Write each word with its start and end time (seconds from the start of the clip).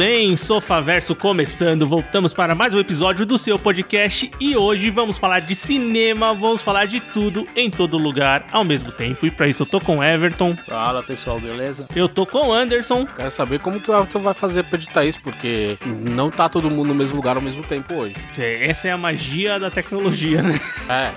bem, 0.00 0.34
Sofaverso 0.34 1.14
começando. 1.14 1.86
Voltamos 1.86 2.32
para 2.32 2.54
mais 2.54 2.72
um 2.72 2.78
episódio 2.78 3.26
do 3.26 3.36
seu 3.36 3.58
podcast 3.58 4.30
e 4.40 4.56
hoje 4.56 4.88
vamos 4.88 5.18
falar 5.18 5.40
de 5.40 5.54
cinema, 5.54 6.32
vamos 6.32 6.62
falar 6.62 6.86
de 6.86 7.00
tudo 7.00 7.46
em 7.54 7.70
todo 7.70 7.98
lugar 7.98 8.48
ao 8.50 8.64
mesmo 8.64 8.90
tempo. 8.92 9.26
E 9.26 9.30
para 9.30 9.46
isso 9.46 9.64
eu 9.64 9.66
tô 9.66 9.78
com 9.78 10.02
Everton. 10.02 10.56
Fala 10.56 11.02
pessoal, 11.02 11.38
beleza? 11.38 11.86
Eu 11.94 12.08
tô 12.08 12.24
com 12.24 12.50
Anderson. 12.50 13.04
Quero 13.14 13.30
saber 13.30 13.60
como 13.60 13.78
que 13.78 13.90
o 13.90 13.94
Everton 13.94 14.20
vai 14.20 14.32
fazer 14.32 14.62
pra 14.64 14.78
editar 14.78 15.04
isso, 15.04 15.20
porque 15.22 15.76
não 15.84 16.30
tá 16.30 16.48
todo 16.48 16.70
mundo 16.70 16.88
no 16.88 16.94
mesmo 16.94 17.16
lugar 17.16 17.36
ao 17.36 17.42
mesmo 17.42 17.62
tempo 17.62 17.92
hoje. 17.92 18.14
É, 18.38 18.70
Essa 18.70 18.88
é 18.88 18.92
a 18.92 18.96
magia 18.96 19.60
da 19.60 19.70
tecnologia, 19.70 20.40
né? 20.40 20.58
É, 20.88 21.12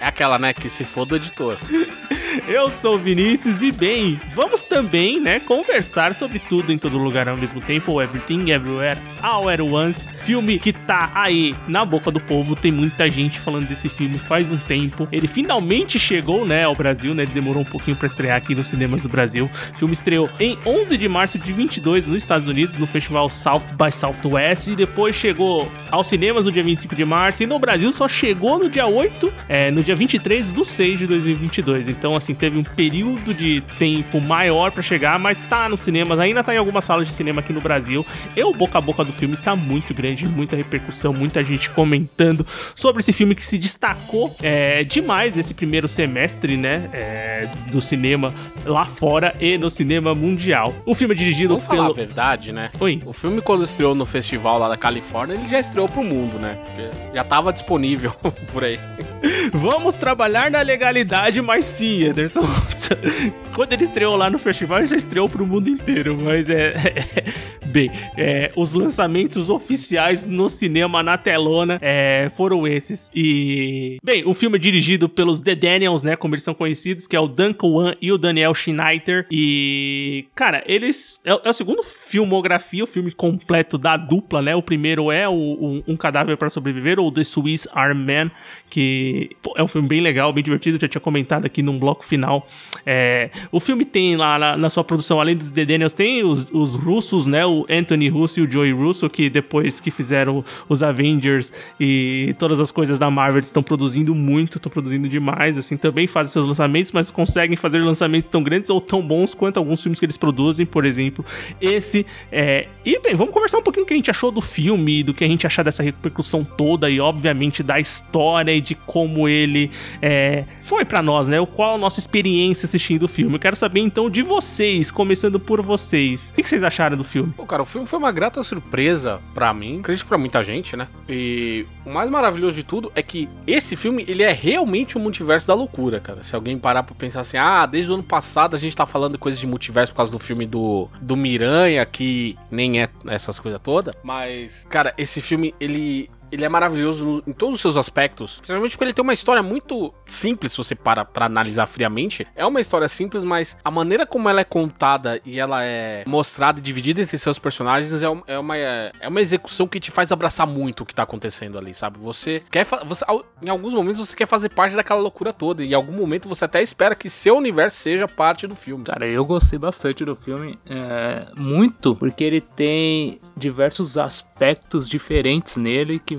é 0.00 0.06
aquela, 0.06 0.38
né, 0.38 0.54
que 0.54 0.70
se 0.70 0.82
for 0.82 1.04
do 1.04 1.16
editor. 1.16 1.58
Eu 2.48 2.70
sou 2.70 2.96
o 2.96 2.98
Vinícius 2.98 3.62
e 3.62 3.70
bem, 3.70 4.20
vamos 4.34 4.62
também, 4.62 5.20
né, 5.20 5.40
conversar 5.40 6.14
sobre 6.14 6.38
tudo 6.38 6.72
em 6.72 6.78
todo 6.78 6.98
lugar 6.98 7.28
ao 7.28 7.36
mesmo 7.36 7.60
tempo, 7.60 8.00
Everything 8.02 8.50
Everywhere 8.50 8.98
All 9.22 9.48
at 9.48 9.60
Once. 9.60 10.13
Filme 10.24 10.58
que 10.58 10.72
tá 10.72 11.10
aí 11.14 11.54
na 11.68 11.84
boca 11.84 12.10
do 12.10 12.20
povo, 12.20 12.56
tem 12.56 12.72
muita 12.72 13.08
gente 13.08 13.38
falando 13.38 13.68
desse 13.68 13.88
filme 13.88 14.16
faz 14.16 14.50
um 14.50 14.56
tempo. 14.56 15.06
Ele 15.12 15.28
finalmente 15.28 15.98
chegou, 15.98 16.46
né, 16.46 16.64
ao 16.64 16.74
Brasil, 16.74 17.14
né? 17.14 17.26
Demorou 17.26 17.62
um 17.62 17.64
pouquinho 17.66 17.96
para 17.96 18.06
estrear 18.06 18.36
aqui 18.36 18.54
nos 18.54 18.68
cinemas 18.68 19.02
do 19.02 19.08
Brasil. 19.08 19.50
O 19.74 19.78
filme 19.78 19.92
estreou 19.92 20.30
em 20.40 20.58
11 20.64 20.96
de 20.96 21.08
março 21.08 21.38
de 21.38 21.52
22 21.52 22.06
nos 22.06 22.16
Estados 22.16 22.48
Unidos, 22.48 22.76
no 22.76 22.86
festival 22.86 23.28
South 23.28 23.66
by 23.78 23.92
Southwest 23.92 24.68
e 24.68 24.76
depois 24.76 25.14
chegou 25.16 25.70
aos 25.90 26.06
cinemas 26.06 26.44
no 26.44 26.52
dia 26.52 26.62
25 26.62 26.94
de 26.94 27.04
março 27.04 27.42
e 27.42 27.46
no 27.46 27.58
Brasil 27.58 27.92
só 27.92 28.08
chegou 28.08 28.58
no 28.58 28.70
dia 28.70 28.86
8, 28.86 29.32
é, 29.48 29.70
no 29.70 29.82
dia 29.82 29.94
23 29.94 30.52
do 30.52 30.64
6 30.64 31.00
de 31.00 31.06
2022. 31.06 31.88
Então, 31.88 32.14
assim, 32.14 32.34
teve 32.34 32.58
um 32.58 32.64
período 32.64 33.34
de 33.34 33.62
tempo 33.78 34.20
maior 34.20 34.70
para 34.70 34.82
chegar, 34.82 35.18
mas 35.18 35.42
tá 35.42 35.68
nos 35.68 35.80
cinemas, 35.80 36.18
ainda 36.18 36.42
tá 36.42 36.54
em 36.54 36.58
algumas 36.58 36.84
salas 36.84 37.06
de 37.06 37.12
cinema 37.12 37.40
aqui 37.40 37.52
no 37.52 37.60
Brasil. 37.60 38.06
E 38.36 38.42
o 38.42 38.52
boca 38.52 38.78
a 38.78 38.80
boca 38.80 39.04
do 39.04 39.12
filme 39.12 39.36
tá 39.36 39.54
muito 39.54 39.92
grande, 39.92 40.13
muita 40.22 40.56
repercussão, 40.56 41.12
muita 41.12 41.42
gente 41.42 41.70
comentando 41.70 42.46
sobre 42.74 43.00
esse 43.00 43.12
filme 43.12 43.34
que 43.34 43.44
se 43.44 43.58
destacou 43.58 44.34
é, 44.42 44.84
demais 44.84 45.34
nesse 45.34 45.54
primeiro 45.54 45.88
semestre, 45.88 46.56
né, 46.56 46.88
é, 46.92 47.48
do 47.70 47.80
cinema 47.80 48.34
lá 48.64 48.84
fora 48.84 49.34
e 49.40 49.58
no 49.58 49.70
cinema 49.70 50.14
mundial. 50.14 50.74
O 50.86 50.94
filme 50.94 51.14
é 51.14 51.18
dirigido 51.18 51.54
Vamos 51.54 51.64
falar 51.64 51.82
a 51.82 51.94
pelo... 51.94 51.94
verdade, 51.94 52.52
né? 52.52 52.70
Oi. 52.80 53.02
O 53.04 53.12
filme, 53.12 53.40
quando 53.40 53.64
estreou 53.64 53.94
no 53.94 54.06
festival 54.06 54.58
lá 54.58 54.68
da 54.68 54.76
Califórnia, 54.76 55.34
ele 55.34 55.48
já 55.48 55.58
estreou 55.58 55.88
pro 55.88 56.02
mundo, 56.02 56.38
né? 56.38 56.58
Já 57.12 57.24
tava 57.24 57.52
disponível 57.52 58.12
por 58.52 58.64
aí. 58.64 58.78
Vamos 59.52 59.96
trabalhar 59.96 60.50
na 60.50 60.60
legalidade, 60.62 61.40
mas 61.40 61.64
sim, 61.64 62.04
Anderson. 62.04 62.42
Quando 63.54 63.72
ele 63.72 63.84
estreou 63.84 64.16
lá 64.16 64.28
no 64.28 64.38
festival, 64.38 64.84
já 64.84 64.96
estreou 64.96 65.28
pro 65.28 65.46
mundo 65.46 65.68
inteiro, 65.68 66.18
mas 66.20 66.50
é. 66.50 66.74
Bem, 67.66 67.90
é, 68.16 68.52
os 68.54 68.72
lançamentos 68.72 69.48
oficiais 69.50 70.24
no 70.24 70.48
cinema, 70.48 71.02
na 71.02 71.16
telona, 71.18 71.78
é, 71.82 72.30
foram 72.36 72.66
esses. 72.66 73.10
E. 73.14 73.96
Bem, 74.02 74.22
o 74.26 74.34
filme 74.34 74.56
é 74.56 74.60
dirigido 74.60 75.08
pelos 75.08 75.40
The 75.40 75.54
Daniels, 75.54 76.02
né? 76.02 76.14
Como 76.16 76.34
eles 76.34 76.44
são 76.44 76.54
conhecidos, 76.54 77.06
que 77.08 77.16
é 77.16 77.20
o 77.20 77.26
Duncan 77.26 77.66
Wan 77.68 77.94
e 78.00 78.12
o 78.12 78.18
Daniel 78.18 78.54
Schneider. 78.54 79.26
E. 79.30 80.26
Cara, 80.34 80.62
eles. 80.66 81.18
É, 81.24 81.30
é 81.30 81.50
o 81.50 81.52
segundo 81.52 81.82
filmografia, 81.82 82.84
o 82.84 82.86
filme 82.88 83.10
completo 83.10 83.76
da 83.78 83.96
dupla, 83.96 84.40
né? 84.42 84.54
O 84.54 84.62
primeiro 84.62 85.10
é 85.10 85.28
o, 85.28 85.32
o- 85.32 85.82
Um 85.88 85.96
Cadáver 85.96 86.36
para 86.36 86.50
Sobreviver, 86.50 87.00
ou 87.00 87.10
The 87.10 87.24
Swiss 87.24 87.66
Army 87.72 88.04
Man, 88.04 88.30
que 88.70 89.30
pô, 89.42 89.54
é 89.56 89.62
um 89.62 89.68
filme 89.68 89.88
bem 89.88 90.00
legal, 90.00 90.32
bem 90.32 90.44
divertido, 90.44 90.78
já 90.80 90.86
tinha 90.86 91.00
comentado 91.00 91.44
aqui 91.46 91.62
num 91.62 91.78
bloco 91.78 92.04
final. 92.04 92.46
É, 92.86 93.30
o 93.50 93.60
filme 93.60 93.84
tem 93.84 94.16
lá 94.16 94.38
na, 94.38 94.56
na 94.56 94.70
sua 94.70 94.84
produção, 94.84 95.20
além 95.20 95.36
dos 95.36 95.50
The 95.50 95.64
Daniels, 95.64 95.92
tem 95.92 96.24
os, 96.24 96.50
os 96.52 96.74
russos, 96.74 97.26
né? 97.26 97.44
O 97.44 97.66
Anthony 97.68 98.08
Russo 98.08 98.40
e 98.40 98.42
o 98.42 98.50
Joey 98.50 98.72
Russo, 98.72 99.08
que 99.08 99.28
depois 99.28 99.80
que 99.80 99.90
fizeram 99.90 100.44
os 100.68 100.82
Avengers 100.82 101.52
e 101.78 102.34
todas 102.38 102.60
as 102.60 102.70
coisas 102.70 102.98
da 102.98 103.10
Marvel 103.10 103.40
estão 103.40 103.62
produzindo 103.62 104.14
muito, 104.14 104.58
estão 104.58 104.70
produzindo 104.70 105.08
demais, 105.08 105.58
assim, 105.58 105.76
também 105.76 106.06
fazem 106.06 106.32
seus 106.32 106.46
lançamentos, 106.46 106.92
mas 106.92 107.10
conseguem 107.10 107.56
fazer 107.56 107.78
lançamentos 107.78 108.28
tão 108.28 108.42
grandes 108.42 108.70
ou 108.70 108.80
tão 108.80 109.02
bons 109.02 109.34
quanto 109.34 109.58
alguns 109.58 109.82
filmes 109.82 109.98
que 109.98 110.06
eles 110.06 110.16
produzem, 110.16 110.66
por 110.66 110.84
exemplo, 110.84 111.24
esse. 111.60 112.06
É... 112.30 112.68
E 112.84 112.98
bem, 113.00 113.14
vamos 113.14 113.32
conversar 113.32 113.58
um 113.58 113.62
pouquinho 113.62 113.84
do 113.84 113.88
que 113.88 113.94
a 113.94 113.96
gente 113.96 114.10
achou 114.10 114.30
do 114.30 114.40
filme, 114.40 115.02
do 115.02 115.14
que 115.14 115.24
a 115.24 115.28
gente 115.28 115.46
achar 115.46 115.62
dessa 115.62 115.82
repercussão 115.82 116.44
toda 116.44 116.90
e, 116.90 117.00
obviamente, 117.00 117.62
da 117.62 117.80
história 117.80 118.52
e 118.52 118.60
de 118.60 118.74
como 118.74 119.28
ele 119.28 119.70
é, 120.00 120.44
foi 120.60 120.84
pra 120.84 121.02
nós, 121.02 121.28
né? 121.28 121.44
Qual 121.54 121.74
a 121.74 121.78
nossa 121.78 122.00
experiência 122.00 122.66
assistindo 122.66 123.04
o 123.04 123.08
filme. 123.08 123.33
Eu 123.34 123.40
quero 123.40 123.56
saber 123.56 123.80
então 123.80 124.08
de 124.08 124.22
vocês, 124.22 124.90
começando 124.90 125.40
por 125.40 125.60
vocês. 125.60 126.30
O 126.30 126.34
que 126.34 126.48
vocês 126.48 126.62
acharam 126.62 126.96
do 126.96 127.04
filme? 127.04 127.32
Pô, 127.36 127.44
cara, 127.44 127.62
o 127.62 127.64
filme 127.64 127.86
foi 127.86 127.98
uma 127.98 128.12
grata 128.12 128.42
surpresa 128.44 129.20
pra 129.34 129.52
mim, 129.52 129.80
acredito 129.80 130.06
pra 130.06 130.16
muita 130.16 130.42
gente, 130.44 130.76
né? 130.76 130.86
E 131.08 131.66
o 131.84 131.90
mais 131.90 132.08
maravilhoso 132.08 132.54
de 132.54 132.62
tudo 132.62 132.92
é 132.94 133.02
que 133.02 133.28
esse 133.46 133.74
filme, 133.76 134.04
ele 134.06 134.22
é 134.22 134.32
realmente 134.32 134.96
um 134.96 135.00
multiverso 135.00 135.48
da 135.48 135.54
loucura, 135.54 136.00
cara. 136.00 136.22
Se 136.22 136.34
alguém 136.34 136.58
parar 136.58 136.84
pra 136.84 136.94
pensar 136.94 137.20
assim, 137.20 137.36
ah, 137.36 137.66
desde 137.66 137.90
o 137.90 137.94
ano 137.94 138.02
passado 138.02 138.54
a 138.54 138.58
gente 138.58 138.76
tá 138.76 138.86
falando 138.86 139.18
coisas 139.18 139.40
de 139.40 139.46
multiverso 139.46 139.92
por 139.92 139.96
causa 139.96 140.12
do 140.12 140.18
filme 140.18 140.46
do, 140.46 140.88
do 141.00 141.16
Miranha, 141.16 141.84
que 141.84 142.38
nem 142.50 142.82
é 142.82 142.88
essas 143.08 143.38
coisas 143.38 143.60
todas. 143.60 143.94
Mas, 144.02 144.64
cara, 144.70 144.94
esse 144.96 145.20
filme, 145.20 145.54
ele... 145.58 146.08
Ele 146.34 146.44
é 146.44 146.48
maravilhoso 146.48 147.22
em 147.26 147.32
todos 147.32 147.54
os 147.56 147.60
seus 147.60 147.76
aspectos. 147.76 148.36
Principalmente 148.38 148.72
porque 148.72 148.84
ele 148.84 148.92
tem 148.92 149.02
uma 149.02 149.12
história 149.12 149.42
muito 149.42 149.94
simples, 150.06 150.52
se 150.52 150.58
você 150.58 150.74
para 150.74 151.04
pra 151.04 151.26
analisar 151.26 151.66
friamente. 151.66 152.26
É 152.34 152.44
uma 152.44 152.60
história 152.60 152.88
simples, 152.88 153.22
mas 153.22 153.56
a 153.64 153.70
maneira 153.70 154.04
como 154.04 154.28
ela 154.28 154.40
é 154.40 154.44
contada 154.44 155.20
e 155.24 155.38
ela 155.38 155.62
é 155.62 156.02
mostrada 156.06 156.58
e 156.58 156.62
dividida 156.62 157.00
entre 157.00 157.16
seus 157.16 157.38
personagens 157.38 158.02
é, 158.02 158.06
é 158.26 158.38
uma, 158.38 158.56
é 158.56 159.08
uma 159.08 159.20
execução 159.20 159.68
que 159.68 159.78
te 159.78 159.92
faz 159.92 160.10
abraçar 160.10 160.46
muito 160.46 160.82
o 160.82 160.86
que 160.86 160.94
tá 160.94 161.04
acontecendo 161.04 161.56
ali, 161.56 161.72
sabe? 161.72 161.98
Você 162.00 162.42
quer. 162.50 162.66
Você, 162.84 163.04
em 163.40 163.48
alguns 163.48 163.72
momentos 163.72 164.00
você 164.00 164.16
quer 164.16 164.26
fazer 164.26 164.48
parte 164.48 164.74
daquela 164.74 165.00
loucura 165.00 165.32
toda. 165.32 165.62
E 165.62 165.70
em 165.70 165.74
algum 165.74 165.92
momento 165.92 166.28
você 166.28 166.44
até 166.44 166.62
espera 166.62 166.96
que 166.96 167.08
seu 167.08 167.36
universo 167.36 167.76
seja 167.76 168.08
parte 168.08 168.46
do 168.46 168.56
filme. 168.56 168.84
Cara, 168.84 169.06
eu 169.06 169.24
gostei 169.24 169.58
bastante 169.58 170.04
do 170.04 170.16
filme, 170.16 170.58
é, 170.68 171.28
muito, 171.36 171.94
porque 171.94 172.24
ele 172.24 172.40
tem 172.40 173.20
diversos 173.36 173.96
aspectos 173.96 174.88
diferentes 174.88 175.56
nele 175.56 175.98
que, 175.98 176.18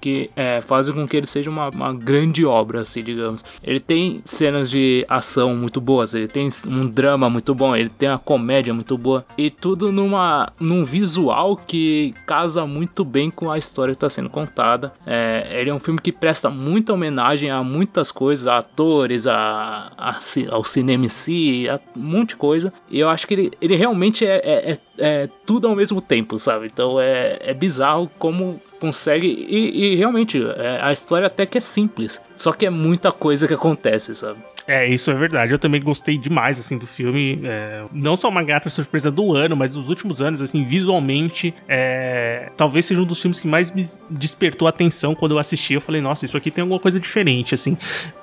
que 0.00 0.30
é, 0.36 0.60
fazem 0.60 0.94
com 0.94 1.06
que 1.06 1.16
ele 1.16 1.26
seja 1.26 1.50
uma, 1.50 1.68
uma 1.68 1.92
grande 1.92 2.44
obra, 2.44 2.80
assim, 2.80 3.02
digamos. 3.02 3.44
Ele 3.62 3.80
tem 3.80 4.20
cenas 4.24 4.70
de 4.70 5.04
ação 5.08 5.54
muito 5.54 5.80
boas, 5.80 6.14
ele 6.14 6.28
tem 6.28 6.48
um 6.66 6.88
drama 6.88 7.28
muito 7.30 7.54
bom, 7.54 7.74
ele 7.74 7.88
tem 7.88 8.08
uma 8.08 8.18
comédia 8.18 8.72
muito 8.74 8.96
boa, 8.98 9.24
e 9.36 9.50
tudo 9.50 9.90
numa, 9.92 10.52
num 10.58 10.84
visual 10.84 11.56
que 11.56 12.14
casa 12.26 12.66
muito 12.66 13.04
bem 13.04 13.30
com 13.30 13.50
a 13.50 13.58
história 13.58 13.92
que 13.94 13.96
está 13.96 14.10
sendo 14.10 14.28
contada. 14.30 14.92
É, 15.06 15.48
ele 15.60 15.70
é 15.70 15.74
um 15.74 15.80
filme 15.80 16.00
que 16.00 16.12
presta 16.12 16.50
muita 16.50 16.92
homenagem 16.92 17.50
a 17.50 17.62
muitas 17.62 18.10
coisas, 18.10 18.46
a 18.46 18.58
atores, 18.58 19.26
a, 19.26 19.92
a 19.96 20.18
ao 20.50 20.64
cinema 20.64 21.06
em 21.06 21.08
si, 21.08 21.68
a 21.68 21.80
um 21.96 22.02
monte 22.02 22.30
de 22.30 22.36
coisa. 22.36 22.72
E 22.90 22.98
eu 22.98 23.08
acho 23.08 23.26
que 23.26 23.34
ele, 23.34 23.50
ele 23.60 23.76
realmente 23.76 24.26
é, 24.26 24.36
é- 24.36 24.70
é- 24.72 24.78
é 24.98 25.28
tudo 25.44 25.66
ao 25.68 25.74
mesmo 25.74 26.00
tempo, 26.00 26.38
sabe? 26.38 26.66
Então 26.66 27.00
é, 27.00 27.38
é 27.40 27.54
bizarro 27.54 28.10
como 28.18 28.60
consegue. 28.80 29.26
E, 29.26 29.83
e 29.92 29.96
realmente, 29.96 30.42
é, 30.56 30.78
a 30.82 30.92
história 30.92 31.26
até 31.26 31.44
que 31.46 31.58
é 31.58 31.60
simples. 31.60 32.20
Só 32.36 32.52
que 32.52 32.66
é 32.66 32.70
muita 32.70 33.12
coisa 33.12 33.46
que 33.46 33.54
acontece, 33.54 34.14
sabe? 34.14 34.38
É, 34.66 34.86
isso 34.88 35.10
é 35.10 35.14
verdade. 35.14 35.52
Eu 35.52 35.58
também 35.58 35.80
gostei 35.80 36.16
demais, 36.16 36.58
assim, 36.58 36.76
do 36.78 36.86
filme. 36.86 37.40
É, 37.44 37.84
não 37.92 38.16
só 38.16 38.28
uma 38.28 38.42
grata 38.42 38.70
surpresa 38.70 39.10
do 39.10 39.32
ano, 39.34 39.54
mas 39.56 39.70
dos 39.72 39.88
últimos 39.88 40.20
anos, 40.22 40.40
assim, 40.42 40.64
visualmente, 40.64 41.54
é, 41.68 42.50
talvez 42.56 42.86
seja 42.86 43.00
um 43.00 43.04
dos 43.04 43.20
filmes 43.20 43.38
que 43.40 43.46
mais 43.46 43.70
me 43.70 43.86
despertou 44.10 44.66
a 44.66 44.70
atenção 44.70 45.14
quando 45.14 45.32
eu 45.32 45.38
assisti. 45.38 45.74
Eu 45.74 45.80
falei, 45.80 46.00
nossa, 46.00 46.24
isso 46.24 46.36
aqui 46.36 46.50
tem 46.50 46.62
alguma 46.62 46.80
coisa 46.80 46.98
diferente, 46.98 47.54
assim. 47.54 47.76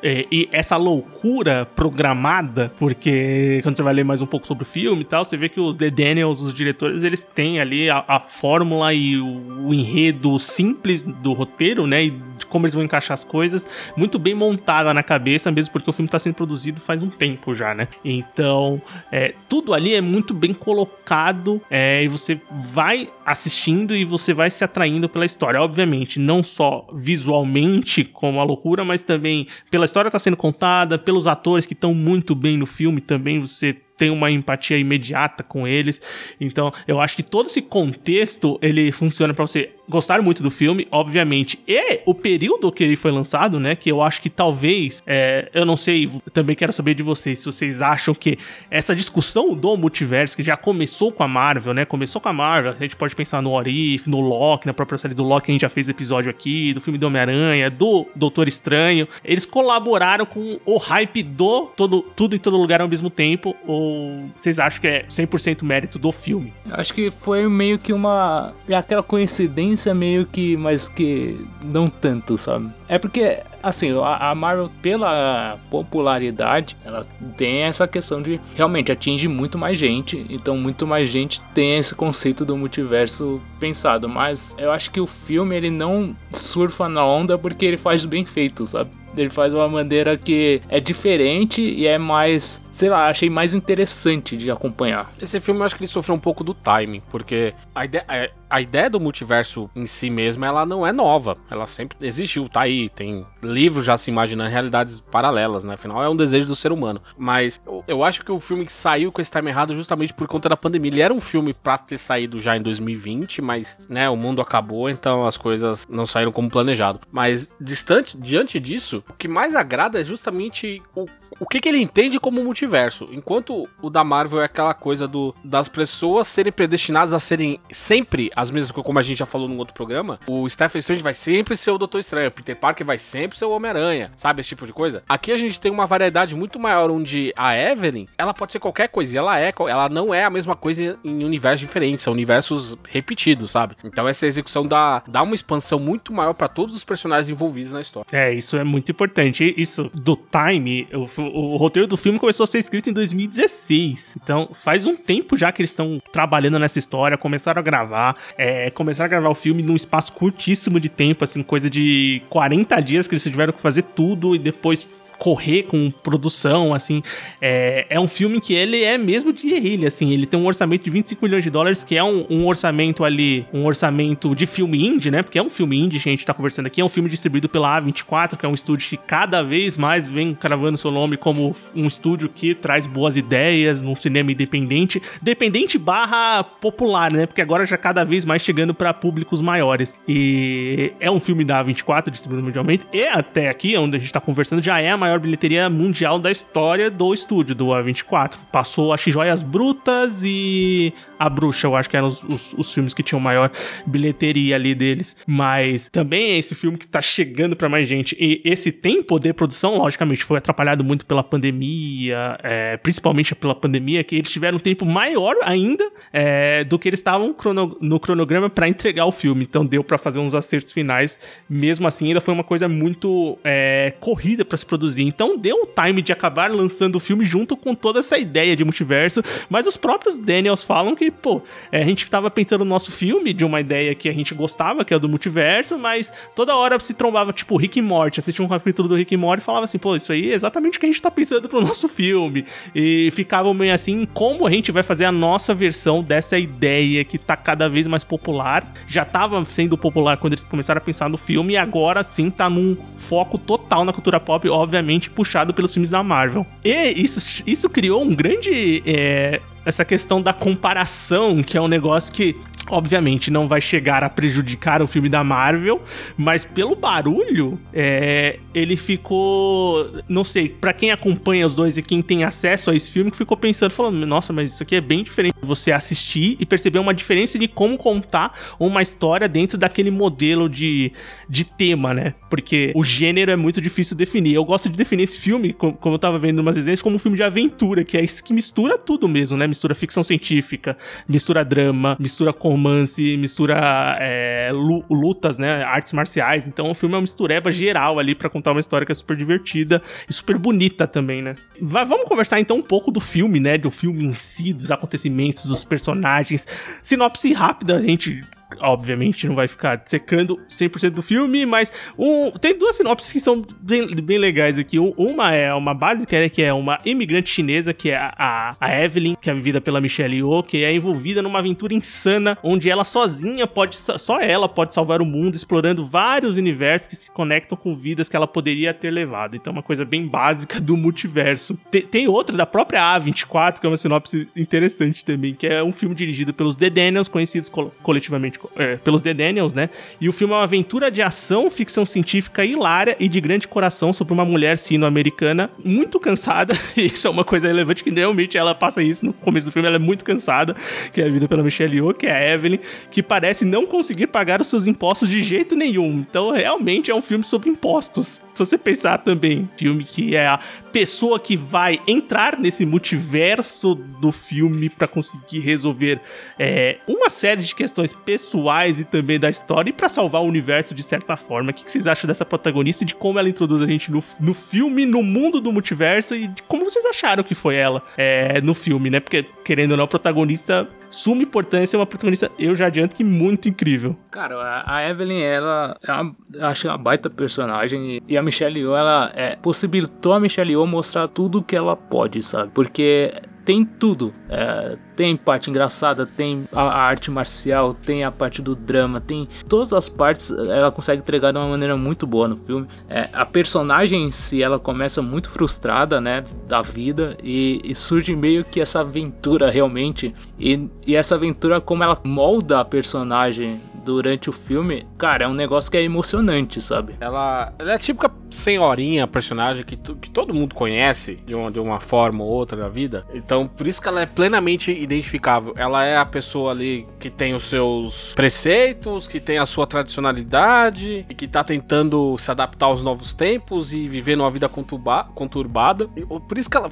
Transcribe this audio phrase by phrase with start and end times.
[0.04, 4.66] É, e essa loucura programada, porque quando você vai ler mais um pouco sobre o
[4.66, 8.04] filme e tal, você vê que os The Daniels, os diretores, eles têm ali a,
[8.08, 12.06] a fórmula e o, o enredo simples do, ro- roteiro, né?
[12.06, 15.90] E de como eles vão encaixar as coisas, muito bem montada na cabeça, mesmo porque
[15.90, 17.88] o filme tá sendo produzido faz um tempo já, né?
[18.04, 18.82] Então,
[19.12, 24.50] é, tudo ali é muito bem colocado é, e você vai assistindo e você vai
[24.50, 25.62] se atraindo pela história.
[25.62, 30.98] Obviamente, não só visualmente como a loucura, mas também pela história que tá sendo contada,
[30.98, 35.68] pelos atores que estão muito bem no filme também, você tem uma empatia imediata com
[35.68, 36.02] eles.
[36.40, 40.88] Então, eu acho que todo esse contexto ele funciona para você gostar muito do filme,
[40.90, 41.60] obviamente.
[41.68, 43.76] E o período que ele foi lançado, né?
[43.76, 47.46] Que eu acho que talvez, é, eu não sei, também quero saber de vocês se
[47.46, 48.40] vocês acham que
[48.72, 51.86] essa discussão do multiverso que já começou com a Marvel, né?
[51.86, 55.14] Começou com a Marvel, a gente pode pensar no Orif, no Loki, na própria série
[55.14, 59.08] do Loki, a gente já fez episódio aqui, do filme do Homem-Aranha, do Doutor Estranho.
[59.24, 63.56] Eles colaboraram com o hype do todo, tudo em todo lugar ao mesmo tempo.
[63.68, 63.91] Ou
[64.36, 66.54] vocês acham que é 100% mérito do filme?
[66.72, 68.54] Acho que foi meio que uma.
[68.74, 70.58] aquela coincidência meio que.
[70.58, 72.74] mas que não tanto, sabe?
[72.88, 77.06] É porque assim, a, Marvel, pela popularidade, ela
[77.38, 81.94] tem essa questão de realmente atinge muito mais gente, então muito mais gente tem esse
[81.94, 87.38] conceito do multiverso pensado, mas eu acho que o filme ele não surfa na onda
[87.38, 88.92] porque ele faz bem feito, sabe?
[89.16, 94.38] Ele faz uma maneira que é diferente e é mais, sei lá, achei mais interessante
[94.38, 95.12] de acompanhar.
[95.22, 98.32] Esse filme eu acho que ele sofreu um pouco do timing, porque a ideia, é,
[98.52, 101.38] a ideia do multiverso em si mesmo, ela não é nova.
[101.50, 105.76] Ela sempre existiu, tá aí, tem livros já se imaginando realidades paralelas, né?
[105.76, 107.02] Afinal, é um desejo do ser humano.
[107.18, 110.28] Mas eu, eu acho que o filme que saiu com esse time errado justamente por
[110.28, 110.92] conta da pandemia.
[110.92, 114.90] Ele era um filme pra ter saído já em 2020, mas, né, o mundo acabou,
[114.90, 117.00] então as coisas não saíram como planejado.
[117.10, 121.06] Mas, distante, diante disso, o que mais agrada é justamente o,
[121.40, 123.08] o que, que ele entende como multiverso.
[123.14, 128.30] Enquanto o da Marvel é aquela coisa do, das pessoas serem predestinadas a serem sempre
[128.42, 131.56] as mesmas, como a gente já falou num outro programa, o Stephen Strange vai sempre
[131.56, 134.42] ser o Doutor Estranho, o Peter Parker vai sempre ser o Homem-Aranha, sabe?
[134.42, 135.04] Esse tipo de coisa.
[135.08, 138.88] Aqui a gente tem uma variedade muito maior onde a Evelyn, ela pode ser qualquer
[138.88, 142.78] coisa, e ela é, ela não é a mesma coisa em universos diferentes, são universos
[142.90, 143.76] repetidos, sabe?
[143.84, 147.82] Então essa execução dá, dá uma expansão muito maior para todos os personagens envolvidos na
[147.82, 148.08] história.
[148.12, 149.54] É, isso é muito importante.
[149.58, 154.18] Isso do time, o, o, o roteiro do filme começou a ser escrito em 2016.
[154.22, 158.70] Então faz um tempo já que eles estão trabalhando nessa história, começaram a gravar, é,
[158.72, 163.08] começaram a gravar o filme num espaço curtíssimo de tempo, assim, coisa de 40 dias
[163.08, 167.04] que eles tiveram que fazer tudo e depois correr com produção, assim.
[167.40, 170.10] É, é um filme que ele é mesmo de guerrilha, assim.
[170.10, 173.46] Ele tem um orçamento de 25 milhões de dólares, que é um, um, orçamento ali,
[173.54, 175.22] um orçamento de filme indie, né?
[175.22, 176.82] Porque é um filme indie gente tá conversando aqui.
[176.82, 180.34] É um filme distribuído pela A24, que é um estúdio que cada vez mais vem
[180.34, 185.00] cravando seu nome como um estúdio que traz boas ideias num cinema independente.
[185.22, 187.28] Dependente barra popular, né?
[187.28, 189.96] Porque agora já cada vez mais chegando para públicos maiores.
[190.08, 192.88] E é um filme da A24, distribuído mundialmente.
[192.92, 196.18] E até aqui, onde a gente tá conversando, já é a maior maior bilheteria mundial
[196.18, 198.38] da história do estúdio, do A24.
[198.50, 202.94] Passou, acho, Joias Brutas e A Bruxa, eu acho que eram os, os, os, filmes
[202.94, 203.52] que tinham maior
[203.86, 205.16] bilheteria ali deles.
[205.26, 208.16] Mas também é esse filme que tá chegando para mais gente.
[208.20, 214.04] E esse tempo de produção, logicamente, foi atrapalhado muito pela pandemia, é, principalmente pela pandemia,
[214.04, 218.50] que eles tiveram um tempo maior ainda é, do que eles estavam crono, no cronograma
[218.50, 219.44] para entregar o filme.
[219.44, 221.20] Então deu para fazer uns acertos finais.
[221.50, 225.68] Mesmo assim, ainda foi uma coisa muito é, corrida para se produzir então deu o
[225.68, 229.22] time de acabar lançando o filme junto com toda essa ideia de multiverso.
[229.50, 231.42] Mas os próprios Daniels falam que, pô,
[231.72, 234.84] é, a gente tava pensando no nosso filme de uma ideia que a gente gostava,
[234.86, 238.50] que é do multiverso, mas toda hora se trombava, tipo, Rick e Morty, assistia um
[238.50, 240.86] capítulo do Rick e Morty e falava assim, pô, isso aí é exatamente o que
[240.86, 242.46] a gente tá pensando pro nosso filme.
[242.74, 247.18] E ficavam meio assim, como a gente vai fazer a nossa versão dessa ideia que
[247.18, 248.72] tá cada vez mais popular.
[248.88, 252.50] Já tava sendo popular quando eles começaram a pensar no filme e agora sim tá
[252.50, 256.46] num foco total na cultura pop, obviamente puxado pelos filmes da Marvel.
[256.64, 258.84] E isso, isso criou um grande.
[258.86, 262.36] É, essa questão da comparação, que é um negócio que
[262.70, 265.82] obviamente não vai chegar a prejudicar o filme da Marvel,
[266.18, 272.02] mas pelo barulho, é, ele ficou, não sei, para quem acompanha os dois e quem
[272.02, 275.34] tem acesso a esse filme, ficou pensando, falando, nossa, mas isso aqui é bem diferente.
[275.42, 280.92] Você assistir e perceber uma diferença de como contar uma história dentro daquele modelo de,
[281.28, 282.14] de tema, né?
[282.30, 284.36] Porque o gênero é muito difícil de definir.
[284.36, 287.18] Eu gosto de definir esse filme, como, eu tava vendo umas resenhas, como um filme
[287.18, 289.48] de aventura, que é isso que mistura tudo mesmo, né?
[289.48, 290.78] Mistura ficção científica,
[291.08, 294.50] mistura drama, mistura com romance, mistura é,
[294.90, 295.64] lutas, né?
[295.64, 296.48] Artes marciais.
[296.48, 299.16] Então o filme é uma mistureba geral ali para contar uma história que é super
[299.16, 301.36] divertida e super bonita também, né?
[301.62, 303.58] Vai, vamos conversar então um pouco do filme, né?
[303.58, 306.46] Do filme em si, dos acontecimentos, dos personagens.
[306.82, 308.22] Sinopse rápida, a gente
[308.60, 313.46] obviamente não vai ficar secando 100% do filme, mas um, tem duas sinopses que são
[313.62, 314.80] bem, bem legais aqui.
[314.80, 319.16] Uma é uma básica, né, que é uma imigrante chinesa, que é a, a Evelyn,
[319.20, 323.48] que é vivida pela Michelle Yeoh, que é envolvida numa aventura insana, onde ela sozinha
[323.48, 328.10] pode, só ela pode salvar o mundo, explorando vários universos que se conectam com vidas
[328.10, 329.36] que ela poderia ter levado.
[329.36, 331.58] Então, é uma coisa bem básica do multiverso.
[331.70, 335.72] Tem, tem outra da própria A24, que é uma sinopse interessante também, que é um
[335.72, 339.70] filme dirigido pelos The Daniels, conhecidos co coletivamente é, pelos The Daniels, né?
[340.00, 343.94] E o filme é uma aventura de ação, ficção científica hilária e de grande coração
[343.94, 346.56] sobre uma mulher sino-americana muito cansada.
[346.76, 349.68] E isso é uma coisa relevante que realmente ela passa isso no começo do filme.
[349.68, 350.56] Ela é muito cansada,
[350.94, 354.42] que é vida pela Michelle Yeoh, que é a Evelyn, que parece não conseguir pagar
[354.42, 356.00] os seus impostos de jeito nenhum.
[356.00, 358.22] Então, realmente é um filme sobre impostos.
[358.34, 360.40] Se você pensar também, filme que é a
[360.72, 366.00] pessoa que vai entrar nesse multiverso do filme para conseguir resolver
[366.40, 368.31] é, uma série de questões pessoais
[368.80, 371.52] e também da história e para salvar o universo de certa forma.
[371.52, 374.34] O que, vocês acham dessa protagonista e de como ela introduz a gente no, no
[374.34, 378.54] filme, no mundo do multiverso e de como vocês acharam que foi ela é, no
[378.54, 379.00] filme, né?
[379.00, 383.04] Porque, querendo ou não, a protagonista suma importância, é uma protagonista, eu já adianto que
[383.04, 383.96] muito incrível.
[384.12, 389.12] Cara, a Evelyn, ela é uma, acho uma baita personagem e a Michelle Yeoh, ela
[389.16, 392.52] é, possibilitou a Michelle Yeoh mostrar tudo que ela pode, sabe?
[392.54, 394.14] Porque tem tudo.
[394.30, 399.28] É, tem parte engraçada, tem a, a, arte marcial, tem a parte do drama, tem
[399.48, 400.32] todas as partes.
[400.32, 402.68] Ela consegue entregar de uma maneira muito boa no filme.
[402.88, 408.16] É, a personagem em si, ela começa muito frustrada, né, da vida e, e surge
[408.16, 410.14] meio que essa aventura realmente.
[410.40, 415.34] E, e essa aventura, como ela molda a personagem durante o filme, cara, é um
[415.34, 416.96] negócio que é emocionante, sabe?
[417.00, 421.52] Ela, ela é a típica senhorinha personagem que, tu, que todo mundo conhece de uma,
[421.52, 423.06] de uma forma ou outra da vida.
[423.32, 425.54] Então, por isso que ela é plenamente identificável.
[425.56, 431.06] Ela é a pessoa ali que tem os seus preceitos, que tem a sua tradicionalidade
[431.10, 435.88] e que tá tentando se adaptar aos novos tempos e viver numa vida conturba, conturbada.
[435.88, 436.70] Por isso que ela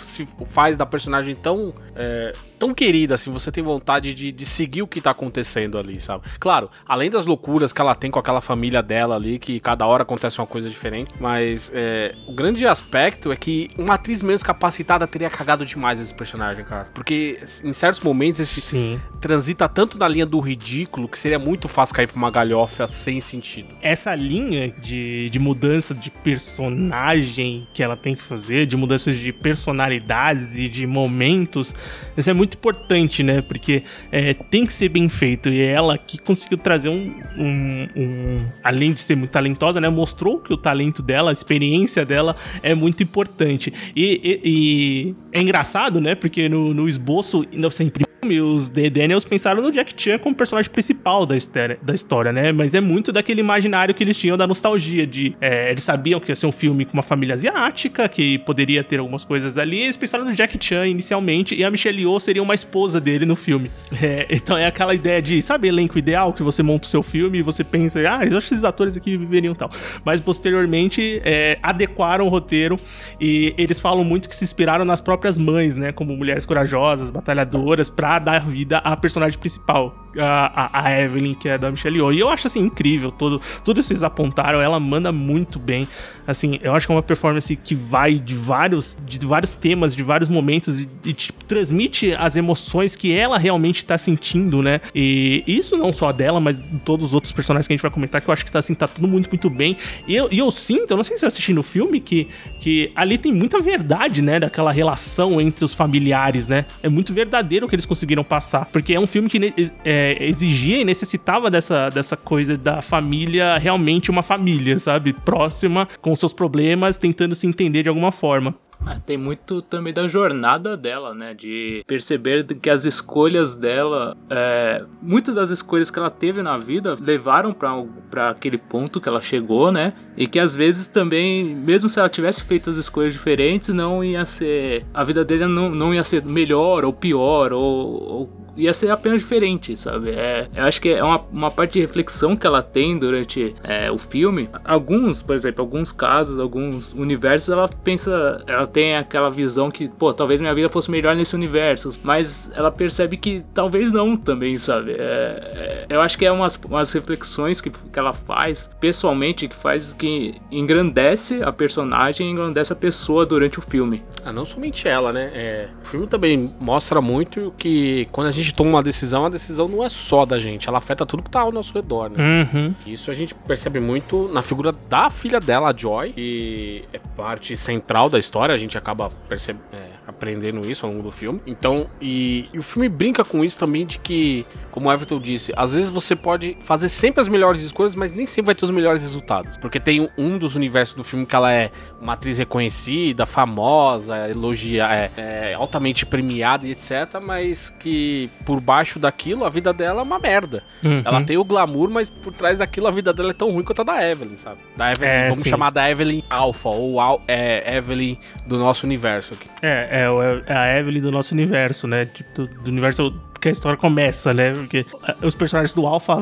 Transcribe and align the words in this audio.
se 0.00 0.26
faz 0.46 0.76
da 0.76 0.84
personagem 0.84 1.34
tão 1.34 1.72
é, 1.94 2.32
tão 2.58 2.74
querida 2.74 3.14
assim, 3.14 3.30
você 3.30 3.52
tem 3.52 3.62
vontade 3.62 4.12
de, 4.12 4.32
de 4.32 4.44
seguir 4.44 4.82
o 4.82 4.86
que 4.86 5.00
tá 5.00 5.10
acontecendo 5.10 5.78
ali, 5.78 6.00
sabe? 6.00 6.24
Claro, 6.40 6.70
além 6.86 7.08
das 7.08 7.26
loucuras 7.26 7.72
que 7.72 7.80
ela 7.80 7.94
tem 7.94 8.10
com 8.10 8.18
aquela 8.18 8.40
família 8.40 8.82
dela 8.82 9.14
ali, 9.14 9.38
que 9.38 9.60
cada 9.60 9.86
hora 9.86 10.02
acontece 10.02 10.40
uma 10.40 10.46
coisa 10.46 10.68
diferente, 10.68 11.14
mas 11.20 11.70
é, 11.74 12.14
o 12.26 12.32
grande 12.32 12.66
aspecto 12.66 13.30
é 13.30 13.36
que 13.36 13.68
uma 13.78 13.94
atriz 13.94 14.22
menos 14.22 14.42
capacitada 14.42 15.06
teria 15.06 15.30
cagado 15.30 15.64
demais 15.64 15.97
esse 15.98 16.14
personagem, 16.14 16.64
cara. 16.64 16.88
Porque 16.94 17.40
em 17.62 17.72
certos 17.72 18.00
momentos 18.02 18.40
esse 18.40 18.60
Sim. 18.60 19.00
transita 19.20 19.68
tanto 19.68 19.98
na 19.98 20.08
linha 20.08 20.26
do 20.26 20.40
ridículo 20.40 21.08
que 21.08 21.18
seria 21.18 21.38
muito 21.38 21.68
fácil 21.68 21.94
cair 21.94 22.06
pra 22.06 22.16
uma 22.16 22.30
galhofa 22.30 22.86
sem 22.86 23.20
sentido. 23.20 23.68
Essa 23.82 24.14
linha 24.14 24.70
de, 24.70 25.30
de 25.30 25.38
mudança 25.38 25.94
de 25.94 26.10
personagem 26.10 27.66
que 27.72 27.82
ela 27.82 27.96
tem 27.96 28.14
que 28.14 28.22
fazer, 28.22 28.66
de 28.66 28.76
mudanças 28.76 29.16
de 29.16 29.32
personalidades 29.32 30.58
e 30.58 30.68
de 30.68 30.86
momentos, 30.86 31.74
isso 32.16 32.30
é 32.30 32.32
muito 32.32 32.54
importante, 32.54 33.22
né? 33.22 33.40
Porque 33.40 33.82
é, 34.10 34.34
tem 34.34 34.66
que 34.66 34.72
ser 34.72 34.88
bem 34.88 35.08
feito. 35.08 35.48
E 35.48 35.62
é 35.62 35.72
ela 35.72 35.96
que 35.96 36.18
conseguiu 36.18 36.58
trazer 36.58 36.88
um, 36.88 37.14
um, 37.36 37.88
um, 37.96 38.48
Além 38.62 38.92
de 38.92 39.02
ser 39.02 39.16
muito 39.16 39.30
talentosa, 39.30 39.80
né? 39.80 39.88
Mostrou 39.88 40.38
que 40.38 40.52
o 40.52 40.56
talento 40.56 41.02
dela, 41.02 41.30
a 41.30 41.32
experiência 41.32 42.04
dela 42.04 42.36
é 42.62 42.74
muito 42.74 43.02
importante. 43.02 43.72
E, 43.94 44.20
e, 44.22 44.40
e 44.44 45.14
é 45.32 45.40
engraçado, 45.40 45.87
né? 46.00 46.14
Porque 46.14 46.48
no, 46.48 46.74
no 46.74 46.88
esboço, 46.88 47.44
sempre 47.70 48.07
filme, 48.20 48.40
os 48.40 48.68
The 48.68 48.90
Daniels 48.90 49.24
pensaram 49.24 49.62
no 49.62 49.70
Jack 49.70 49.94
Chan 49.96 50.18
como 50.18 50.34
personagem 50.34 50.70
principal 50.70 51.24
da 51.24 51.36
história, 51.36 51.78
da 51.82 51.94
história, 51.94 52.32
né? 52.32 52.52
Mas 52.52 52.74
é 52.74 52.80
muito 52.80 53.12
daquele 53.12 53.40
imaginário 53.40 53.94
que 53.94 54.02
eles 54.02 54.16
tinham 54.16 54.36
da 54.36 54.46
nostalgia 54.46 55.06
de 55.06 55.36
é, 55.40 55.70
eles 55.70 55.84
sabiam 55.84 56.18
que 56.20 56.30
ia 56.30 56.36
ser 56.36 56.46
um 56.46 56.52
filme 56.52 56.84
com 56.84 56.94
uma 56.94 57.02
família 57.02 57.34
asiática, 57.34 58.08
que 58.08 58.38
poderia 58.40 58.82
ter 58.82 58.98
algumas 58.98 59.24
coisas 59.24 59.56
ali. 59.56 59.80
Eles 59.80 59.96
pensaram 59.96 60.24
no 60.24 60.34
Jack 60.34 60.62
Chan 60.62 60.86
inicialmente 60.86 61.54
e 61.54 61.64
a 61.64 61.70
Michelle 61.70 62.00
Yeoh 62.00 62.18
seria 62.18 62.42
uma 62.42 62.54
esposa 62.54 63.00
dele 63.00 63.24
no 63.24 63.36
filme. 63.36 63.70
É, 64.00 64.28
então 64.30 64.56
é 64.56 64.64
aquela 64.64 64.94
ideia 64.94 65.20
de, 65.20 65.42
sabe, 65.42 65.66
elenco 65.66 65.98
ideal 65.98 66.32
que 66.32 66.40
você 66.40 66.62
monta 66.62 66.86
o 66.86 66.88
seu 66.88 67.02
filme 67.02 67.38
e 67.38 67.42
você 67.42 67.64
pensa, 67.64 67.98
ah, 67.98 68.24
eu 68.24 68.38
acho 68.38 68.48
que 68.48 68.54
esses 68.54 68.64
atores 68.64 68.96
aqui 68.96 69.16
viveriam 69.16 69.54
tal. 69.56 69.70
Mas 70.04 70.20
posteriormente 70.20 71.20
é, 71.24 71.58
adequaram 71.60 72.26
o 72.26 72.28
roteiro 72.28 72.76
e 73.20 73.52
eles 73.58 73.80
falam 73.80 74.04
muito 74.04 74.28
que 74.28 74.36
se 74.36 74.44
inspiraram 74.44 74.84
nas 74.84 75.00
próprias 75.00 75.36
mães, 75.36 75.74
né? 75.74 75.90
Como 75.90 76.16
mulheres 76.16 76.46
corajosas, 76.46 77.10
batalhadoras, 77.10 77.90
pra 77.90 78.07
dar 78.16 78.46
vida 78.46 78.78
à 78.78 78.96
personagem 78.96 79.36
principal, 79.36 79.92
a, 80.16 80.70
a, 80.86 81.00
Evelyn, 81.00 81.34
que 81.34 81.48
é 81.48 81.58
da 81.58 81.70
Michelle 81.70 81.96
Yeoh. 81.96 82.12
E 82.12 82.20
eu 82.20 82.28
acho, 82.28 82.46
assim, 82.46 82.60
incrível. 82.60 83.10
Todo, 83.10 83.40
tudo 83.64 83.80
que 83.80 83.86
vocês 83.86 84.02
apontaram, 84.02 84.60
ela 84.60 84.78
manda 84.78 85.10
muito 85.10 85.58
bem. 85.58 85.86
Assim, 86.26 86.58
eu 86.62 86.74
acho 86.74 86.86
que 86.86 86.92
é 86.92 86.96
uma 86.96 87.02
performance 87.02 87.54
que 87.56 87.74
vai 87.74 88.14
de 88.14 88.34
vários, 88.34 88.96
de 89.06 89.24
vários 89.26 89.54
temas, 89.54 89.94
de 89.94 90.02
vários 90.02 90.28
momentos 90.28 90.80
e, 90.80 90.88
e 91.04 91.12
tipo, 91.12 91.44
transmite 91.44 92.14
as 92.14 92.36
emoções 92.36 92.94
que 92.94 93.14
ela 93.14 93.38
realmente 93.38 93.84
tá 93.84 93.96
sentindo, 93.98 94.62
né? 94.62 94.80
E 94.94 95.42
isso 95.46 95.76
não 95.76 95.92
só 95.92 96.12
dela, 96.12 96.40
mas 96.40 96.60
todos 96.84 97.08
os 97.08 97.14
outros 97.14 97.32
personagens 97.32 97.66
que 97.66 97.72
a 97.72 97.76
gente 97.76 97.82
vai 97.82 97.90
comentar, 97.90 98.20
que 98.20 98.28
eu 98.28 98.32
acho 98.32 98.44
que 98.44 98.52
tá, 98.52 98.58
assim, 98.58 98.74
tá 98.74 98.86
tudo 98.86 99.08
muito, 99.08 99.28
muito 99.28 99.48
bem. 99.48 99.76
E 100.06 100.14
eu, 100.14 100.28
e 100.30 100.38
eu 100.38 100.50
sinto, 100.50 100.90
eu 100.90 100.96
não 100.96 101.04
sei 101.04 101.16
se 101.16 101.20
você 101.20 101.26
assistindo 101.26 101.58
o 101.58 101.62
filme, 101.62 102.00
que, 102.00 102.28
que 102.60 102.92
ali 102.94 103.16
tem 103.16 103.32
muita 103.32 103.60
verdade, 103.60 104.20
né? 104.20 104.38
Daquela 104.38 104.72
relação 104.72 105.40
entre 105.40 105.64
os 105.64 105.74
familiares, 105.74 106.46
né? 106.46 106.66
É 106.82 106.88
muito 106.88 107.12
verdadeiro 107.12 107.66
o 107.66 107.68
que 107.68 107.74
eles 107.74 107.86
conseguiram 107.86 107.97
conseguiram 107.98 108.22
passar. 108.22 108.66
Porque 108.66 108.94
é 108.94 109.00
um 109.00 109.06
filme 109.06 109.28
que 109.28 109.70
é, 109.84 110.16
exigia 110.20 110.78
e 110.80 110.84
necessitava 110.84 111.50
dessa, 111.50 111.90
dessa 111.90 112.16
coisa 112.16 112.56
da 112.56 112.80
família, 112.80 113.58
realmente 113.58 114.10
uma 114.10 114.22
família, 114.22 114.78
sabe? 114.78 115.12
Próxima, 115.12 115.88
com 116.00 116.14
seus 116.14 116.32
problemas, 116.32 116.96
tentando 116.96 117.34
se 117.34 117.46
entender 117.46 117.82
de 117.82 117.88
alguma 117.88 118.12
forma. 118.12 118.54
Ah, 118.86 118.98
tem 119.04 119.16
muito 119.16 119.60
também 119.60 119.92
da 119.92 120.06
jornada 120.06 120.76
dela, 120.76 121.14
né? 121.14 121.34
De 121.34 121.84
perceber 121.86 122.44
que 122.44 122.70
as 122.70 122.84
escolhas 122.84 123.54
dela, 123.54 124.16
é, 124.30 124.84
muitas 125.02 125.34
das 125.34 125.50
escolhas 125.50 125.90
que 125.90 125.98
ela 125.98 126.10
teve 126.10 126.42
na 126.42 126.56
vida 126.56 126.96
levaram 127.00 127.52
para 127.52 128.30
aquele 128.30 128.56
ponto 128.56 129.00
que 129.00 129.08
ela 129.08 129.20
chegou, 129.20 129.72
né? 129.72 129.92
E 130.16 130.26
que 130.26 130.38
às 130.38 130.54
vezes 130.54 130.86
também, 130.86 131.54
mesmo 131.54 131.90
se 131.90 131.98
ela 131.98 132.08
tivesse 132.08 132.44
feito 132.44 132.70
as 132.70 132.76
escolhas 132.76 133.12
diferentes, 133.12 133.68
não 133.70 134.02
ia 134.02 134.24
ser. 134.24 134.86
A 134.94 135.04
vida 135.04 135.24
dele 135.24 135.46
não, 135.46 135.70
não 135.70 135.92
ia 135.92 136.04
ser 136.04 136.24
melhor 136.24 136.84
ou 136.84 136.92
pior 136.92 137.52
ou, 137.52 137.62
ou 137.62 138.47
ia 138.58 138.74
ser 138.74 138.90
apenas 138.90 139.20
diferente, 139.20 139.76
sabe? 139.76 140.10
É, 140.10 140.48
eu 140.54 140.64
acho 140.64 140.80
que 140.80 140.90
é 140.90 141.02
uma, 141.02 141.20
uma 141.32 141.50
parte 141.50 141.74
de 141.74 141.80
reflexão 141.80 142.36
que 142.36 142.46
ela 142.46 142.62
tem 142.62 142.98
durante 142.98 143.54
é, 143.62 143.90
o 143.90 143.98
filme. 143.98 144.48
Alguns, 144.64 145.22
por 145.22 145.34
exemplo, 145.34 145.62
alguns 145.62 145.92
casos, 145.92 146.38
alguns 146.38 146.92
universos, 146.92 147.48
ela 147.48 147.68
pensa, 147.68 148.42
ela 148.46 148.66
tem 148.66 148.96
aquela 148.96 149.30
visão 149.30 149.70
que, 149.70 149.88
pô, 149.88 150.12
talvez 150.12 150.40
minha 150.40 150.54
vida 150.54 150.68
fosse 150.68 150.90
melhor 150.90 151.14
nesse 151.14 151.34
universo, 151.34 151.90
mas 152.02 152.50
ela 152.54 152.70
percebe 152.70 153.16
que 153.16 153.44
talvez 153.54 153.92
não 153.92 154.16
também, 154.16 154.56
sabe? 154.56 154.92
É, 154.92 154.96
é, 154.98 155.86
eu 155.88 156.00
acho 156.00 156.18
que 156.18 156.26
é 156.26 156.32
umas, 156.32 156.56
umas 156.56 156.92
reflexões 156.92 157.60
que, 157.60 157.70
que 157.70 157.98
ela 157.98 158.12
faz 158.12 158.68
pessoalmente 158.80 159.48
que 159.48 159.54
faz 159.54 159.92
que 159.92 160.34
engrandece 160.50 161.42
a 161.42 161.52
personagem, 161.52 162.30
engrandece 162.30 162.72
a 162.72 162.76
pessoa 162.76 163.24
durante 163.24 163.58
o 163.58 163.62
filme. 163.62 164.02
Ah, 164.24 164.32
não 164.32 164.44
somente 164.44 164.88
ela, 164.88 165.12
né? 165.12 165.30
É, 165.34 165.68
o 165.82 165.86
filme 165.86 166.06
também 166.06 166.52
mostra 166.58 167.00
muito 167.00 167.52
que 167.56 168.08
quando 168.10 168.26
a 168.28 168.30
gente 168.30 168.47
gente 168.48 168.54
toma 168.54 168.70
uma 168.70 168.82
decisão, 168.82 169.26
a 169.26 169.28
decisão 169.28 169.68
não 169.68 169.84
é 169.84 169.88
só 169.88 170.24
da 170.24 170.38
gente, 170.38 170.68
ela 170.68 170.78
afeta 170.78 171.04
tudo 171.04 171.22
que 171.22 171.30
tá 171.30 171.40
ao 171.40 171.52
nosso 171.52 171.72
redor, 171.74 172.10
né? 172.10 172.48
Uhum. 172.52 172.74
Isso 172.86 173.10
a 173.10 173.14
gente 173.14 173.34
percebe 173.34 173.78
muito 173.78 174.28
na 174.32 174.42
figura 174.42 174.72
da 174.72 175.10
filha 175.10 175.38
dela, 175.38 175.70
a 175.70 175.76
Joy, 175.76 176.12
que 176.12 176.84
é 176.92 176.98
parte 177.16 177.56
central 177.56 178.08
da 178.08 178.18
história, 178.18 178.54
a 178.54 178.58
gente 178.58 178.76
acaba 178.76 179.10
percebendo. 179.28 179.64
É, 179.72 179.98
aprendendo 180.08 180.66
isso 180.68 180.86
ao 180.86 180.90
longo 180.90 181.04
do 181.04 181.12
filme. 181.12 181.38
Então, 181.46 181.86
e, 182.00 182.48
e, 182.52 182.58
o 182.58 182.62
filme 182.62 182.88
brinca 182.88 183.22
com 183.22 183.44
isso 183.44 183.58
também 183.58 183.84
de 183.84 183.98
que, 183.98 184.46
como 184.70 184.88
o 184.88 184.92
Everton 184.92 185.20
disse, 185.20 185.52
às 185.54 185.74
vezes 185.74 185.90
você 185.90 186.16
pode 186.16 186.56
fazer 186.62 186.88
sempre 186.88 187.20
as 187.20 187.28
melhores 187.28 187.60
escolhas, 187.60 187.94
mas 187.94 188.10
nem 188.10 188.26
sempre 188.26 188.46
vai 188.46 188.54
ter 188.54 188.64
os 188.64 188.70
melhores 188.70 189.02
resultados. 189.02 189.58
Porque 189.58 189.78
tem 189.78 190.00
um, 190.00 190.08
um 190.16 190.38
dos 190.38 190.56
universos 190.56 190.96
do 190.96 191.04
filme 191.04 191.26
que 191.26 191.36
ela 191.36 191.52
é 191.52 191.70
uma 192.00 192.14
atriz 192.14 192.38
reconhecida, 192.38 193.26
famosa, 193.26 194.28
elogia, 194.30 194.86
é, 194.86 195.10
é, 195.16 195.54
altamente 195.54 196.06
premiada 196.06 196.66
e 196.66 196.72
etc, 196.72 197.20
mas 197.22 197.68
que 197.68 198.30
por 198.44 198.60
baixo 198.60 198.98
daquilo 198.98 199.44
a 199.44 199.50
vida 199.50 199.72
dela 199.72 200.00
é 200.00 200.02
uma 200.02 200.18
merda. 200.18 200.62
Uhum. 200.82 201.02
Ela 201.04 201.22
tem 201.22 201.36
o 201.36 201.44
glamour, 201.44 201.90
mas 201.90 202.08
por 202.08 202.32
trás 202.32 202.58
daquilo 202.58 202.86
a 202.86 202.90
vida 202.90 203.12
dela 203.12 203.30
é 203.30 203.34
tão 203.34 203.50
ruim 203.50 203.64
quanto 203.64 203.80
a 203.82 203.84
da 203.84 204.10
Evelyn, 204.10 204.36
sabe? 204.36 204.58
Da 204.76 204.90
Evelyn, 204.92 205.08
É, 205.10 205.28
vamos 205.28 205.44
sim. 205.44 205.50
chamar 205.50 205.70
da 205.70 205.90
Evelyn 205.90 206.22
Alpha 206.30 206.68
ou 206.68 207.00
Al, 207.00 207.22
é, 207.28 207.76
Evelyn 207.76 208.16
do 208.46 208.58
nosso 208.58 208.86
universo 208.86 209.34
aqui. 209.34 209.48
É, 209.62 210.04
é, 210.06 210.52
é 210.52 210.56
a 210.56 210.78
Evelyn 210.78 211.00
do 211.00 211.10
nosso 211.10 211.34
universo, 211.34 211.86
né? 211.86 212.06
Tipo, 212.06 212.42
do, 212.42 212.46
do 212.46 212.70
universo 212.70 213.10
que 213.40 213.48
a 213.48 213.52
história 213.52 213.78
começa, 213.78 214.32
né? 214.34 214.52
Porque 214.52 214.84
ah, 215.02 215.16
os 215.22 215.34
personagens 215.34 215.72
do 215.74 215.86
Alpha, 215.86 216.16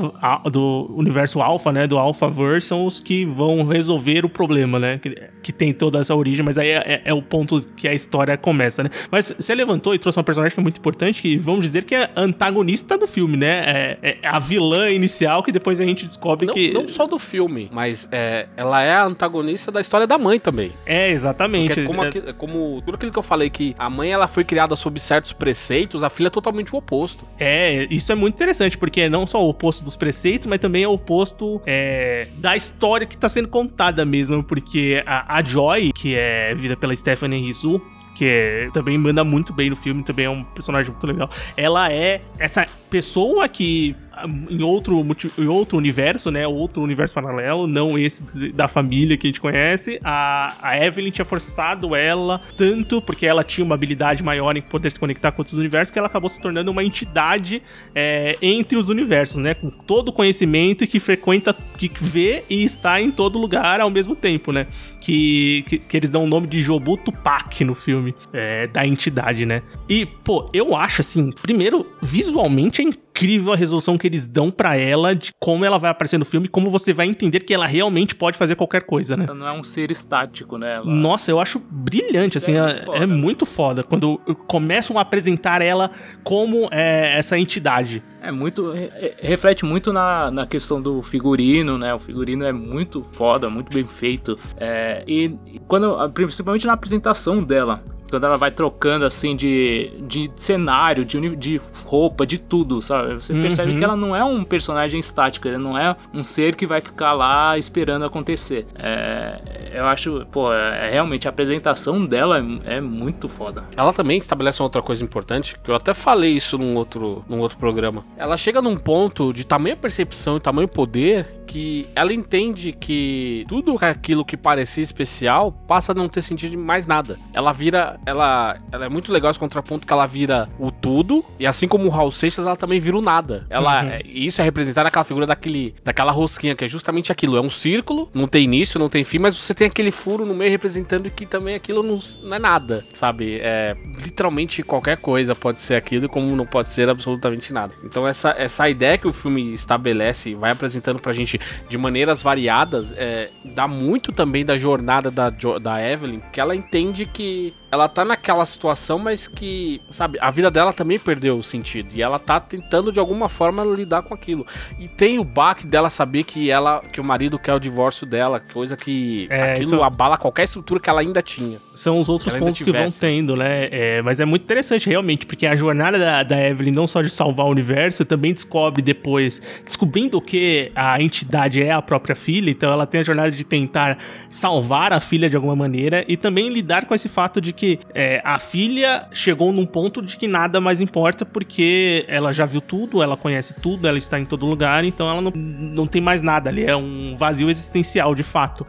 do 0.51 0.91
universo 0.95 1.41
Alpha, 1.41 1.73
né? 1.73 1.87
Do 1.87 1.99
Alphaverse 1.99 2.69
são 2.69 2.87
os 2.87 3.01
que 3.01 3.25
vão 3.25 3.65
resolver 3.67 4.25
o 4.25 4.29
problema, 4.29 4.79
né? 4.79 4.99
Que, 4.99 5.17
que 5.43 5.53
tem 5.53 5.73
toda 5.73 5.99
essa 6.01 6.15
origem, 6.15 6.45
mas 6.45 6.59
aí 6.59 6.69
é, 6.69 6.83
é- 6.87 7.03
é 7.07 7.15
o 7.15 7.23
ponto 7.23 7.61
que 7.77 7.87
a 7.89 7.95
história 7.95 8.37
começa, 8.37 8.83
né? 8.83 8.91
Mas 9.11 9.33
você 9.39 9.55
levantou 9.55 9.95
e 9.95 9.99
trouxe 9.99 10.19
uma 10.19 10.25
personagem 10.25 10.55
que 10.55 10.61
é 10.61 10.63
muito 10.63 10.79
importante, 10.79 11.23
que 11.23 11.37
vamos 11.37 11.65
dizer 11.65 11.85
que 11.85 11.95
é 11.95 12.11
antagonista 12.17 12.97
do 12.99 13.07
filme, 13.07 13.37
né? 13.37 13.97
É, 14.03 14.19
é 14.23 14.29
a 14.29 14.39
vilã 14.39 14.89
inicial 14.91 15.43
que 15.43 15.53
depois 15.53 15.81
a 15.81 15.85
gente 15.85 16.05
descobre 16.07 16.47
Não, 16.47 16.55
que. 16.55 16.73
não 16.73 16.87
só 16.89 17.07
do 17.07 17.19
filme, 17.19 17.69
mas 17.73 18.09
é, 18.13 18.47
ela 18.57 18.83
é 18.83 18.93
a 18.93 19.05
antagonista 19.05 19.71
da 19.73 19.81
história 19.81 20.07
da 20.07 20.19
mãe 20.19 20.39
também. 20.39 20.73
É, 20.85 21.11
exatamente. 21.11 21.69
Porque 21.69 21.81
é 21.81 21.85
como, 21.85 22.05
É- 22.05 22.09
aqui- 22.09 22.33
como 22.35 22.83
tudo 22.85 22.95
aquilo 22.97 23.13
que 23.13 23.19
eu 23.19 23.23
falei, 23.23 23.49
que 23.51 23.75
a 23.79 23.89
mãe 23.89 24.11
ela 24.11 24.29
foi 24.29 24.45
criada 24.45 24.77
sob 24.77 24.99
certos 25.01 25.33
preceitos, 25.33 26.03
a 26.05 26.11
filha 26.11 26.27
é 26.29 26.31
totalmente 26.31 26.75
o 26.75 26.79
oposto. 26.79 27.06
É, 27.39 27.87
isso 27.91 28.11
é 28.11 28.15
muito 28.15 28.35
interessante, 28.35 28.77
porque 28.79 29.03
é 29.03 29.09
não 29.09 29.27
só 29.27 29.45
o 29.45 29.49
oposto 29.49 29.85
dos 29.85 29.97
preceitos, 29.97 30.47
mas 30.47 30.59
também 30.59 30.85
é 30.85 30.89
o 30.89 30.93
oposto 30.93 31.61
é, 31.67 32.27
da 32.39 32.57
história 32.57 33.07
que 33.07 33.17
tá 33.17 33.29
sendo 33.29 33.49
contada 33.49 34.05
mesmo, 34.05 34.43
porque 34.43 35.03
a, 35.07 35.37
a 35.39 35.43
Joy, 35.45 35.93
que 35.93 36.15
é 36.15 36.55
vida 36.55 36.77
pela 36.77 36.95
Stephanie 36.95 37.45
Rizzu, 37.45 37.81
que 38.15 38.25
é- 38.25 38.71
também 38.73 38.97
manda 38.97 39.23
muito 39.23 39.53
bem 39.53 39.69
no 39.71 39.77
filme, 39.77 40.03
também 40.03 40.25
é 40.25 40.31
um 40.31 40.43
personagem 40.43 40.91
muito 40.91 41.07
legal. 41.07 41.29
Ela 41.57 41.93
é 41.93 42.23
essa 42.39 42.67
pessoa 42.89 43.47
que 43.49 43.95
em 44.25 44.63
outro, 44.63 45.05
em 45.39 45.47
outro 45.47 45.77
universo, 45.77 46.31
né? 46.31 46.47
Outro 46.47 46.83
universo 46.83 47.13
paralelo, 47.13 47.67
não 47.67 47.99
esse 47.99 48.23
da 48.53 48.67
família 48.69 49.17
que 49.17 49.27
a 49.27 49.29
gente 49.29 49.41
conhece. 49.41 50.01
A, 50.03 50.55
a 50.63 50.85
Evelyn 50.85 51.11
tinha 51.11 51.25
forçado 51.25 51.95
ela 51.95 52.41
tanto 52.57 53.03
porque 53.03 53.27
ela 53.27 53.45
tinha 53.45 53.65
uma 53.65 53.75
habilidade 53.75 54.23
maior 54.23 54.57
em 54.57 54.63
poder 54.63 54.91
se 54.91 54.99
conectar 54.99 55.33
com 55.33 55.43
outros 55.43 55.59
universos 55.59 55.91
que 55.91 55.99
ela 55.99 56.09
acabou 56.09 56.31
se 56.31 56.41
tornando 56.41 56.71
uma 56.71 56.83
entidade 56.83 57.63
é, 57.95 58.37
entre 58.41 58.79
os 58.79 58.89
universos, 58.89 59.37
né? 59.37 59.55
Com 59.55 59.71
todo 59.71 60.09
o 60.09 60.13
conhecimento 60.13 60.87
que 60.87 60.99
frequenta, 60.99 61.55
que 61.77 61.91
vê 62.01 62.45
e 62.49 62.65
está 62.65 63.01
em 63.01 63.11
todo 63.11 63.39
lugar 63.39 63.81
ao 63.81 63.91
mesmo 63.91 64.15
tempo, 64.15 64.53
né? 64.53 64.67
Que, 65.01 65.65
que, 65.69 65.79
que 65.79 65.97
eles 65.97 66.11
dão 66.11 66.25
o 66.25 66.27
nome 66.27 66.47
de 66.47 66.61
Jobu 66.61 66.97
Tupac 66.97 67.63
no 67.65 67.75
filme, 67.75 68.15
é, 68.33 68.67
da 68.67 68.87
entidade, 68.87 69.45
né? 69.45 69.63
E, 69.89 70.07
pô, 70.07 70.49
eu 70.53 70.75
acho 70.75 71.01
assim, 71.01 71.31
primeiro, 71.31 71.87
visualmente 72.03 72.81
é 72.81 72.85
incrível 72.85 73.06
a 73.53 73.57
resolução 73.57 73.97
que 73.97 74.07
eles 74.07 74.27
dão 74.27 74.51
pra 74.51 74.77
ela 74.77 75.15
de 75.15 75.33
como 75.41 75.65
ela 75.65 75.79
vai 75.79 75.91
aparecer 75.91 76.19
no 76.19 76.25
filme 76.25 76.47
e 76.47 76.51
como 76.51 76.69
você 76.71 76.93
vai 76.93 77.07
entender 77.07 77.41
que 77.41 77.55
ela 77.55 77.67
realmente 77.67 78.15
pode 78.15 78.37
fazer 78.37 78.55
qualquer 78.57 78.83
coisa, 78.83 79.17
né? 79.17 79.25
Ela 79.29 79.35
não 79.39 79.47
é 79.49 79.53
um 79.53 79.63
ser 79.63 79.91
estático, 79.91 80.59
né? 80.59 80.75
Ela- 80.77 80.85
Nossa, 80.85 81.31
eu 81.31 81.41
acho 81.41 81.59
brilhante, 81.59 82.37
Isso 82.37 82.51
assim, 82.51 82.57
é 82.57 82.59
é, 82.59 82.67
muito 82.67 82.85
foda. 82.85 82.99
é 82.99 83.07
muito 83.07 83.47
foda 83.47 83.83
quando 83.83 84.19
começam 84.47 84.99
a 84.99 85.01
apresentar 85.03 85.63
ela 85.63 85.91
como 86.23 86.69
é, 86.71 87.19
essa 87.19 87.39
entidade. 87.39 88.03
É 88.21 88.33
muito. 88.33 88.73
re- 88.73 88.91
reflete 89.19 89.65
muito 89.65 89.93
na, 89.93 90.31
na 90.33 90.47
questão 90.47 90.83
do 90.83 91.01
figurino, 91.01 91.79
né? 91.79 91.95
O 91.95 91.99
figurino 91.99 92.45
é 92.45 92.53
muito 92.53 93.05
foda, 93.13 93.49
muito 93.49 93.73
bem 93.73 93.85
feito. 93.87 94.37
É, 94.57 95.05
e 95.07 95.37
quando. 95.69 95.97
Principalmente 96.11 96.67
na 96.67 96.73
apresentação 96.73 97.43
dela. 97.45 97.85
Quando 98.11 98.25
ela 98.25 98.37
vai 98.37 98.53
trocando 98.53 99.05
assim 99.05 99.35
de, 99.35 99.91
de 100.07 100.31
cenário, 100.37 101.05
de, 101.05 101.35
de 101.35 101.61
roupa, 101.85 102.25
de 102.25 102.39
tudo, 102.39 102.81
sabe? 102.81 103.06
Você 103.15 103.33
Uhum. 103.33 103.43
percebe 103.43 103.77
que 103.77 103.85
ela 103.85 103.97
não 103.97 104.15
é 104.15 104.25
um 104.25 104.43
personagem 104.45 104.99
estático, 105.01 105.49
ela 105.49 105.59
não 105.59 105.79
é 105.79 105.97
um 106.13 106.23
ser 106.25 106.55
que 106.55 106.67
vai 106.67 106.81
ficar 106.81 107.13
lá 107.13 107.57
esperando 107.59 108.05
acontecer. 108.05 108.67
É, 108.83 109.73
eu 109.75 109.85
acho, 109.87 110.27
pô, 110.31 110.53
é, 110.53 110.91
realmente 110.91 111.27
a 111.27 111.31
apresentação 111.31 112.05
dela 112.05 112.39
é, 112.65 112.77
é 112.77 112.81
muito 112.81 113.29
foda. 113.29 113.65
Ela 113.77 113.93
também 113.93 114.19
estabelece 114.19 114.61
uma 114.61 114.67
outra 114.67 114.83
coisa 114.83 115.03
importante, 115.05 115.57
que 115.63 115.71
eu 115.71 115.75
até 115.75 115.93
falei 115.95 116.33
isso 116.33 116.57
num 116.59 116.75
outro, 116.77 117.25
num 117.29 117.41
outro 117.41 117.59
programa. 117.59 118.05
Ela 118.17 118.37
chega 118.37 118.61
num 118.63 118.77
ponto 118.77 119.33
de 119.33 119.45
tamanha 119.47 119.77
percepção 119.77 120.37
e 120.37 120.41
tamanho 120.41 120.69
poder 120.69 121.27
que 121.47 121.87
ela 121.95 122.13
entende 122.13 122.73
que 122.73 123.45
tudo 123.49 123.77
aquilo 123.81 124.25
que 124.25 124.37
parecia 124.37 124.83
especial 124.83 125.53
passa 125.53 125.93
a 125.93 125.95
não 125.95 126.09
ter 126.09 126.21
sentido 126.23 126.51
de 126.51 126.57
mais 126.57 126.87
nada. 126.87 127.19
Ela 127.33 127.53
vira. 127.53 127.99
Ela, 128.05 128.59
ela 128.73 128.87
é 128.87 128.89
muito 128.89 129.13
legal 129.13 129.31
esse 129.31 129.39
contraponto 129.41 129.87
que 129.87 129.93
ela 129.93 130.07
vira 130.07 130.49
o 130.59 130.71
tudo, 130.71 131.25
e 131.39 131.47
assim 131.47 131.69
como 131.69 131.87
o 131.87 131.89
Raul 131.91 132.11
Seixas, 132.11 132.47
ela 132.47 132.57
também 132.57 132.81
vira 132.81 132.97
o 132.99 133.03
nada. 133.03 133.47
Ela, 133.49 133.83
Uhum. 133.83 133.89
é- 133.91 134.03
e 134.05 134.27
isso 134.27 134.41
é 134.41 134.45
representar 134.45 134.85
naquela 134.85 135.05
figura 135.05 135.27
daquele, 135.27 135.75
daquela 135.85 136.13
rosquinha, 136.13 136.55
que 136.55 136.65
é 136.65 136.69
justamente 136.69 137.13
aquilo. 137.13 137.37
É 137.37 137.41
um 137.41 137.49
círculo, 137.49 138.09
não 138.15 138.27
tem 138.27 138.45
início, 138.45 138.79
não 138.79 138.89
tem 138.89 139.05
fim, 139.05 139.19
mas 139.19 139.37
você 139.37 139.55
tem 139.55 139.67
aquele 139.67 139.91
furo 139.91 140.25
no 140.25 140.35
meio 140.35 140.51
representando 140.51 141.11
que 141.11 141.27
também 141.27 141.55
aquilo 141.55 141.83
não, 141.83 141.99
não 142.23 142.37
é 142.37 142.39
nada, 142.39 142.85
sabe? 142.95 143.39
É, 143.41 143.77
literalmente 144.03 144.63
qualquer 144.63 144.97
coisa 144.99 145.35
pode 145.35 145.61
ser 145.61 145.75
aquilo, 145.75 146.09
como 146.09 146.35
não 146.35 146.47
pode 146.47 146.69
ser 146.71 146.89
absolutamente 146.89 147.53
nada. 147.53 147.73
Então 147.85 148.07
essa, 148.07 148.35
essa 148.37 148.69
ideia 148.69 148.99
que 148.99 149.07
o 149.07 149.13
filme 149.13 149.53
estabelece 149.53 150.31
e 150.31 150.35
vai 150.35 150.51
apresentando 150.53 150.99
pra 151.01 151.13
gente 151.13 151.36
de 151.69 151.77
maneiras 151.79 152.23
variadas, 152.23 152.93
é, 152.97 153.29
dá 153.45 153.67
muito 153.69 154.13
também 154.13 154.45
da 154.45 154.57
jornada 154.59 155.11
da, 155.11 155.31
Jo- 155.31 155.59
da 155.59 155.81
Evelyn, 155.83 156.21
que 156.33 156.41
ela 156.41 156.55
entende 156.55 157.07
que 157.07 157.55
ela 157.71 157.89
tá 157.89 158.05
naquela 158.05 158.47
situação, 158.47 158.99
mas 158.99 159.27
que, 159.29 159.81
sabe, 159.91 160.19
a 160.21 160.31
vida 160.31 160.51
dela 160.51 160.73
também 160.73 160.99
perdeu 160.99 161.37
o 161.39 161.43
sentido. 161.43 161.89
E 161.95 162.01
ela 162.01 162.19
tá 162.19 162.41
tentando 162.41 162.91
de 162.93 162.99
alguma 163.01 163.29
forma 163.29 163.63
lidar 163.65 164.03
com 164.03 164.15
aquilo. 164.15 164.47
E 164.79 164.89
tem 164.89 165.19
o 165.19 165.25
baque 165.25 165.67
dela 165.67 165.91
saber 165.91 166.23
que 166.25 166.51
ela 166.51 166.81
que 166.81 167.01
o 167.01 167.05
marido 167.05 167.39
quer 167.39 167.55
o 167.55 167.59
divórcio 167.61 168.07
dela, 168.07 168.41
coisa 168.41 168.77
que 168.77 169.27
É, 169.31 169.51
aquilo 169.53 169.61
isso- 169.61 169.83
abala 169.83 170.17
qualquer 170.17 170.45
estrutura 170.45 170.81
que 170.81 170.89
ela 170.89 171.01
ainda 171.01 171.21
tinha. 171.21 171.59
São 171.75 172.01
os 172.01 172.09
outros 172.09 172.33
pontos 172.35 172.59
que 172.63 172.71
vão 172.73 172.81
tendo, 173.01 173.37
né? 173.37 173.69
É, 173.71 174.03
mas 174.03 174.21
é 174.21 174.25
muito 174.25 174.43
interessante, 174.45 174.89
realmente, 174.89 175.27
porque 175.27 175.47
a 175.47 175.55
jornada 175.57 175.99
da, 175.99 176.23
da 176.23 176.49
Evelyn, 176.49 176.73
não 176.73 176.87
só 176.87 177.03
de 177.03 177.11
salvar 177.11 177.47
o 177.47 177.51
universo, 177.51 178.05
também 178.05 178.33
descobre 178.33 178.81
depois, 178.81 179.43
descobrindo 179.65 180.21
que 180.21 180.71
a 180.75 181.03
entidade 181.03 181.26
é 181.63 181.71
a 181.71 181.83
própria 181.83 182.15
filha, 182.15 182.51
então 182.51 182.73
ela 182.73 182.87
tem 182.87 183.01
a 183.01 183.03
jornada 183.03 183.31
de 183.31 183.45
tentar 183.45 183.99
salvar 184.29 184.93
a 184.93 185.01
filha 185.01 185.29
de 185.29 185.37
alguma 185.37 185.57
maneira 185.57 186.05
e 186.09 186.17
também 186.17 186.49
lidar 186.49 186.87
com 186.87 186.95
esse 186.95 187.09
fato 187.09 187.41
de 187.41 187.53
que 187.53 187.79
é, 187.95 188.21
a 188.25 188.39
filha 188.39 189.09
chegou 189.13 189.53
num 189.53 189.67
ponto 189.67 190.03
de 190.03 190.17
que 190.17 190.29
nada 190.29 190.61
mais 190.61 190.81
importa 190.81 191.25
porque 191.25 192.05
ela 192.09 192.33
já 192.33 192.47
viu 192.47 192.61
tudo, 192.61 193.03
ela 193.03 193.17
conhece 193.17 193.55
tudo, 193.55 193.87
ela 193.87 193.99
está 193.99 194.19
em 194.19 194.25
todo 194.25 194.47
lugar, 194.47 194.85
então 194.85 195.09
ela 195.09 195.21
não, 195.21 195.33
não 195.35 195.87
tem 195.87 196.01
mais 196.01 196.23
nada 196.23 196.51
ali, 196.51 196.65
é 196.65 196.77
um 196.77 197.17
vazio 197.17 197.51
existencial 197.51 198.15
de 198.15 198.23
fato. 198.23 198.67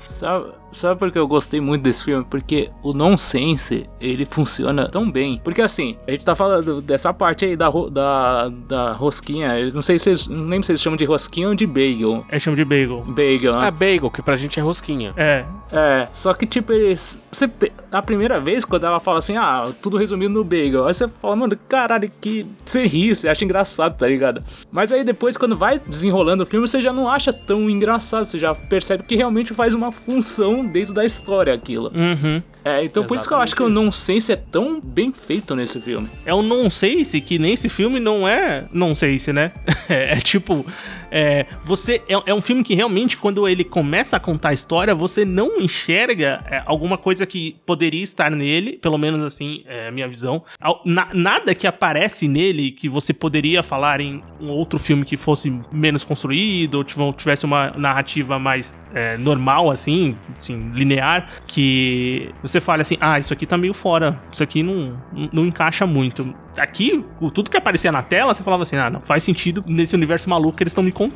Sabe 0.71 0.99
por 0.99 1.11
que 1.11 1.17
eu 1.19 1.27
gostei 1.27 1.59
muito 1.61 1.83
desse 1.83 2.03
filme? 2.03 2.25
Porque 2.29 2.69
o 2.83 2.93
nonsense, 2.93 3.89
ele 4.01 4.25
funciona 4.29 4.87
tão 4.89 5.09
bem. 5.09 5.39
Porque 5.43 5.61
assim, 5.61 5.97
a 6.07 6.11
gente 6.11 6.25
tá 6.25 6.35
falando 6.35 6.81
dessa 6.81 7.13
parte 7.13 7.45
aí 7.45 7.55
da, 7.55 7.67
ro- 7.67 7.89
da, 7.89 8.49
da 8.49 8.91
rosquinha. 8.93 9.57
Eu 9.59 9.73
não 9.73 9.81
sei 9.81 9.97
se 9.99 10.09
eles, 10.09 10.27
não 10.27 10.45
lembro 10.47 10.65
se 10.65 10.71
eles 10.71 10.81
chamam 10.81 10.97
de 10.97 11.05
rosquinha 11.05 11.47
ou 11.49 11.55
de 11.55 11.65
bagel. 11.65 12.25
É 12.29 12.39
chama 12.39 12.55
de 12.57 12.65
bagel. 12.65 13.01
Bagel, 13.07 13.59
né? 13.59 13.67
É 13.67 13.71
bagel, 13.71 14.09
que 14.11 14.21
pra 14.21 14.35
gente 14.35 14.59
é 14.59 14.63
rosquinha. 14.63 15.13
É, 15.17 15.45
É, 15.71 16.07
só 16.11 16.33
que 16.33 16.45
tipo, 16.45 16.71
eles. 16.73 17.21
Você, 17.31 17.49
a 17.91 18.01
primeira 18.01 18.39
vez, 18.39 18.63
quando 18.65 18.85
ela 18.85 18.99
fala 18.99 19.19
assim, 19.19 19.35
ah, 19.37 19.65
tudo 19.81 19.97
resumido 19.97 20.33
no 20.33 20.43
bagel, 20.43 20.87
aí 20.87 20.93
você 20.93 21.07
fala, 21.07 21.35
mano, 21.35 21.57
caralho, 21.67 22.09
que. 22.21 22.45
Você 22.63 22.85
ri, 22.85 23.15
você 23.15 23.27
acha 23.27 23.43
engraçado, 23.43 23.97
tá 23.97 24.07
ligado? 24.07 24.43
Mas 24.71 24.91
aí 24.91 25.03
depois, 25.03 25.37
quando 25.37 25.57
vai 25.57 25.79
desenrolando 25.79 26.43
o 26.43 26.45
filme, 26.45 26.67
você 26.67 26.81
já 26.81 26.91
não 26.93 27.09
acha 27.09 27.31
tão 27.33 27.69
engraçado, 27.69 28.25
você 28.25 28.37
já 28.39 28.53
percebe 28.53 29.03
que 29.03 29.15
realmente 29.15 29.53
faz 29.53 29.73
uma 29.73 29.91
função 29.91 30.56
dentro 30.65 30.93
da 30.93 31.05
história 31.05 31.53
aquilo. 31.53 31.91
uhum. 31.93 32.41
É, 32.63 32.83
então 32.83 33.05
por 33.05 33.17
isso 33.17 33.27
que 33.27 33.33
eu 33.33 33.37
acho 33.37 33.55
que 33.55 33.63
o 33.63 33.67
Exatamente 33.67 33.85
nonsense 33.85 34.31
é 34.31 34.35
tão 34.35 34.81
bem 34.81 35.11
feito 35.13 35.55
nesse 35.55 35.79
filme. 35.79 36.09
É 36.25 36.33
um 36.33 36.41
nonsense 36.41 37.19
que 37.21 37.39
nesse 37.39 37.69
filme 37.69 37.99
não 37.99 38.27
é 38.27 38.65
nonsense, 38.71 39.31
né? 39.31 39.51
É, 39.89 40.17
tipo, 40.17 40.65
é, 41.11 41.45
você 41.61 42.01
é, 42.07 42.31
é, 42.31 42.33
um 42.33 42.41
filme 42.41 42.63
que 42.63 42.75
realmente, 42.75 43.17
quando 43.17 43.47
ele 43.47 43.63
começa 43.63 44.17
a 44.17 44.19
contar 44.19 44.49
a 44.49 44.53
história, 44.53 44.93
você 44.93 45.25
não 45.25 45.57
enxerga 45.57 46.43
é, 46.49 46.61
alguma 46.65 46.97
coisa 46.97 47.25
que 47.25 47.55
poderia 47.65 48.03
estar 48.03 48.31
nele, 48.31 48.77
pelo 48.77 48.97
menos 48.97 49.23
assim, 49.23 49.63
é 49.65 49.87
a 49.87 49.91
minha 49.91 50.07
visão. 50.07 50.43
Na, 50.85 51.09
nada 51.13 51.55
que 51.55 51.67
aparece 51.67 52.27
nele 52.27 52.71
que 52.71 52.89
você 52.89 53.13
poderia 53.13 53.63
falar 53.63 54.01
em 54.01 54.23
um 54.39 54.49
outro 54.49 54.79
filme 54.79 55.05
que 55.05 55.17
fosse 55.17 55.53
menos 55.71 56.03
construído, 56.03 56.75
ou 56.75 57.13
tivesse 57.13 57.45
uma 57.45 57.71
narrativa 57.71 58.39
mais 58.39 58.75
é, 58.93 59.17
normal, 59.17 59.69
assim, 59.71 60.17
assim, 60.37 60.71
linear, 60.73 61.27
que 61.45 62.31
você 62.41 62.59
fala 62.59 62.81
assim, 62.81 62.97
ah, 62.99 63.19
isso 63.19 63.33
aqui 63.33 63.45
tá 63.45 63.57
meio 63.57 63.73
fora, 63.73 64.19
isso 64.31 64.43
aqui 64.43 64.63
não, 64.63 65.01
não 65.31 65.45
encaixa 65.45 65.85
muito. 65.85 66.33
Aqui, 66.57 67.05
tudo 67.33 67.51
que 67.51 67.57
aparecia 67.57 67.91
na 67.91 68.01
tela, 68.01 68.33
você 68.33 68.43
falava 68.43 68.63
assim, 68.63 68.75
ah, 68.75 68.89
não 68.89 69.01
faz 69.01 69.23
sentido 69.23 69.63
nesse 69.67 69.95
universo 69.95 70.29
maluco 70.29 70.57
que 70.57 70.63
eles 70.63 70.71
estão 70.71 70.83
me 70.83 70.91
contando. 70.91 71.06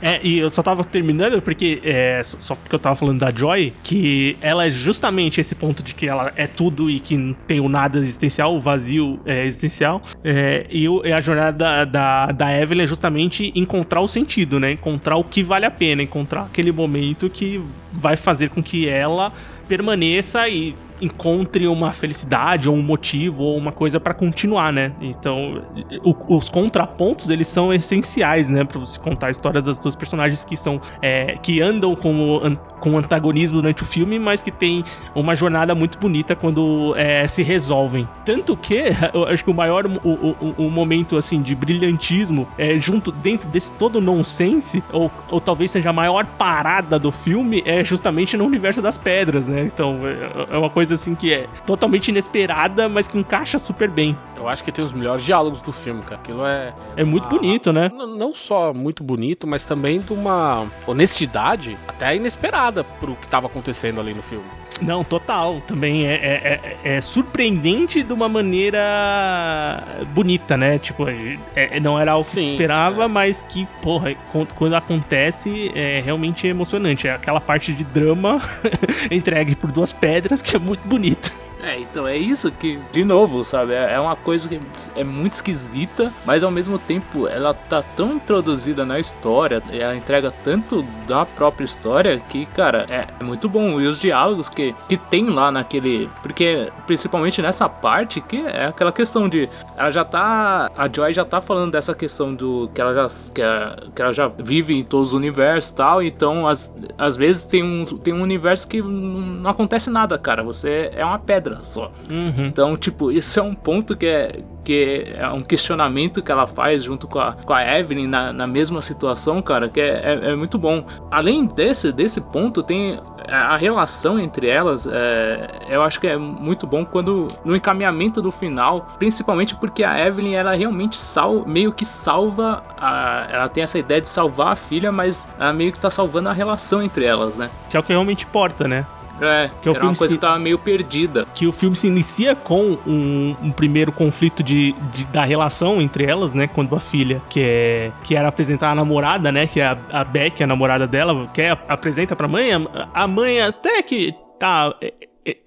É, 0.00 0.20
e 0.26 0.38
eu 0.38 0.50
só 0.50 0.62
tava 0.62 0.84
terminando 0.84 1.40
porque, 1.40 1.80
é, 1.84 2.22
só 2.24 2.54
porque 2.54 2.74
eu 2.74 2.78
tava 2.78 2.96
falando 2.96 3.20
da 3.20 3.30
Joy, 3.30 3.72
que 3.82 4.36
ela 4.40 4.66
é 4.66 4.70
justamente 4.70 5.40
esse 5.40 5.54
ponto 5.54 5.82
de 5.82 5.94
que 5.94 6.06
ela 6.06 6.32
é 6.36 6.46
tudo 6.46 6.90
e 6.90 7.00
que 7.00 7.36
tem 7.46 7.60
o 7.60 7.68
nada 7.68 7.98
existencial, 7.98 8.54
o 8.54 8.60
vazio 8.60 9.20
é, 9.24 9.44
existencial. 9.44 10.02
É, 10.24 10.66
e, 10.70 10.86
e, 10.86 11.12
a 11.12 11.20
jornada 11.20 11.56
da, 11.56 11.84
da, 11.84 12.32
da 12.32 12.60
Evelyn 12.60 12.84
é 12.84 12.86
justamente 12.86 13.52
encontrar 13.54 14.00
o 14.00 14.08
sentido, 14.08 14.60
né? 14.60 14.72
Encontrar 14.72 15.16
o 15.16 15.24
que 15.24 15.42
vale 15.42 15.66
a 15.66 15.70
pena, 15.70 16.02
encontrar 16.02 16.42
aquele 16.42 16.72
momento 16.72 17.28
que 17.30 17.60
vai 17.92 18.16
fazer 18.16 18.50
com 18.50 18.62
que 18.62 18.88
ela 18.88 19.32
permaneça 19.66 20.48
e 20.48 20.74
encontre 21.00 21.66
uma 21.66 21.92
felicidade 21.92 22.68
ou 22.68 22.74
um 22.74 22.82
motivo 22.82 23.42
ou 23.42 23.56
uma 23.56 23.72
coisa 23.72 24.00
para 24.00 24.14
continuar, 24.14 24.72
né? 24.72 24.92
Então, 25.00 25.62
o, 26.02 26.36
os 26.36 26.48
contrapontos 26.48 27.30
eles 27.30 27.48
são 27.48 27.72
essenciais, 27.72 28.48
né, 28.48 28.64
para 28.64 28.78
você 28.78 28.98
contar 28.98 29.28
a 29.28 29.30
história 29.30 29.60
das 29.60 29.78
duas 29.78 29.96
personagens 29.96 30.44
que 30.44 30.56
são 30.56 30.80
é, 31.02 31.36
que 31.42 31.60
andam 31.60 31.94
com 31.94 32.56
com 32.80 32.98
antagonismo 32.98 33.60
durante 33.60 33.82
o 33.82 33.86
filme, 33.86 34.18
mas 34.18 34.42
que 34.42 34.50
tem 34.50 34.84
uma 35.14 35.34
jornada 35.34 35.74
muito 35.74 35.98
bonita 35.98 36.36
quando 36.36 36.94
é, 36.96 37.26
se 37.26 37.42
resolvem. 37.42 38.06
Tanto 38.24 38.56
que 38.56 38.76
eu 39.12 39.24
acho 39.24 39.44
que 39.44 39.50
o 39.50 39.54
maior 39.54 39.86
o, 39.86 40.10
o, 40.10 40.54
o 40.58 40.70
momento 40.70 41.16
assim 41.16 41.40
de 41.42 41.54
brilhantismo 41.54 42.46
é 42.58 42.78
junto 42.78 43.10
dentro 43.10 43.48
desse 43.48 43.70
todo 43.72 44.00
nonsense 44.00 44.82
ou, 44.92 45.10
ou 45.30 45.40
talvez 45.40 45.70
seja 45.70 45.90
a 45.90 45.92
maior 45.92 46.26
parada 46.26 46.98
do 46.98 47.10
filme 47.10 47.62
é 47.64 47.82
justamente 47.82 48.36
no 48.36 48.44
universo 48.44 48.82
das 48.82 48.98
pedras, 48.98 49.48
né? 49.48 49.62
Então 49.62 50.00
é, 50.04 50.54
é 50.54 50.58
uma 50.58 50.70
coisa 50.70 50.85
coisa 50.86 50.94
assim 50.94 51.14
que 51.14 51.32
é 51.32 51.48
totalmente 51.66 52.08
inesperada, 52.08 52.88
mas 52.88 53.08
que 53.08 53.18
encaixa 53.18 53.58
super 53.58 53.90
bem. 53.90 54.16
Eu 54.36 54.48
acho 54.48 54.62
que 54.62 54.70
tem 54.70 54.84
os 54.84 54.92
melhores 54.92 55.24
diálogos 55.24 55.60
do 55.60 55.72
filme, 55.72 56.02
cara. 56.02 56.16
Aquilo 56.16 56.46
é. 56.46 56.72
É 56.96 57.04
muito 57.04 57.28
bonito, 57.28 57.72
né? 57.72 57.90
Não 57.92 58.32
só 58.32 58.72
muito 58.72 59.02
bonito, 59.02 59.46
mas 59.46 59.64
também 59.64 60.00
de 60.00 60.12
uma 60.12 60.66
honestidade 60.86 61.76
até 61.88 62.14
inesperada 62.14 62.84
pro 62.84 63.16
que 63.16 63.26
tava 63.26 63.46
acontecendo 63.46 64.00
ali 64.00 64.14
no 64.14 64.22
filme. 64.22 64.44
Não, 64.80 65.02
total. 65.02 65.60
Também 65.66 66.06
é, 66.06 66.14
é, 66.14 66.76
é, 66.84 66.96
é 66.96 67.00
surpreendente 67.00 68.02
de 68.02 68.12
uma 68.12 68.28
maneira 68.28 69.82
bonita, 70.14 70.56
né? 70.56 70.78
Tipo, 70.78 71.08
é, 71.08 71.38
é 71.54 71.80
não 71.80 71.98
era 71.98 72.12
algo 72.12 72.24
que 72.24 72.36
Sim, 72.36 72.42
se 72.42 72.48
esperava, 72.48 73.04
é. 73.04 73.08
mas 73.08 73.42
que, 73.42 73.66
porra, 73.82 74.14
quando 74.54 74.74
acontece 74.74 75.72
é 75.74 76.00
realmente 76.04 76.46
emocionante. 76.46 77.08
É 77.08 77.12
aquela 77.12 77.40
parte 77.40 77.72
de 77.72 77.82
drama 77.84 78.40
entregue 79.10 79.54
por 79.54 79.72
duas 79.72 79.92
pedras 79.92 80.42
que 80.42 80.54
é 80.54 80.58
muito 80.58 80.75
bonito. 80.84 81.46
É, 81.66 81.80
então 81.80 82.06
é 82.06 82.16
isso 82.16 82.50
que, 82.52 82.78
de 82.92 83.04
novo, 83.04 83.44
sabe? 83.44 83.72
É, 83.72 83.94
é 83.94 84.00
uma 84.00 84.14
coisa 84.14 84.48
que 84.48 84.60
é 84.94 85.02
muito 85.02 85.32
esquisita, 85.32 86.12
mas 86.24 86.44
ao 86.44 86.50
mesmo 86.50 86.78
tempo 86.78 87.26
ela 87.26 87.54
tá 87.54 87.82
tão 87.82 88.12
introduzida 88.12 88.84
na 88.84 89.00
história, 89.00 89.62
ela 89.72 89.96
entrega 89.96 90.32
tanto 90.44 90.84
da 91.08 91.24
própria 91.24 91.64
história 91.64 92.18
que, 92.18 92.46
cara, 92.46 92.86
é, 92.88 93.06
é 93.18 93.24
muito 93.24 93.48
bom. 93.48 93.80
E 93.80 93.86
os 93.86 94.00
diálogos 94.00 94.48
que, 94.48 94.74
que 94.88 94.96
tem 94.96 95.28
lá 95.30 95.50
naquele. 95.50 96.08
Porque, 96.22 96.70
principalmente 96.86 97.40
nessa 97.42 97.68
parte, 97.68 98.20
que 98.20 98.36
é 98.46 98.66
aquela 98.66 98.92
questão 98.92 99.28
de. 99.28 99.48
Ela 99.76 99.90
já 99.90 100.04
tá. 100.04 100.70
A 100.76 100.88
Joy 100.88 101.12
já 101.12 101.24
tá 101.24 101.40
falando 101.40 101.72
dessa 101.72 101.94
questão 101.94 102.34
do. 102.34 102.70
Que 102.74 102.80
ela 102.80 102.94
já, 102.94 103.32
que, 103.32 103.42
ela, 103.42 103.76
que 103.94 104.02
ela 104.02 104.12
já 104.12 104.28
vive 104.28 104.78
em 104.78 104.84
todos 104.84 105.08
os 105.08 105.14
universos 105.14 105.70
e 105.70 105.74
tal. 105.74 106.02
Então, 106.02 106.46
às, 106.46 106.72
às 106.98 107.16
vezes 107.16 107.42
tem 107.42 107.62
um, 107.62 107.84
tem 107.84 108.14
um 108.14 108.22
universo 108.22 108.68
que 108.68 108.82
não 108.82 109.50
acontece 109.50 109.90
nada, 109.90 110.18
cara. 110.18 110.42
Você 110.42 110.65
é 110.68 111.04
uma 111.04 111.18
pedra 111.18 111.36
pedra 111.36 111.60
só. 111.62 111.92
Uhum. 112.10 112.46
Então, 112.46 112.76
tipo, 112.76 113.12
isso 113.12 113.38
é 113.38 113.42
um 113.42 113.54
ponto 113.54 113.96
que 113.96 114.06
é, 114.06 114.40
que 114.64 115.12
é 115.14 115.28
um 115.28 115.42
questionamento 115.42 116.22
que 116.22 116.32
ela 116.32 116.46
faz 116.46 116.84
junto 116.84 117.06
com 117.06 117.18
a, 117.18 117.32
com 117.32 117.52
a 117.52 117.78
Evelyn 117.78 118.06
na, 118.06 118.32
na 118.32 118.46
mesma 118.46 118.82
situação, 118.82 119.40
cara, 119.42 119.68
que 119.68 119.80
é, 119.80 119.88
é, 119.88 120.30
é 120.30 120.36
muito 120.36 120.58
bom. 120.58 120.84
Além 121.10 121.46
desse, 121.46 121.92
desse 121.92 122.20
ponto, 122.20 122.62
tem 122.62 122.98
a 123.28 123.56
relação 123.56 124.18
entre 124.18 124.48
elas, 124.48 124.86
é, 124.86 125.48
eu 125.68 125.82
acho 125.82 126.00
que 126.00 126.06
é 126.06 126.16
muito 126.16 126.66
bom 126.66 126.84
quando 126.84 127.26
no 127.44 127.56
encaminhamento 127.56 128.22
do 128.22 128.30
final, 128.30 128.88
principalmente 128.98 129.54
porque 129.56 129.82
a 129.82 129.98
Evelyn 130.06 130.34
ela 130.34 130.54
realmente 130.54 130.96
sal, 130.96 131.44
meio 131.44 131.72
que 131.72 131.84
salva, 131.84 132.62
a, 132.76 133.26
ela 133.28 133.48
tem 133.48 133.64
essa 133.64 133.78
ideia 133.78 134.00
de 134.00 134.08
salvar 134.08 134.52
a 134.52 134.56
filha, 134.56 134.92
mas 134.92 135.28
ela 135.38 135.52
meio 135.52 135.72
que 135.72 135.78
tá 135.78 135.90
salvando 135.90 136.28
a 136.28 136.32
relação 136.32 136.82
entre 136.82 137.04
elas, 137.04 137.36
né? 137.36 137.50
Que 137.68 137.76
é 137.76 137.80
o 137.80 137.82
que 137.82 137.92
realmente 137.92 138.24
importa, 138.24 138.68
né? 138.68 138.86
É, 139.20 139.50
que 139.62 139.68
é 139.68 139.72
era 139.72 139.84
uma 139.84 139.94
coisa 139.94 140.12
se... 140.12 140.16
que 140.16 140.20
tava 140.20 140.38
meio 140.38 140.58
perdida. 140.58 141.26
Que 141.34 141.46
o 141.46 141.52
filme 141.52 141.76
se 141.76 141.86
inicia 141.86 142.34
com 142.34 142.78
um, 142.86 143.36
um 143.42 143.50
primeiro 143.50 143.92
conflito 143.92 144.42
de, 144.42 144.72
de, 144.92 145.04
da 145.06 145.24
relação 145.24 145.80
entre 145.80 146.04
elas, 146.04 146.34
né? 146.34 146.46
Quando 146.46 146.74
a 146.74 146.80
filha, 146.80 147.22
que 147.28 147.40
é 147.40 147.92
que 148.02 148.14
era 148.14 148.28
apresentar 148.28 148.70
a 148.70 148.74
namorada, 148.74 149.32
né? 149.32 149.46
Que 149.46 149.60
é 149.60 149.66
a, 149.66 149.78
a 149.90 150.04
Beck, 150.04 150.42
a 150.42 150.46
namorada 150.46 150.86
dela, 150.86 151.26
quer 151.32 151.58
apresenta 151.68 152.14
pra 152.14 152.28
mãe. 152.28 152.52
A, 152.52 152.88
a 152.92 153.06
mãe 153.06 153.40
até 153.40 153.82
que 153.82 154.14
tá 154.38 154.74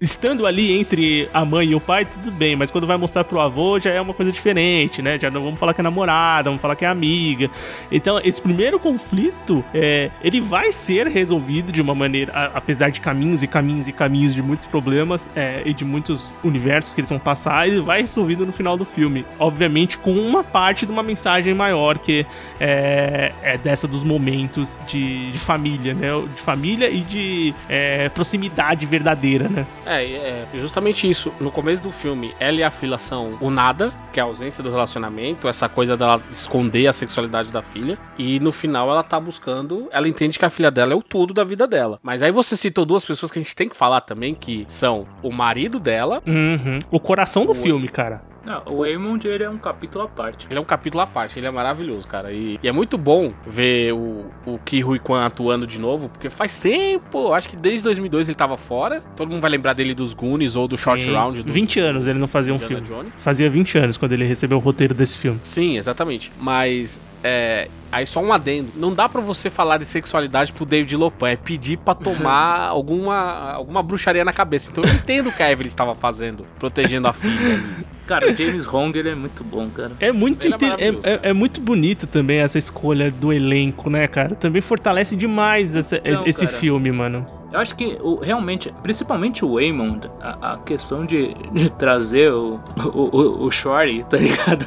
estando 0.00 0.46
ali 0.46 0.78
entre 0.78 1.28
a 1.32 1.44
mãe 1.44 1.68
e 1.68 1.74
o 1.74 1.80
pai, 1.80 2.04
tudo 2.04 2.30
bem, 2.30 2.54
mas 2.56 2.70
quando 2.70 2.86
vai 2.86 2.96
mostrar 2.96 3.24
pro 3.24 3.40
avô 3.40 3.78
já 3.78 3.90
é 3.90 4.00
uma 4.00 4.12
coisa 4.12 4.30
diferente, 4.30 5.00
né? 5.00 5.18
Já 5.18 5.30
não 5.30 5.42
vamos 5.42 5.58
falar 5.58 5.72
que 5.72 5.80
é 5.80 5.84
namorada, 5.84 6.50
vamos 6.50 6.60
falar 6.60 6.76
que 6.76 6.84
é 6.84 6.88
amiga. 6.88 7.50
Então, 7.90 8.20
esse 8.22 8.40
primeiro 8.40 8.78
conflito, 8.78 9.64
é, 9.72 10.10
ele 10.22 10.40
vai 10.40 10.72
ser 10.72 11.06
resolvido 11.06 11.72
de 11.72 11.80
uma 11.80 11.94
maneira, 11.94 12.32
a, 12.32 12.44
apesar 12.58 12.90
de 12.90 13.00
caminhos 13.00 13.42
e 13.42 13.46
caminhos 13.46 13.88
e 13.88 13.92
caminhos 13.92 14.34
de 14.34 14.42
muitos 14.42 14.66
problemas 14.66 15.28
é, 15.34 15.62
e 15.64 15.72
de 15.72 15.84
muitos 15.84 16.30
universos 16.44 16.92
que 16.92 17.00
eles 17.00 17.10
vão 17.10 17.18
passar, 17.18 17.66
ele 17.66 17.80
vai 17.80 18.00
resolvido 18.00 18.44
no 18.44 18.52
final 18.52 18.76
do 18.76 18.84
filme. 18.84 19.24
Obviamente, 19.38 19.96
com 19.96 20.12
uma 20.12 20.44
parte 20.44 20.84
de 20.84 20.92
uma 20.92 21.02
mensagem 21.02 21.54
maior 21.54 21.98
que 21.98 22.26
é, 22.58 23.32
é 23.42 23.56
dessa 23.56 23.88
dos 23.88 24.04
momentos 24.04 24.78
de, 24.86 25.30
de, 25.30 25.38
família, 25.38 25.94
né? 25.94 26.08
De 26.20 26.40
família 26.42 26.90
e 26.90 27.00
de 27.00 27.54
é, 27.68 28.08
proximidade 28.10 28.84
verdadeira, 28.86 29.48
né? 29.48 29.66
É, 29.86 30.04
é 30.04 30.46
justamente 30.54 31.08
isso. 31.08 31.32
No 31.40 31.50
começo 31.50 31.82
do 31.82 31.90
filme, 31.90 32.32
ela 32.38 32.58
e 32.58 32.62
a 32.62 32.70
filha 32.70 32.98
são 32.98 33.30
o 33.40 33.50
nada, 33.50 33.92
que 34.12 34.20
é 34.20 34.22
a 34.22 34.26
ausência 34.26 34.62
do 34.62 34.70
relacionamento, 34.70 35.48
essa 35.48 35.68
coisa 35.68 35.96
dela 35.96 36.22
esconder 36.28 36.86
a 36.86 36.92
sexualidade 36.92 37.50
da 37.50 37.62
filha. 37.62 37.98
E 38.18 38.38
no 38.40 38.52
final 38.52 38.90
ela 38.90 39.02
tá 39.02 39.18
buscando, 39.18 39.88
ela 39.90 40.08
entende 40.08 40.38
que 40.38 40.44
a 40.44 40.50
filha 40.50 40.70
dela 40.70 40.92
é 40.92 40.96
o 40.96 41.02
tudo 41.02 41.32
da 41.32 41.44
vida 41.44 41.66
dela. 41.66 41.98
Mas 42.02 42.22
aí 42.22 42.30
você 42.30 42.56
citou 42.56 42.84
duas 42.84 43.04
pessoas 43.04 43.30
que 43.32 43.38
a 43.38 43.42
gente 43.42 43.56
tem 43.56 43.68
que 43.68 43.76
falar 43.76 44.02
também, 44.02 44.34
que 44.34 44.64
são 44.68 45.06
o 45.22 45.32
marido 45.32 45.78
dela. 45.78 46.22
Uhum. 46.26 46.80
O 46.90 47.00
coração 47.00 47.44
do 47.46 47.52
o... 47.52 47.54
filme, 47.54 47.88
cara. 47.88 48.22
Não, 48.44 48.62
o 48.66 48.82
Waymond 48.82 49.26
ele 49.26 49.44
é 49.44 49.50
um 49.50 49.58
capítulo 49.58 50.04
à 50.04 50.08
parte. 50.08 50.46
Ele 50.48 50.58
é 50.58 50.60
um 50.60 50.64
capítulo 50.64 51.02
à 51.02 51.06
parte, 51.06 51.38
ele 51.38 51.46
é 51.46 51.50
maravilhoso, 51.50 52.06
cara. 52.06 52.32
E, 52.32 52.58
e 52.62 52.68
é 52.68 52.72
muito 52.72 52.96
bom 52.96 53.32
ver 53.46 53.92
o, 53.92 54.24
o 54.46 54.58
Ki 54.64 54.80
Rui 54.80 54.98
Kwan 54.98 55.24
atuando 55.24 55.66
de 55.66 55.78
novo, 55.78 56.08
porque 56.08 56.30
faz 56.30 56.56
tempo, 56.56 57.32
acho 57.32 57.48
que 57.48 57.56
desde 57.56 57.82
2002 57.84 58.28
ele 58.28 58.34
tava 58.34 58.56
fora. 58.56 59.02
Todo 59.16 59.30
mundo 59.30 59.40
vai 59.40 59.50
lembrar 59.50 59.74
dele 59.74 59.94
dos 59.94 60.14
Goonies 60.14 60.56
ou 60.56 60.66
do 60.66 60.76
Sim. 60.76 60.82
Short 60.82 61.10
Round. 61.10 61.42
Do, 61.42 61.52
20 61.52 61.80
anos 61.80 62.06
ele 62.06 62.18
não 62.18 62.28
fazia 62.28 62.54
um 62.54 62.58
filme. 62.58 62.80
Jones. 62.82 63.14
Fazia 63.18 63.50
20 63.50 63.78
anos 63.78 63.98
quando 63.98 64.12
ele 64.12 64.24
recebeu 64.24 64.58
o 64.58 64.60
roteiro 64.60 64.94
desse 64.94 65.18
filme. 65.18 65.40
Sim, 65.42 65.76
exatamente. 65.76 66.32
Mas 66.40 67.00
é, 67.22 67.68
aí 67.92 68.06
só 68.06 68.20
um 68.20 68.32
adendo. 68.32 68.72
Não 68.76 68.94
dá 68.94 69.08
para 69.08 69.20
você 69.20 69.50
falar 69.50 69.76
de 69.76 69.84
sexualidade 69.84 70.52
pro 70.52 70.64
David 70.64 70.96
Lopan, 70.96 71.28
é 71.28 71.36
pedir 71.36 71.76
para 71.76 71.94
tomar 71.94 72.68
alguma, 72.68 73.52
alguma 73.52 73.82
bruxaria 73.82 74.24
na 74.24 74.32
cabeça. 74.32 74.70
Então 74.70 74.84
eu 74.84 74.90
entendo 74.90 75.28
o 75.28 75.32
que 75.32 75.42
a 75.42 75.50
Evelyn 75.50 75.68
estava 75.68 75.94
fazendo, 75.94 76.46
protegendo 76.58 77.08
a 77.08 77.12
filha. 77.12 77.62
Cara, 78.06 78.32
o 78.32 78.36
James 78.36 78.66
Hong 78.66 78.98
ele 78.98 79.10
é 79.10 79.14
muito 79.14 79.44
bom, 79.44 79.70
cara. 79.70 79.96
É 80.00 80.12
muito, 80.12 80.46
é, 80.46 80.50
é, 80.50 81.30
é, 81.30 81.32
muito 81.32 81.60
bonito 81.60 82.06
também 82.06 82.38
essa 82.38 82.58
escolha 82.58 83.10
do 83.10 83.32
elenco, 83.32 83.88
né, 83.88 84.06
cara? 84.08 84.34
Também 84.34 84.60
fortalece 84.60 85.14
demais 85.14 85.74
essa, 85.74 86.00
Não, 86.04 86.26
esse 86.26 86.46
cara, 86.46 86.58
filme, 86.58 86.90
mano. 86.90 87.26
Eu 87.52 87.58
acho 87.58 87.74
que 87.74 87.98
o, 88.00 88.16
realmente, 88.16 88.72
principalmente 88.82 89.44
o 89.44 89.54
Waymond, 89.54 90.08
a, 90.20 90.52
a 90.52 90.58
questão 90.58 91.04
de, 91.04 91.34
de 91.52 91.70
trazer 91.70 92.32
o, 92.32 92.60
o, 92.76 93.16
o, 93.16 93.44
o 93.46 93.50
Shorty, 93.50 94.04
tá 94.08 94.16
ligado? 94.16 94.66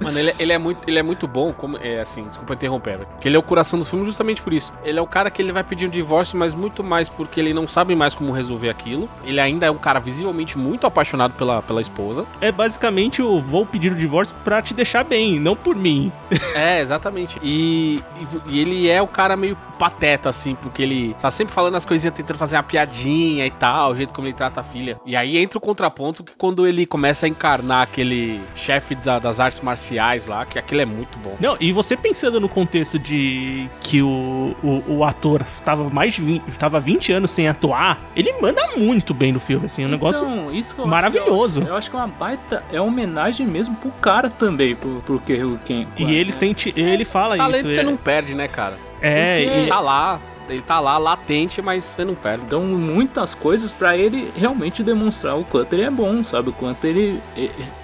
Mano, 0.00 0.18
ele, 0.18 0.34
ele 0.38 0.52
é 0.52 0.58
muito, 0.58 0.80
ele 0.86 0.98
é 0.98 1.02
muito 1.02 1.26
bom, 1.26 1.52
como 1.52 1.76
é 1.78 2.00
assim, 2.00 2.24
desculpa 2.26 2.54
interromper, 2.54 2.96
velho, 2.98 3.06
porque 3.08 3.28
ele 3.28 3.36
é 3.36 3.38
o 3.38 3.42
coração 3.42 3.78
do 3.78 3.84
filme 3.84 4.04
justamente 4.06 4.40
por 4.42 4.52
isso. 4.52 4.72
Ele 4.82 4.98
é 4.98 5.02
o 5.02 5.06
cara 5.06 5.30
que 5.30 5.40
ele 5.42 5.52
vai 5.52 5.62
pedir 5.62 5.86
um 5.86 5.90
divórcio, 5.90 6.38
mas 6.38 6.54
muito 6.54 6.82
mais 6.82 7.08
porque 7.08 7.38
ele 7.38 7.52
não 7.52 7.68
sabe 7.68 7.94
mais 7.94 8.14
como 8.14 8.32
resolver 8.32 8.70
aquilo. 8.70 9.08
Ele 9.24 9.38
ainda 9.40 9.66
é 9.66 9.70
um 9.70 9.76
cara 9.78 10.00
visivelmente 10.00 10.56
muito 10.56 10.86
apaixonado 10.86 11.32
pela, 11.34 11.60
pela 11.62 11.80
esposa. 11.82 12.24
É 12.40 12.50
basicamente 12.50 13.20
o 13.20 13.40
vou 13.40 13.66
pedir 13.66 13.92
o 13.92 13.94
divórcio 13.94 14.34
pra 14.42 14.62
te 14.62 14.72
deixar 14.72 15.04
bem, 15.04 15.38
não 15.38 15.54
por 15.54 15.76
mim. 15.76 16.10
É, 16.54 16.80
exatamente. 16.80 17.38
E, 17.42 18.00
e, 18.46 18.54
e 18.54 18.60
ele 18.60 18.88
é 18.88 19.02
o 19.02 19.06
cara 19.06 19.36
meio 19.36 19.56
pateta, 19.78 20.28
assim, 20.28 20.54
porque 20.54 20.82
ele 20.82 21.14
tá 21.20 21.30
sempre 21.30 21.52
falando 21.54 21.74
as 21.76 21.84
coisinhas, 21.84 22.14
tentando 22.14 22.36
fazer 22.38 22.56
uma 22.56 22.62
piadinha 22.62 23.46
e 23.46 23.50
tal, 23.50 23.92
o 23.92 23.96
jeito 23.96 24.12
como 24.12 24.26
ele 24.26 24.34
trata 24.34 24.60
a 24.60 24.62
filha. 24.62 24.98
E 25.06 25.16
aí 25.16 25.36
entra 25.38 25.58
o 25.58 25.60
contraponto 25.60 26.22
que 26.22 26.32
quando 26.36 26.66
ele 26.66 26.86
começa 26.86 27.26
a 27.26 27.28
encarnar 27.28 27.82
aquele 27.82 28.40
chefe 28.54 28.94
da- 28.94 29.18
das 29.18 29.40
artes 29.40 29.60
marciais 29.60 29.89
lá, 30.26 30.44
que 30.46 30.58
aquilo 30.58 30.80
é 30.80 30.84
muito 30.84 31.18
bom. 31.18 31.36
Não, 31.40 31.56
e 31.60 31.72
você 31.72 31.96
pensando 31.96 32.40
no 32.40 32.48
contexto 32.48 32.98
de 32.98 33.68
que 33.80 34.02
o, 34.02 34.54
o, 34.62 34.84
o 34.98 35.04
ator 35.04 35.42
tava 35.64 35.88
mais 35.90 36.14
de 36.14 36.22
20, 36.22 36.42
tava 36.58 36.78
20 36.80 37.12
anos 37.12 37.30
sem 37.30 37.48
atuar, 37.48 37.98
ele 38.14 38.32
manda 38.40 38.60
muito 38.76 39.12
bem 39.14 39.32
no 39.32 39.40
filme, 39.40 39.66
assim, 39.66 39.84
é 39.84 39.86
um 39.86 39.90
negócio 39.90 40.22
Então, 40.24 40.52
isso 40.52 40.74
que 40.74 40.80
eu 40.80 40.86
maravilhoso. 40.86 41.60
Eu, 41.62 41.68
eu 41.68 41.76
acho 41.76 41.90
que 41.90 41.96
é 41.96 41.98
uma 41.98 42.08
baita. 42.08 42.62
É 42.72 42.80
homenagem 42.80 43.46
mesmo 43.46 43.74
pro 43.76 43.90
cara 43.92 44.28
também, 44.30 44.74
pro, 44.74 45.00
pro 45.00 45.18
Kerry 45.20 45.58
Ken. 45.64 45.86
E 45.96 46.14
ele 46.14 46.32
sente, 46.32 46.72
ele 46.76 47.04
fala 47.04 47.36
Talento 47.36 47.66
isso. 47.66 47.74
você 47.74 47.80
é, 47.80 47.84
não 47.84 47.96
perde, 47.96 48.34
né, 48.34 48.48
cara? 48.48 48.76
é, 49.00 49.44
porque- 49.44 49.60
e- 49.60 49.68
Tá 49.68 49.80
lá, 49.80 50.20
ele 50.52 50.62
tá 50.62 50.80
lá, 50.80 50.98
latente, 50.98 51.62
mas 51.62 51.84
você 51.84 52.04
não 52.04 52.14
perde. 52.14 52.46
dão 52.46 52.62
muitas 52.64 53.34
coisas 53.34 53.72
pra 53.72 53.96
ele 53.96 54.30
realmente 54.36 54.82
demonstrar 54.82 55.36
o 55.36 55.44
quanto 55.44 55.72
ele 55.72 55.82
é 55.82 55.90
bom, 55.90 56.22
sabe? 56.24 56.50
O 56.50 56.52
quanto 56.52 56.84
ele, 56.84 57.20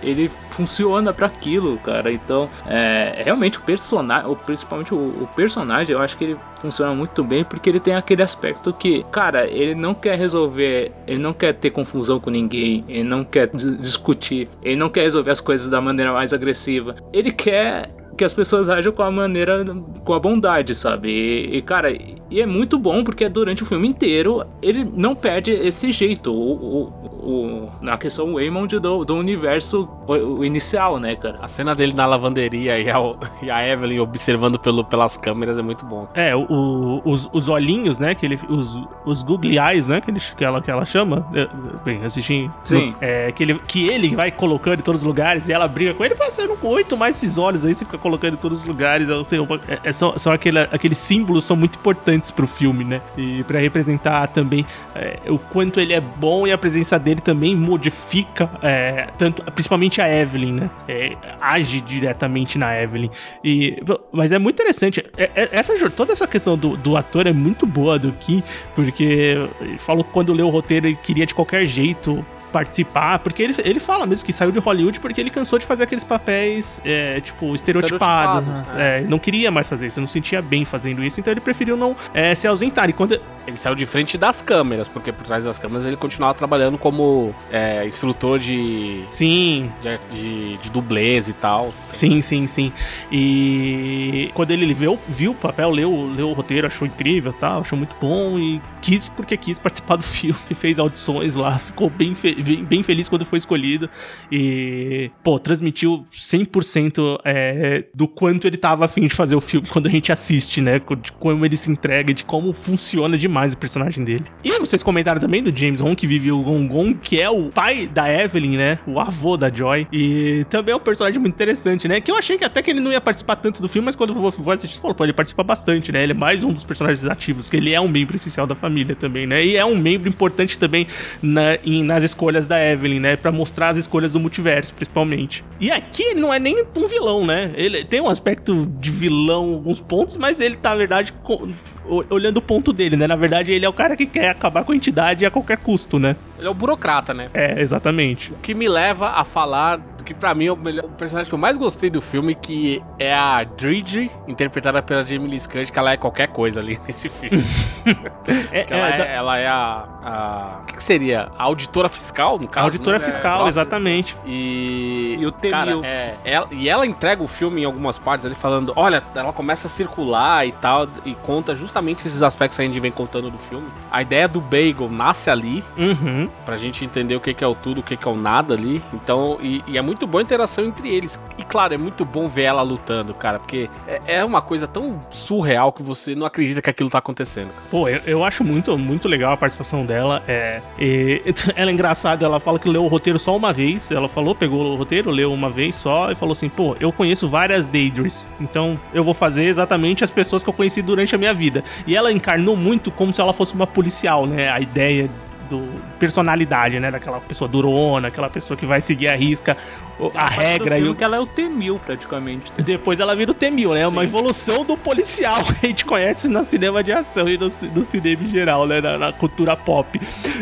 ele 0.03 0.31
funciona 0.51 1.13
pra 1.13 1.27
aquilo, 1.27 1.77
cara. 1.79 2.13
Então, 2.13 2.49
é, 2.67 3.23
realmente 3.25 3.59
o 3.59 3.63
personagem, 3.63 4.37
principalmente 4.45 4.95
o, 4.95 4.97
o 4.97 5.29
personagem, 5.35 5.95
eu 5.95 6.01
acho 6.01 6.17
que 6.17 6.25
ele 6.25 6.37
funciona 6.57 6.95
muito 6.95 7.23
bem 7.23 7.45
porque 7.45 7.69
ele 7.69 7.81
tem 7.81 7.95
aquele 7.95 8.23
aspecto 8.23 8.73
que, 8.73 9.05
cara, 9.11 9.47
ele 9.49 9.75
não 9.75 9.95
quer 9.95 10.19
resolver, 10.19 10.93
ele 11.07 11.21
não 11.21 11.33
quer 11.33 11.53
ter 11.53 11.71
confusão 11.71 12.19
com 12.19 12.31
ninguém, 12.31 12.85
ele 12.89 13.05
não 13.05 13.25
quer 13.25 13.49
dis- 13.49 13.79
discutir, 13.79 14.49
ele 14.63 14.77
não 14.77 14.89
quer 14.89 15.03
resolver 15.03 15.31
as 15.31 15.41
coisas 15.41 15.69
da 15.69 15.81
maneira 15.81 16.13
mais 16.13 16.33
agressiva. 16.33 16.97
Ele 17.13 17.31
quer 17.31 17.91
que 18.17 18.25
as 18.25 18.35
pessoas 18.35 18.69
ajam 18.69 18.93
com 18.93 19.03
a 19.03 19.11
maneira, 19.11 19.65
com 20.05 20.13
a 20.15 20.19
bondade, 20.21 20.75
sabe? 20.75 21.09
E, 21.11 21.57
e, 21.59 21.63
cara, 21.63 21.91
e 21.93 22.41
é 22.41 22.47
muito 22.47 22.79
bom 22.79 23.05
porque 23.05 23.29
durante 23.29 23.63
o 23.63 23.67
filme 23.67 23.87
inteiro 23.87 24.45
ele 24.63 24.85
não 24.85 25.15
perde 25.15 25.51
esse 25.51 25.93
jeito, 25.93 26.33
o, 26.33 26.53
o, 26.53 26.83
o- 27.27 27.71
na 27.81 27.97
questão 27.99 28.35
Waymond 28.35 28.79
do, 28.79 29.05
do 29.05 29.15
universo 29.17 29.89
o, 30.07 30.13
o 30.39 30.45
inicial, 30.45 30.99
né, 30.99 31.15
cara? 31.17 31.39
A 31.43 31.49
cena 31.49 31.75
dele 31.75 31.93
na 31.93 32.07
lavanderia 32.07 32.79
e 32.79 32.89
a, 32.91 32.97
e 33.43 33.51
a 33.51 33.67
Evelyn 33.69 34.01
observando 34.01 34.59
pelo, 34.59 34.85
pelas 34.85 35.17
câmeras 35.17 35.59
é 35.59 35.63
muito 35.63 35.85
bom. 35.85 36.09
É, 36.15 36.35
o- 36.35 36.47
o- 36.49 37.03
os, 37.05 37.29
os 37.33 37.49
olhinhos, 37.49 37.99
né? 37.99 38.15
Que 38.15 38.27
ele, 38.27 38.39
os, 38.49 38.79
os 39.05 39.23
googly 39.23 39.59
eyes, 39.59 39.89
né? 39.89 40.01
Que, 40.01 40.11
ele, 40.11 40.21
que, 40.21 40.45
ela, 40.45 40.61
que 40.63 40.71
ela 40.71 40.85
chama. 40.85 41.27
É, 41.35 41.47
Bem, 41.85 41.99
eu 42.01 42.07
assisti. 42.07 42.51
Sim. 42.63 42.95
É, 43.01 43.31
que, 43.33 43.43
ele, 43.43 43.59
que 43.67 43.89
ele 43.89 44.15
vai 44.15 44.31
colocando 44.31 44.81
em 44.81 44.83
todos 44.83 45.01
os 45.03 45.07
lugares 45.07 45.49
e 45.49 45.53
ela 45.53 45.69
briga 45.69 45.95
com 45.95 46.05
ele. 46.05 46.15
Fala, 46.15 46.31
você 46.31 46.47
não 46.47 46.55
aguento 46.55 46.97
mais 46.97 47.17
esses 47.17 47.37
olhos 47.39 47.65
aí, 47.65 47.75
você 47.75 47.85
fica 47.85 47.99
colocando 48.07 48.35
em 48.35 48.37
todos 48.37 48.61
os 48.61 48.65
lugares. 48.67 49.09
Eu 49.09 49.25
sei, 49.25 49.39
é, 49.69 49.79
é, 49.85 49.93
são 49.93 50.17
são 50.19 50.33
aquele, 50.33 50.61
aqueles 50.61 50.99
símbolos 50.99 51.45
são 51.45 51.57
muito 51.57 51.77
importantes 51.79 52.31
pro 52.31 52.47
filme, 52.47 52.85
né? 52.85 53.01
E 53.17 53.43
pra 53.45 53.59
representar 53.59 54.29
também 54.29 54.65
é, 54.95 55.19
o 55.29 55.39
quanto 55.39 55.81
ele 55.81 55.93
é 55.93 56.01
bom 56.01 56.47
e 56.47 56.53
a 56.53 56.59
presença 56.59 56.99
dele 56.99 57.21
também 57.21 57.55
modifica, 57.57 58.49
é, 58.63 59.09
tanto, 59.19 59.43
principalmente 59.53 60.01
a 60.01 60.09
Evelyn, 60.09 60.53
né? 60.53 60.71
É, 60.89 61.17
age 61.41 61.81
diretamente 61.81 62.59
na 62.59 62.81
Evelyn. 62.81 63.11
E, 63.43 63.83
mas 64.13 64.31
é 64.33 64.39
muito 64.39 64.55
interessante. 64.55 65.05
É- 65.17 65.31
é- 65.35 65.49
essa, 65.53 65.91
toda 65.91 66.13
essa 66.13 66.27
questão 66.27 66.57
do, 66.57 66.77
do 66.77 66.97
ator 66.97 67.27
é 67.27 67.33
muito 67.33 67.67
boa 67.67 67.99
do 67.99 68.13
Kim, 68.13 68.43
porque 68.75 69.37
falou 69.79 70.05
que 70.05 70.13
quando 70.13 70.33
leu 70.33 70.47
o 70.47 70.51
roteiro 70.51 70.87
ele 70.87 70.99
queria 71.03 71.27
de 71.27 71.35
qualquer 71.35 71.67
jeito 71.67 72.25
participar, 72.57 73.19
porque 73.19 73.43
ele, 73.43 73.55
ele 73.63 73.79
fala 73.79 74.07
mesmo 74.07 74.25
que 74.25 74.33
saiu 74.33 74.51
de 74.51 74.59
Hollywood 74.59 74.99
porque 74.99 75.21
ele 75.21 75.29
cansou 75.29 75.59
de 75.59 75.67
fazer 75.67 75.83
aqueles 75.83 76.05
papéis, 76.05 76.81
é, 76.85 77.21
tipo, 77.21 77.55
estereotipados. 77.55 78.49
Estereotipados, 78.49 78.73
né? 78.79 78.99
É, 78.99 79.01
não 79.03 79.19
queria 79.19 79.51
mais 79.51 79.69
fazer 79.69 79.87
isso, 79.89 80.01
não 80.01 80.09
sentia 80.09 80.41
bem 80.41 80.65
fazendo 80.65 81.05
isso, 81.05 81.21
então 81.21 81.31
ele 81.31 81.41
preferiu 81.41 81.77
não 81.77 81.95
é, 82.15 82.35
se 82.35 82.47
ausentar. 82.47 82.89
E 82.89 82.95
quando, 82.95 83.21
Ele 83.47 83.57
saiu 83.59 83.75
de 83.75 83.85
frente 83.85 84.17
das 84.17 84.41
câmeras, 84.41 84.89
porque 84.89 85.13
por 85.13 85.25
trás 85.25 85.45
das 85.45 85.59
câmeras 85.59 85.85
ele 85.87 85.97
continuava 85.97 86.33
trabalhando 86.35 86.79
como 86.79 87.35
é, 87.53 87.85
instrutor 87.87 88.39
de, 88.39 89.03
sim, 89.05 89.71
de, 89.83 89.99
de, 90.17 90.57
de 90.57 90.71
dublês 90.71 91.29
e 91.29 91.35
tal. 91.35 91.75
Sim, 91.93 92.23
sim, 92.23 92.47
sim. 92.47 92.73
E 93.31 94.31
quando 94.35 94.51
ele 94.51 94.73
viu, 94.73 94.99
viu 95.09 95.33
o 95.33 95.35
papel, 95.35 95.71
leu, 95.71 96.11
leu 96.15 96.31
o 96.31 96.33
roteiro, 96.33 96.67
achou 96.67 96.87
incrível 96.87 97.33
tal, 97.33 97.61
achou 97.61 97.77
muito 97.77 97.95
bom 98.01 98.39
e 98.39 98.61
quis, 98.81 99.09
porque 99.11 99.37
quis 99.37 99.59
participar 99.59 99.97
do 99.97 100.03
filme, 100.17 100.39
fez 100.55 100.79
audições 100.79 101.35
lá, 101.35 101.59
ficou 101.59 101.91
bem, 101.91 102.15
fe- 102.15 102.35
bem, 102.57 102.83
feliz 102.83 103.09
quando 103.09 103.25
foi 103.25 103.39
escolhido 103.39 103.89
e, 104.31 105.11
pô, 105.23 105.39
transmitiu 105.39 106.05
100% 106.13 107.19
é, 107.25 107.85
do 107.95 108.07
quanto 108.07 108.47
ele 108.47 108.57
tava 108.57 108.85
afim 108.85 109.03
de 109.07 109.15
fazer 109.15 109.35
o 109.35 109.41
filme 109.41 109.67
quando 109.69 109.87
a 109.87 109.91
gente 109.91 110.13
assiste, 110.13 110.61
né? 110.61 110.79
De 111.03 111.13
como 111.13 111.45
ele 111.45 111.57
se 111.57 111.71
entrega, 111.71 112.13
de 112.13 112.25
como 112.25 112.53
funciona 112.53 113.17
demais 113.17 113.53
o 113.53 113.57
personagem 113.57 114.05
dele. 114.05 114.25
E 114.45 114.51
vocês 114.59 114.83
comentaram 114.83 115.21
também 115.21 115.43
do 115.43 115.57
James 115.57 115.81
Hong, 115.81 115.95
que 115.97 116.07
vive 116.07 116.31
o 116.33 116.43
Gong 116.43 116.95
que 116.95 117.21
é 117.21 117.29
o 117.31 117.51
pai 117.51 117.87
da 117.87 118.13
Evelyn, 118.13 118.57
né? 118.57 118.79
O 118.87 119.01
avô 119.01 119.37
da 119.37 119.53
Joy. 119.53 119.87
E 119.93 120.45
também 120.51 120.73
é 120.73 120.77
um 120.77 120.81
personagem 120.81 121.19
muito 121.21 121.35
interessante, 121.35 121.89
né? 121.89 122.01
Que 122.01 122.11
eu 122.11 122.17
achei 122.17 122.37
que 122.37 122.45
até 122.45 122.63
que 122.63 122.71
ele 122.71 122.81
não 122.81 122.93
ia 122.93 123.01
participar 123.01 123.37
tanto 123.37 123.63
do 123.63 123.69
filme, 123.69 123.87
mas 123.87 123.97
quando 123.97 124.11
eu 124.15 124.31
vou 124.31 124.53
assistir, 124.53 124.79
falou, 124.81 124.95
pô, 124.95 125.05
ele 125.05 125.13
participa 125.13 125.43
bastante, 125.43 125.91
né? 125.93 126.03
Ele 126.03 126.13
é 126.13 126.15
mais 126.15 126.45
um 126.45 126.53
dos 126.53 126.65
personagens 126.65 127.05
ativos, 127.07 127.49
que 127.49 127.57
ele 127.57 127.73
é 127.73 127.81
um 127.81 127.89
membro 127.89 128.17
essencial 128.17 128.47
da 128.47 128.55
família 128.55 128.95
também, 128.95 129.27
né? 129.27 129.45
E 129.45 129.57
é 129.57 129.65
um 129.65 129.77
membro 129.77 130.09
importante 130.09 130.59
também 130.59 130.87
na- 131.23 131.57
em- 131.65 131.83
nas 131.83 132.05
escolhas 132.05 132.36
da 132.45 132.63
Evelyn, 132.63 132.99
né? 132.99 133.17
Pra 133.17 133.31
mostrar 133.31 133.69
as 133.69 133.77
escolhas 133.79 134.13
do 134.13 134.19
multiverso, 134.21 134.75
principalmente. 134.75 135.45
E 135.61 135.71
aqui 135.71 136.03
ele 136.03 136.21
não 136.21 136.35
é 136.35 136.39
nem 136.41 136.57
um 136.77 136.89
vilão, 136.89 137.25
né? 137.25 137.53
Ele 137.55 137.85
tem 137.85 138.01
um 138.01 138.09
aspecto 138.11 138.67
de 138.67 138.91
vilão 138.91 139.53
em 139.53 139.55
alguns 139.55 139.79
pontos, 139.81 140.17
mas 140.17 140.41
ele 140.41 140.57
tá, 140.57 140.71
na 140.71 140.77
verdade, 140.77 141.13
co- 141.23 141.49
o- 141.85 142.05
olhando 142.11 142.39
o 142.39 142.43
ponto 142.43 142.73
dele, 142.73 142.97
né? 142.97 143.07
Na 143.07 143.15
verdade, 143.17 143.53
ele 143.53 143.65
é 143.65 143.69
o 143.69 143.73
cara 143.73 143.97
que 143.97 144.07
quer 144.07 144.29
acabar 144.31 144.65
com 144.65 144.73
a 144.73 144.77
entidade 144.77 145.25
a 145.25 145.31
qualquer 145.31 145.59
custo, 145.59 145.99
né? 146.01 146.17
Ele 146.37 146.49
é 146.49 146.51
o 146.51 146.55
burocrata, 146.55 147.15
né? 147.15 147.31
É, 147.33 147.61
exatamente. 147.61 148.33
O 148.33 148.37
que 148.37 148.53
me 148.55 148.69
leva 148.69 149.11
a 149.11 149.25
falar 149.25 149.77
do 149.77 150.03
que 150.05 150.13
pra 150.13 150.35
mim 150.35 150.47
é 150.47 150.53
o, 150.53 150.57
melhor- 150.57 150.85
o 150.85 150.89
personagem 150.91 151.29
que 151.29 151.35
eu 151.35 151.39
mais 151.39 151.57
gostei 151.57 151.89
do 151.89 152.01
filme, 152.01 152.35
que 152.35 152.83
é 152.99 153.15
a 153.15 153.45
Dridge, 153.45 154.11
interpretada 154.27 154.83
pela 154.83 155.07
Jamie 155.07 155.29
Lee 155.31 155.41
Curtis, 155.41 155.71
que 155.71 155.79
ela 155.79 155.93
é 155.93 155.97
qualquer 155.97 156.29
coisa 156.29 156.61
ali 156.61 156.79
nesse 156.87 157.09
filme. 157.09 157.45
É, 158.53 158.67
ela, 158.71 158.89
é, 158.89 158.93
é, 158.95 158.97
da- 158.99 159.05
ela 159.05 159.39
é 159.39 159.47
a, 159.47 159.85
a- 160.03 160.59
O 160.63 160.67
que, 160.67 160.75
que 160.77 160.83
seria? 160.83 161.29
A 161.39 161.45
auditora 161.45 161.89
fiscal, 161.89 162.16
no 162.39 162.45
a 162.45 162.49
caso? 162.49 162.67
auditora 162.67 162.99
né? 162.99 163.05
fiscal, 163.05 163.39
Nossa. 163.39 163.49
exatamente. 163.51 164.17
E, 164.25 165.17
E 165.21 165.27
o 165.27 165.33
Temil. 165.33 165.81
cara, 165.83 165.87
é, 165.87 166.15
ela, 166.25 166.47
e 166.51 166.69
ela 166.69 166.87
entrega 166.87 167.23
o 167.23 167.27
filme 167.27 167.63
em 167.63 167.65
algumas 167.65 167.99
partes 167.99 168.25
ali 168.27 168.35
falando, 168.35 168.73
olha, 168.77 169.03
ela 169.15 169.33
começa 169.33 169.67
a 169.67 169.71
circular 169.71 170.47
e 170.47 170.53
tal, 170.53 170.89
e 171.05 171.15
conta 171.15 171.55
justamente 171.55 172.07
esses 172.07 172.23
aspectos 172.23 172.57
que 172.57 172.63
a 172.63 172.67
gente 172.67 172.79
vem 172.81 172.91
contando 172.91 173.31
do 173.31 173.39
filme. 173.39 173.67
A 173.91 174.03
ideia 174.03 174.27
do 174.29 174.41
bagel 174.41 174.89
nasce 174.91 175.31
ali, 175.31 175.63
Uhum. 175.77 176.29
pra 176.45 176.57
gente 176.57 176.85
entender 176.85 177.15
o 177.17 177.21
que 177.21 177.37
é 177.43 177.47
o 177.47 177.55
tudo, 177.55 177.81
o 177.81 177.83
que 177.83 177.97
que 177.97 178.07
é 178.07 178.11
o 178.11 178.17
nada 178.17 178.55
ali. 178.55 178.83
Então, 178.93 179.39
e, 179.41 179.63
e 179.67 179.77
é 179.79 179.83
muito 179.83 180.07
boa 180.07 180.21
a 180.21 180.25
interação 180.25 180.65
entre 180.65 180.89
eles. 180.89 181.19
E 181.39 181.43
claro, 181.45 181.75
é 181.75 181.77
muito 181.79 182.05
bom 182.05 182.29
ver 182.29 182.43
ela 182.45 182.63
lutando, 182.63 183.13
cara, 183.15 183.39
porque 183.39 183.69
é, 183.87 184.01
é 184.19 184.25
uma 184.25 184.41
coisa 184.41 184.67
tão 184.67 184.99
surreal 185.11 185.73
que 185.73 185.83
você 185.83 186.15
não 186.15 186.27
acredita 186.27 186.63
que 186.63 186.71
aquilo 186.71 186.89
tá 186.91 186.99
acontecendo. 186.99 187.51
Pô, 187.71 187.89
eu, 187.89 188.01
eu 188.07 188.25
acho 188.25 188.43
muito, 188.45 188.77
muito 188.79 189.09
legal 189.09 189.33
a 189.33 189.37
participação 189.37 189.85
dela. 189.85 190.23
É, 190.27 190.61
e- 190.79 191.23
ela 191.57 191.71
é 191.71 191.73
engraçada, 191.75 192.06
ela 192.13 192.39
fala 192.39 192.59
que 192.59 192.69
leu 192.69 192.85
o 192.85 192.89
roteiro 192.89 193.19
só 193.19 193.37
uma 193.37 193.53
vez. 193.53 193.91
Ela 193.91 194.09
falou, 194.09 194.35
pegou 194.35 194.73
o 194.73 194.77
roteiro, 194.77 195.11
leu 195.11 195.33
uma 195.33 195.51
vez 195.51 195.75
só 195.75 196.11
e 196.11 196.15
falou 196.15 196.33
assim: 196.33 196.49
pô, 196.49 196.77
eu 196.79 196.93
conheço 196.93 197.29
várias 197.29 197.67
Daedrys, 197.67 198.27
então 198.41 198.79
eu 198.93 199.03
vou 199.03 199.15
fazer 199.15 199.45
exatamente 199.45 200.05
as 200.05 200.11
pessoas 200.11 200.43
que 200.43 200.49
eu 200.49 200.55
conheci 200.55 200.83
durante 200.83 201.15
a 201.15 201.19
minha 201.19 201.35
vida. 201.35 201.65
E 201.87 201.97
ela 201.97 202.13
encarnou 202.13 202.57
muito 202.57 202.91
como 202.91 203.13
se 203.13 203.21
ela 203.21 203.33
fosse 203.33 203.55
uma 203.55 203.67
policial, 203.67 204.27
né? 204.27 204.51
A 204.51 204.61
ideia 204.61 205.11
do 205.47 205.63
personalidade, 205.99 206.79
né? 206.79 206.91
Daquela 206.91 207.21
pessoa 207.21 207.49
durona, 207.49 208.09
aquela 208.09 208.29
pessoa 208.29 208.57
que 208.57 208.67
vai 208.67 208.81
seguir 208.81 209.09
a 209.13 209.17
risca 209.17 209.57
a 210.15 210.27
do 210.27 210.41
regra 210.41 210.79
e 210.79 210.89
o 210.89 210.95
que 210.95 211.03
ela 211.03 211.17
é 211.17 211.21
o 211.21 211.27
T-1000 211.27 211.79
praticamente. 211.79 212.53
depois 212.63 213.01
ela 213.01 213.17
vira 213.17 213.31
o 213.31 213.35
T-1000, 213.35 213.75
né? 213.75 213.87
Uma 213.87 214.03
Sim. 214.03 214.09
evolução 214.09 214.65
do 214.65 214.77
policial 214.77 215.43
que 215.45 215.53
a 215.67 215.69
gente 215.69 215.85
conhece 215.85 216.29
no 216.29 216.45
cinema 216.45 216.85
de 216.85 216.93
ação 216.93 217.29
e 217.29 217.39
no, 217.39 217.51
no 217.75 217.85
cinema 217.85 218.23
em 218.23 218.29
geral, 218.29 218.67
né? 218.67 218.81
Na, 218.81 218.99
na 218.99 219.13
cultura 219.13 219.57
pop. 219.57 219.99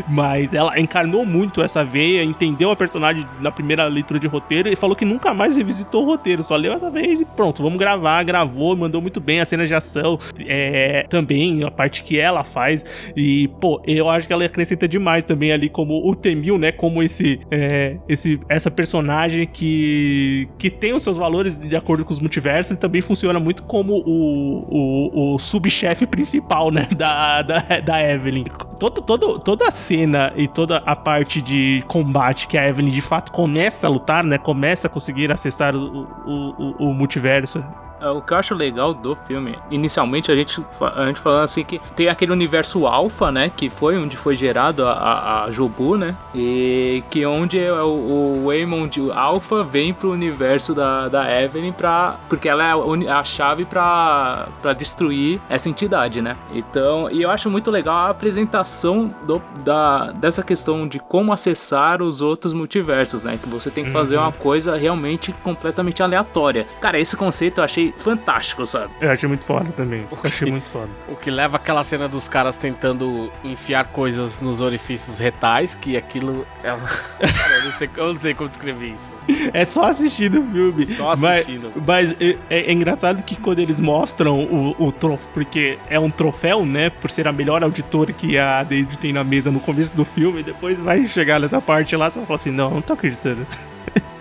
Mas 0.08 0.52
ela 0.52 0.78
encarnou 0.78 1.24
muito 1.24 1.62
essa 1.62 1.84
veia, 1.84 2.22
entendeu 2.24 2.70
a 2.70 2.76
personagem 2.76 3.26
na 3.40 3.52
primeira 3.52 3.86
leitura 3.86 4.18
de 4.18 4.26
roteiro 4.26 4.68
e 4.68 4.76
falou 4.76 4.96
que 4.96 5.04
nunca 5.04 5.32
mais 5.32 5.56
revisitou 5.56 6.02
o 6.02 6.06
roteiro, 6.06 6.42
só 6.42 6.56
leu 6.56 6.72
essa 6.72 6.90
vez 6.90 7.20
e 7.20 7.24
pronto, 7.24 7.62
vamos 7.62 7.78
gravar. 7.78 8.22
Gravou, 8.24 8.76
mandou 8.76 9.00
muito 9.00 9.20
bem 9.20 9.40
as 9.40 9.48
cenas 9.48 9.68
de 9.68 9.74
ação, 9.74 10.18
é, 10.40 11.06
também 11.08 11.62
a 11.62 11.70
parte 11.70 12.02
que 12.02 12.18
ela 12.18 12.42
faz. 12.42 12.84
E, 13.16 13.48
pô, 13.60 13.80
eu 13.86 14.10
acho 14.10 14.26
que 14.26 14.32
ela 14.32 14.44
acrescenta 14.44 14.88
demais 14.94 15.24
também 15.24 15.52
ali 15.52 15.68
como 15.68 16.08
o 16.08 16.14
Temil, 16.14 16.56
né? 16.56 16.70
Como 16.70 17.02
esse, 17.02 17.40
é, 17.50 17.98
esse 18.08 18.40
essa 18.48 18.70
personagem 18.70 19.46
que, 19.46 20.48
que 20.58 20.70
tem 20.70 20.94
os 20.94 21.02
seus 21.02 21.16
valores 21.16 21.58
de 21.58 21.76
acordo 21.76 22.04
com 22.04 22.12
os 22.12 22.20
multiversos 22.20 22.72
e 22.72 22.76
também 22.76 23.02
funciona 23.02 23.40
muito 23.40 23.64
como 23.64 23.94
o, 23.94 24.64
o, 24.68 25.34
o 25.34 25.38
subchefe 25.38 26.06
principal, 26.06 26.70
né? 26.70 26.88
Da, 26.94 27.42
da, 27.42 27.58
da 27.80 28.02
Evelyn. 28.02 28.44
Todo, 28.78 29.02
todo, 29.02 29.38
toda 29.38 29.66
a 29.66 29.70
cena 29.70 30.32
e 30.36 30.46
toda 30.46 30.76
a 30.78 30.94
parte 30.94 31.42
de 31.42 31.82
combate 31.88 32.46
que 32.46 32.56
a 32.56 32.68
Evelyn 32.68 32.90
de 32.90 33.00
fato 33.00 33.32
começa 33.32 33.86
a 33.86 33.90
lutar, 33.90 34.22
né? 34.24 34.38
Começa 34.38 34.86
a 34.86 34.90
conseguir 34.90 35.32
acessar 35.32 35.74
o, 35.74 36.06
o, 36.26 36.88
o, 36.88 36.94
multiverso 36.94 37.64
o 38.10 38.20
que 38.20 38.32
eu 38.32 38.38
acho 38.38 38.54
legal 38.54 38.92
do 38.92 39.14
filme, 39.14 39.58
inicialmente 39.70 40.30
a 40.30 40.36
gente, 40.36 40.64
a 40.80 41.06
gente 41.06 41.20
falando 41.20 41.44
assim 41.44 41.64
que 41.64 41.80
tem 41.94 42.08
aquele 42.08 42.32
universo 42.32 42.86
alfa, 42.86 43.30
né? 43.30 43.50
Que 43.54 43.70
foi 43.70 43.96
onde 43.96 44.16
foi 44.16 44.36
gerado 44.36 44.86
a, 44.86 44.92
a, 44.92 45.44
a 45.44 45.50
Jobu, 45.50 45.96
né? 45.96 46.16
E 46.34 47.02
que 47.10 47.24
onde 47.24 47.58
é 47.58 47.72
o, 47.72 47.86
o 47.86 48.42
Waymond 48.46 49.10
Alpha 49.12 49.62
vem 49.62 49.92
pro 49.92 50.12
universo 50.12 50.74
da, 50.74 51.08
da 51.08 51.42
Evelyn 51.42 51.72
pra, 51.72 52.16
porque 52.28 52.48
ela 52.48 52.64
é 52.64 53.10
a 53.10 53.24
chave 53.24 53.64
pra, 53.64 54.48
pra 54.60 54.72
destruir 54.72 55.40
essa 55.48 55.68
entidade, 55.68 56.20
né? 56.20 56.36
Então, 56.52 57.10
e 57.10 57.22
eu 57.22 57.30
acho 57.30 57.50
muito 57.50 57.70
legal 57.70 57.94
a 57.94 58.10
apresentação 58.10 59.08
do, 59.26 59.40
da, 59.64 60.10
dessa 60.12 60.42
questão 60.42 60.86
de 60.86 60.98
como 60.98 61.32
acessar 61.32 62.02
os 62.02 62.20
outros 62.20 62.52
multiversos, 62.52 63.22
né? 63.22 63.38
Que 63.40 63.48
você 63.48 63.70
tem 63.70 63.84
que 63.84 63.90
fazer 63.90 64.16
uhum. 64.16 64.22
uma 64.22 64.32
coisa 64.32 64.76
realmente 64.76 65.32
completamente 65.42 66.02
aleatória. 66.02 66.66
Cara, 66.80 66.98
esse 66.98 67.16
conceito 67.16 67.58
eu 67.58 67.64
achei 67.64 67.93
fantástico, 67.98 68.66
sabe? 68.66 68.90
Eu 69.00 69.10
achei 69.10 69.28
muito 69.28 69.44
foda 69.44 69.70
também. 69.72 70.06
Eu 70.10 70.18
achei 70.22 70.50
muito 70.50 70.68
foda. 70.68 70.88
O 71.08 71.16
que 71.16 71.30
leva 71.30 71.56
aquela 71.56 71.82
cena 71.84 72.08
dos 72.08 72.28
caras 72.28 72.56
tentando 72.56 73.30
enfiar 73.42 73.86
coisas 73.86 74.40
nos 74.40 74.60
orifícios 74.60 75.18
retais, 75.18 75.74
que 75.74 75.96
aquilo 75.96 76.46
é 76.62 76.70
eu 76.70 77.64
não 77.64 77.72
sei, 77.72 77.90
eu 77.96 78.14
não 78.14 78.20
sei 78.20 78.34
como 78.34 78.48
descrever 78.48 78.94
isso. 78.94 79.12
É 79.52 79.64
só 79.64 79.84
assistindo 79.84 80.40
o 80.40 80.50
filme. 80.50 80.86
Só 80.86 81.10
assistindo. 81.10 81.72
Mas, 81.76 82.10
mas 82.10 82.20
é, 82.20 82.36
é, 82.50 82.72
engraçado 82.72 83.22
que 83.22 83.36
quando 83.36 83.58
eles 83.58 83.80
mostram 83.80 84.40
o, 84.44 84.76
o 84.78 84.92
troféu, 84.92 85.30
porque 85.32 85.78
é 85.88 85.98
um 85.98 86.10
troféu, 86.10 86.64
né? 86.64 86.90
Por 86.90 87.10
ser 87.10 87.26
a 87.26 87.32
melhor 87.32 87.62
auditora 87.62 88.12
que 88.12 88.38
a 88.38 88.62
Daisy 88.62 88.96
tem 88.96 89.12
na 89.12 89.24
mesa 89.24 89.50
no 89.50 89.60
começo 89.60 89.94
do 89.96 90.04
filme, 90.04 90.42
depois 90.42 90.80
vai 90.80 91.06
chegar 91.06 91.40
nessa 91.40 91.60
parte 91.60 91.96
lá, 91.96 92.10
você 92.10 92.18
vai 92.18 92.26
falar 92.26 92.36
assim, 92.36 92.50
não, 92.50 92.70
não 92.70 92.82
tô 92.82 92.92
acreditando. 92.92 93.46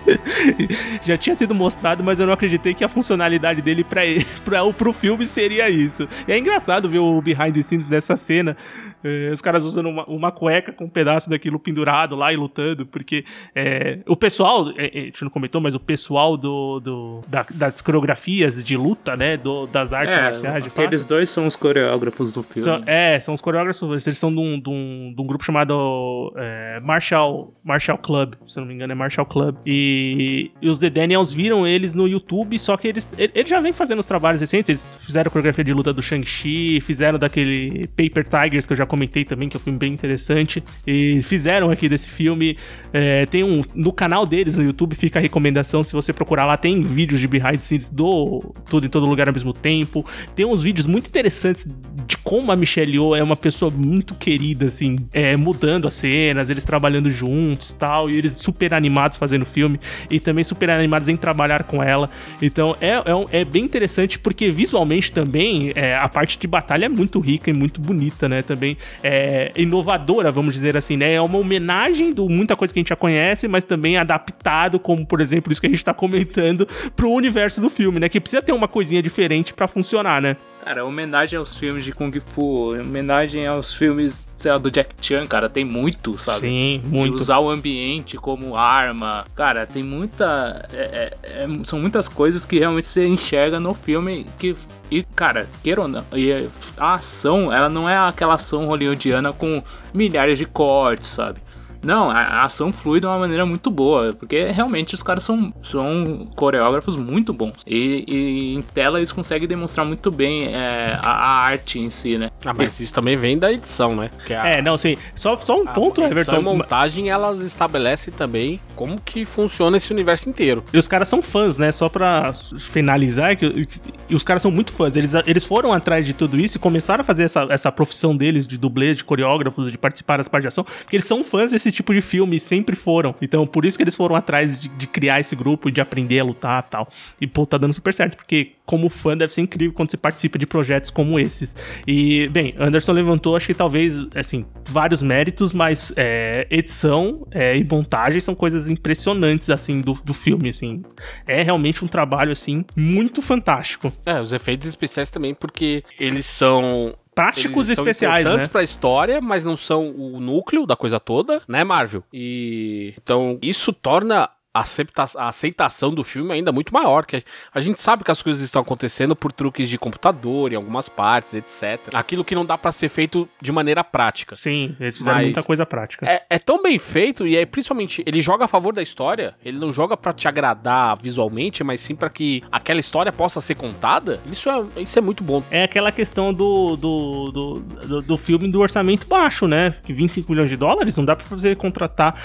já 1.06 1.18
tinha 1.18 1.36
sido 1.36 1.56
mostrado, 1.56 2.04
mas 2.04 2.20
eu 2.20 2.26
não 2.26 2.34
acreditei 2.34 2.74
que 2.74 2.84
a 2.84 2.90
funcionalidade 2.90 3.62
dele 3.62 3.84
para 3.84 4.04
pro 4.78 4.94
filme 4.94 5.26
seria 5.26 5.70
isso. 5.70 6.08
E 6.28 6.32
é 6.32 6.38
engraçado 6.38 6.90
ver 6.90 7.00
o 7.00 7.22
behind 7.22 7.54
the 7.54 7.64
scenes 7.64 7.88
dessa 7.88 8.16
cena, 8.16 8.58
é, 9.04 9.30
os 9.32 9.42
caras 9.42 9.64
usando 9.64 9.88
uma, 9.90 10.06
uma, 10.06 10.32
cueca 10.32 10.72
com 10.72 10.86
um 10.86 10.90
pedaço 10.90 11.30
daquilo 11.30 11.60
pendurado 11.60 12.16
lá 12.16 12.32
e 12.32 12.36
lutando, 12.36 12.86
porque 12.86 13.26
é, 13.54 14.00
o 14.08 14.16
pessoal, 14.16 14.70
é, 14.78 14.86
a 14.86 15.06
gente 15.06 15.24
não 15.24 15.30
comentou, 15.30 15.60
mas 15.60 15.76
o 15.76 15.80
pessoal 15.80 16.38
do, 16.38 16.80
do 16.80 17.22
da, 17.28 17.46
das 17.50 17.82
coreografias 17.82 18.64
de 18.64 18.78
luta, 18.78 19.16
né, 19.18 19.38
do, 19.38 19.68
das 19.68 19.92
artes 19.92 20.14
é, 20.14 20.22
marciais. 20.22 20.66
Aqueles 20.66 21.06
dois 21.06 21.30
são 21.30 21.46
os 21.48 21.56
coreógrafos 21.56 22.34
do 22.34 22.42
filme. 22.42 22.64
São, 22.64 22.84
é, 22.86 23.20
são 23.20 23.34
os 23.34 23.42
coreógrafos, 23.42 24.08
eles 24.08 24.18
são 24.18 24.32
de 24.32 24.40
um, 24.40 24.60
de 24.60 24.70
um, 24.70 25.14
de 25.16 25.22
um 25.22 25.26
grupo 25.26 25.44
chamado 25.44 26.34
é, 26.38 26.80
Marshall, 26.82 27.54
Marshall 27.64 27.98
Club, 27.98 28.36
se 28.48 28.60
não 28.60 28.66
me 28.66 28.74
engano, 28.74 28.94
é 28.94 28.96
Marshall 28.96 29.26
Club. 29.26 29.58
E, 29.66 30.52
e 30.62 30.70
os 30.70 30.78
The 30.78 30.90
Daniels 30.90 31.34
viram 31.34 31.68
eles 31.68 31.94
no 31.94 32.08
YouTube, 32.08 32.58
só 32.58 32.78
que 32.78 32.88
eles, 32.88 33.10
eles 33.18 33.50
já 33.50 33.60
vêm 33.60 33.74
fazendo 33.74 34.00
os 34.00 34.06
trabalhos 34.06 34.40
recentes, 34.40 34.70
eles 34.70 34.88
fizeram 35.00 35.28
a 35.28 35.32
coreografia 35.32 35.64
de 35.64 35.74
luta 35.74 35.92
do 35.92 36.02
Shang-Chi, 36.02 36.80
fizeram 36.82 37.20
daquele 37.20 37.88
Paper 37.90 38.24
Tigers 38.24 38.66
que 38.66 38.74
eu 38.74 38.78
já 38.78 38.86
comentei 38.94 39.26
também, 39.26 39.50
que 39.50 39.58
é 39.58 39.60
um 39.60 39.64
filme 39.64 39.80
bem 39.80 39.92
interessante. 39.92 40.64
E 40.86 41.20
fizeram 41.24 41.72
aqui 41.72 41.90
desse 41.90 42.08
filme. 42.08 42.56
É, 42.94 43.26
tem 43.26 43.44
um. 43.44 43.64
No 43.74 43.92
canal 43.92 44.24
deles 44.24 44.56
no 44.56 44.64
YouTube 44.64 44.96
fica 44.96 45.18
a 45.18 45.22
recomendação. 45.22 45.84
Se 45.84 45.94
você 45.94 46.14
procurar 46.14 46.46
lá, 46.46 46.56
tem 46.56 46.84
vídeos 46.84 47.20
de 47.20 47.28
behind 47.28 47.56
the 47.56 47.58
scenes 47.58 47.90
do 47.90 48.54
Tudo 48.70 48.86
em 48.86 48.90
Todo 48.90 49.08
Lugar 49.08 49.28
ao 49.28 49.34
mesmo 49.34 49.52
tempo. 49.52 50.06
Tem 50.36 50.46
uns 50.46 50.62
vídeos 50.62 50.86
muito 50.86 51.08
interessantes 51.08 51.66
de 52.06 52.18
como 52.18 52.52
a 52.52 52.56
Michelle 52.56 52.92
Yeoh 52.92 53.16
é 53.16 53.24
uma 53.24 53.36
pessoa 53.36 53.72
muito 53.72 54.14
querida, 54.14 54.68
assim, 54.68 54.98
é, 55.12 55.36
mudando 55.36 55.88
as 55.88 55.96
cenas, 55.96 56.52
eles 56.52 56.64
trabalhando 56.64 57.10
juntos 57.10 57.76
tal. 57.78 58.12
E 58.12 58.16
eles 58.16 58.34
super 58.34 58.76
animados 58.76 59.18
fazendo 59.18 59.42
o 59.42 59.48
filme. 59.48 59.80
E 60.08 60.20
também 60.20 60.44
super 60.44 60.70
animados 60.70 61.10
em 61.10 61.18
trabalhar 61.18 61.64
com 61.64 61.82
ela. 61.82 62.12
Então 62.40 62.78
é, 62.80 62.92
é, 62.92 63.42
é 63.42 63.46
bem 63.46 63.64
interessante 63.64 64.20
porque 64.20 64.52
visualmente 64.52 65.12
também 65.12 65.72
é, 65.74 65.96
a 65.96 66.08
parte 66.08 66.38
de 66.38 66.46
batalha 66.46 66.86
é 66.86 66.90
muito 66.90 67.20
rica 67.20 67.50
e 67.50 67.54
muito 67.54 67.82
bonita, 67.82 68.30
né? 68.30 68.44
Também 68.44 68.78
é, 69.04 69.52
inovadora, 69.56 70.32
vamos 70.32 70.54
dizer 70.54 70.76
assim, 70.78 70.98
né? 70.98 71.14
É 71.14 71.22
uma 71.22 71.38
homenagem 71.38 72.14
do 72.14 72.28
muita 72.30 72.56
coisa 72.56 72.74
que 72.74 72.80
a 72.80 72.82
gente 72.82 72.90
já 72.90 72.96
conhece, 72.96 73.48
mas 73.48 73.64
também 73.64 73.98
adaptado, 73.98 74.80
como 74.80 75.06
por 75.06 75.22
exemplo 75.22 75.52
isso 75.52 75.62
que 75.62 75.68
a 75.68 75.70
gente 75.70 75.84
tá 75.84 75.94
comentando, 75.94 76.68
pro 76.96 77.10
universo 77.10 77.62
do 77.62 77.70
filme, 77.70 78.00
né? 78.00 78.10
Que 78.10 78.20
precisa 78.20 78.42
ter 78.42 78.52
uma 78.52 78.68
coisinha 78.68 79.02
diferente 79.02 79.54
para 79.54 79.68
funcionar, 79.68 80.22
né? 80.22 80.38
Cara, 80.64 80.86
homenagem 80.86 81.38
aos 81.38 81.58
filmes 81.58 81.84
de 81.84 81.92
Kung 81.92 82.12
Fu, 82.26 82.74
homenagem 82.74 83.46
aos 83.46 83.74
filmes 83.74 84.26
lá, 84.46 84.58
do 84.58 84.72
Jack 84.72 84.96
Chan, 85.02 85.28
cara, 85.28 85.50
tem 85.50 85.66
muito, 85.66 86.18
sabe? 86.18 86.48
Sim, 86.48 86.82
muito. 86.86 87.18
De 87.18 87.22
usar 87.22 87.40
o 87.40 87.50
ambiente 87.50 88.16
como 88.16 88.56
arma. 88.56 89.26
Cara, 89.36 89.66
tem 89.66 89.84
muita. 89.84 90.66
É, 90.72 91.14
é, 91.24 91.44
é 91.44 91.48
são 91.66 91.80
muitas 91.80 92.08
coisas 92.08 92.46
que 92.46 92.60
realmente 92.60 92.88
você 92.88 93.06
enxerga 93.06 93.60
no 93.60 93.74
filme 93.74 94.26
que. 94.40 94.56
E, 94.90 95.04
cara, 95.04 95.50
queira 95.62 95.82
ou 95.82 95.88
não, 95.88 96.06
e 96.14 96.48
a 96.78 96.94
ação, 96.94 97.52
ela 97.52 97.68
não 97.68 97.90
é 97.90 97.98
aquela 97.98 98.36
ação 98.36 98.68
hollywoodiana 98.68 99.34
com 99.34 99.62
milhares 99.94 100.38
de 100.38 100.46
cortes, 100.46 101.08
sabe? 101.08 101.42
Não, 101.84 102.10
a 102.10 102.44
ação 102.44 102.72
flui 102.72 103.00
de 103.00 103.06
uma 103.06 103.20
maneira 103.20 103.46
muito 103.46 103.70
boa, 103.70 104.14
porque 104.14 104.46
realmente 104.46 104.94
os 104.94 105.04
caras 105.04 105.24
são, 105.24 105.54
são 105.62 106.28
coreógrafos 106.36 106.96
muito 106.96 107.34
bons. 107.34 107.62
E, 107.68 108.06
e 108.08 108.56
em 108.56 108.62
tela 108.62 109.00
eles 109.00 109.12
conseguem 109.12 109.48
demonstrar 109.48 109.86
muito 109.86 110.10
bem 110.10 110.54
é, 110.54 110.98
a, 111.02 111.12
a, 111.12 111.44
arte 111.44 111.80
em 111.80 111.90
si, 111.90 112.18
né? 112.18 112.32
Ah, 112.46 112.54
mas 112.54 112.80
isso 112.80 112.94
também 112.94 113.16
vem 113.16 113.38
da 113.38 113.52
edição, 113.52 113.96
né? 113.96 114.10
A, 114.30 114.50
é, 114.50 114.62
não, 114.62 114.78
sim. 114.78 114.98
Só, 115.16 115.38
só 115.38 115.60
um 115.60 115.66
ponto, 115.66 116.04
a 116.04 116.10
Everton. 116.10 116.36
A 116.36 116.42
montagem, 116.42 117.10
elas 117.10 117.42
estabelecem 117.42 118.14
também 118.14 118.60
como 118.76 119.00
que 119.00 119.26
funciona 119.26 119.78
esse 119.78 119.92
universo 119.92 120.30
inteiro. 120.30 120.64
E 120.74 120.78
os 120.78 120.88
caras 120.88 121.08
são 121.08 121.22
fãs, 121.22 121.58
né? 121.58 121.72
Só 121.72 121.90
pra 121.90 122.32
finalizar, 122.60 123.36
que, 123.36 123.68
e 124.10 124.16
os 124.16 124.24
caras 124.24 124.42
são 124.42 124.52
muito 124.52 124.74
fãs. 124.74 124.96
Eles, 124.96 125.14
eles 125.26 125.46
foram 125.46 125.74
atrás 125.74 126.06
de 126.06 126.14
tudo 126.14 126.40
isso 126.40 126.58
e 126.58 126.60
começaram 126.60 127.02
a 127.02 127.04
fazer 127.04 127.24
essa, 127.24 127.48
essa 127.50 127.72
profissão 127.72 128.16
deles 128.16 128.46
de 128.46 128.58
dublês, 128.58 128.98
de 128.98 129.04
coreógrafos, 129.04 129.72
de 129.72 129.78
participar 129.78 130.18
das 130.18 130.28
partes 130.28 130.44
de 130.44 130.48
ação, 130.48 130.64
porque 130.64 130.96
eles 130.96 131.06
são 131.06 131.24
fãs 131.24 131.52
desse 131.52 131.72
tipo 131.72 131.94
de 131.94 132.02
filme, 132.02 132.40
sempre 132.40 132.76
foram. 132.76 133.16
Então, 133.22 133.46
por 133.46 133.66
isso 133.66 133.78
que 133.78 133.84
eles 133.84 133.96
foram 133.96 134.16
atrás 134.16 134.58
de, 134.58 134.68
de 134.68 134.88
criar 134.88 135.20
esse 135.20 135.36
grupo, 135.36 135.72
de 135.72 135.82
aprender 135.82 136.20
a 136.20 136.24
lutar 136.24 136.64
e 136.68 136.72
tal. 136.72 136.88
E, 137.22 137.28
pô, 137.28 137.46
tá 137.46 137.58
dando 137.58 137.74
super 137.74 137.94
certo, 137.94 138.18
porque 138.18 138.54
como 138.66 138.90
fã 138.90 139.16
deve 139.16 139.34
ser 139.34 139.42
incrível 139.42 139.74
quando 139.74 139.92
você 139.92 139.98
participa 139.98 140.38
de 140.38 140.46
projetos 140.46 140.90
como 140.90 141.20
esses. 141.20 141.56
E, 141.88 142.28
bem, 142.34 142.56
Anderson 142.60 142.92
levantou, 142.92 143.36
acho 143.36 143.48
que 143.48 143.54
talvez, 143.54 143.96
assim, 144.16 144.46
vários 144.66 145.02
méritos, 145.02 145.54
mas 145.54 145.94
é, 145.96 146.48
edição 146.50 147.26
é, 147.32 147.56
e 147.56 147.64
montagem 147.64 148.20
são 148.20 148.36
coisas 148.36 148.70
impressionantes, 148.70 149.50
assim, 149.50 149.80
do, 149.80 149.94
do 149.94 150.14
filme, 150.14 150.50
assim. 150.50 150.84
É 151.28 151.42
realmente 151.44 151.86
um 151.86 151.88
trabalho, 151.88 152.32
assim, 152.32 152.66
muito 152.76 153.22
fantástico. 153.22 153.94
É, 154.06 154.20
os 154.20 154.34
efeitos 154.34 154.68
especiais 154.68 155.10
também, 155.10 155.34
porque 155.34 155.84
eles 156.00 156.26
são 156.26 156.96
práticos 157.14 157.68
Eles 157.68 157.78
especiais, 157.78 158.26
são 158.26 158.38
né? 158.38 158.48
para 158.48 158.62
a 158.62 158.64
história, 158.64 159.22
mas 159.22 159.44
não 159.44 159.56
são 159.56 159.90
o 159.90 160.20
núcleo 160.20 160.66
da 160.66 160.76
coisa 160.76 161.00
toda, 161.00 161.42
né, 161.48 161.64
Marvel? 161.64 162.04
E 162.12 162.94
então 162.98 163.38
isso 163.42 163.72
torna 163.72 164.30
a 164.54 165.30
aceitação 165.30 165.94
do 165.94 166.04
filme 166.04 166.32
ainda 166.32 166.52
muito 166.52 166.72
maior. 166.74 167.06
Que 167.06 167.24
a 167.54 167.60
gente 167.60 167.82
sabe 167.82 168.04
que 168.04 168.12
as 168.12 168.22
coisas 168.22 168.44
estão 168.44 168.62
acontecendo 168.62 169.16
por 169.16 169.32
truques 169.32 169.68
de 169.68 169.78
computador 169.78 170.54
em 170.54 170.56
algumas 170.56 170.88
partes, 170.88 171.34
etc. 171.34 171.94
Aquilo 171.94 172.24
que 172.24 172.36
não 172.36 172.46
dá 172.46 172.58
para 172.58 172.72
ser 172.72 172.90
feito 172.90 173.28
de 173.42 173.52
maneira 173.52 173.84
prática. 173.84 174.36
Sim, 174.36 174.76
eles 174.80 174.98
fizeram 174.98 175.18
Mas 175.18 175.26
muita 175.26 175.44
coisa 175.44 175.66
prática. 175.66 176.06
É, 176.06 176.24
é, 176.30 176.40
tão 176.40 176.62
bem 176.62 176.78
feito 176.78 177.26
e 177.26 177.36
é 177.36 177.46
principalmente 177.46 178.04
ele 178.06 178.22
joga 178.22 178.46
a 178.46 178.48
favor 178.48 178.74
da 178.74 178.82
história. 178.82 179.36
Ele 179.44 179.58
não 179.58 179.72
joga 179.72 179.98
para 179.98 180.14
te 180.14 180.28
agradar 180.28 180.98
visualmente, 181.02 181.64
mas 181.64 181.82
sim 181.82 181.96
para 181.96 182.10
que 182.10 182.44
aquela 182.52 182.80
história 182.80 183.12
possa 183.12 183.42
ser 183.42 183.56
contada. 183.56 184.20
Isso 184.32 184.50
é, 184.50 184.82
isso 184.82 185.00
é 185.00 185.02
muito 185.02 185.24
bom. 185.24 185.44
É 185.50 185.64
aquela 185.64 185.92
questão 185.92 186.34
do 186.34 186.76
do, 186.76 187.32
do, 187.32 187.60
do, 187.60 188.02
do 188.02 188.18
filme 188.18 188.52
do 188.52 188.60
orçamento 188.60 189.08
baixo, 189.08 189.48
né? 189.48 189.76
Que 189.84 189.94
25 189.94 190.32
milhões 190.32 190.50
de 190.50 190.58
dólares 190.58 190.96
não 190.96 191.06
dá 191.06 191.16
para 191.16 191.26
fazer 191.26 191.58
contratar. 191.58 192.16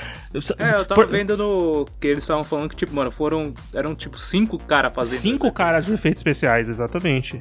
É, 0.58 0.74
eu 0.74 0.84
tava 0.84 1.00
Por... 1.00 1.06
vendo 1.06 1.36
no 1.36 1.86
que 1.98 2.17
eles 2.18 2.24
estavam 2.24 2.44
falando 2.44 2.68
que, 2.68 2.76
tipo, 2.76 2.94
mano, 2.94 3.10
foram. 3.10 3.54
Eram 3.72 3.94
tipo 3.94 4.18
cinco 4.18 4.58
caras 4.58 4.92
fazendo. 4.94 5.20
Cinco 5.20 5.52
caras 5.52 5.86
de 5.86 5.92
efeitos 5.92 6.20
especiais, 6.20 6.68
exatamente. 6.68 7.40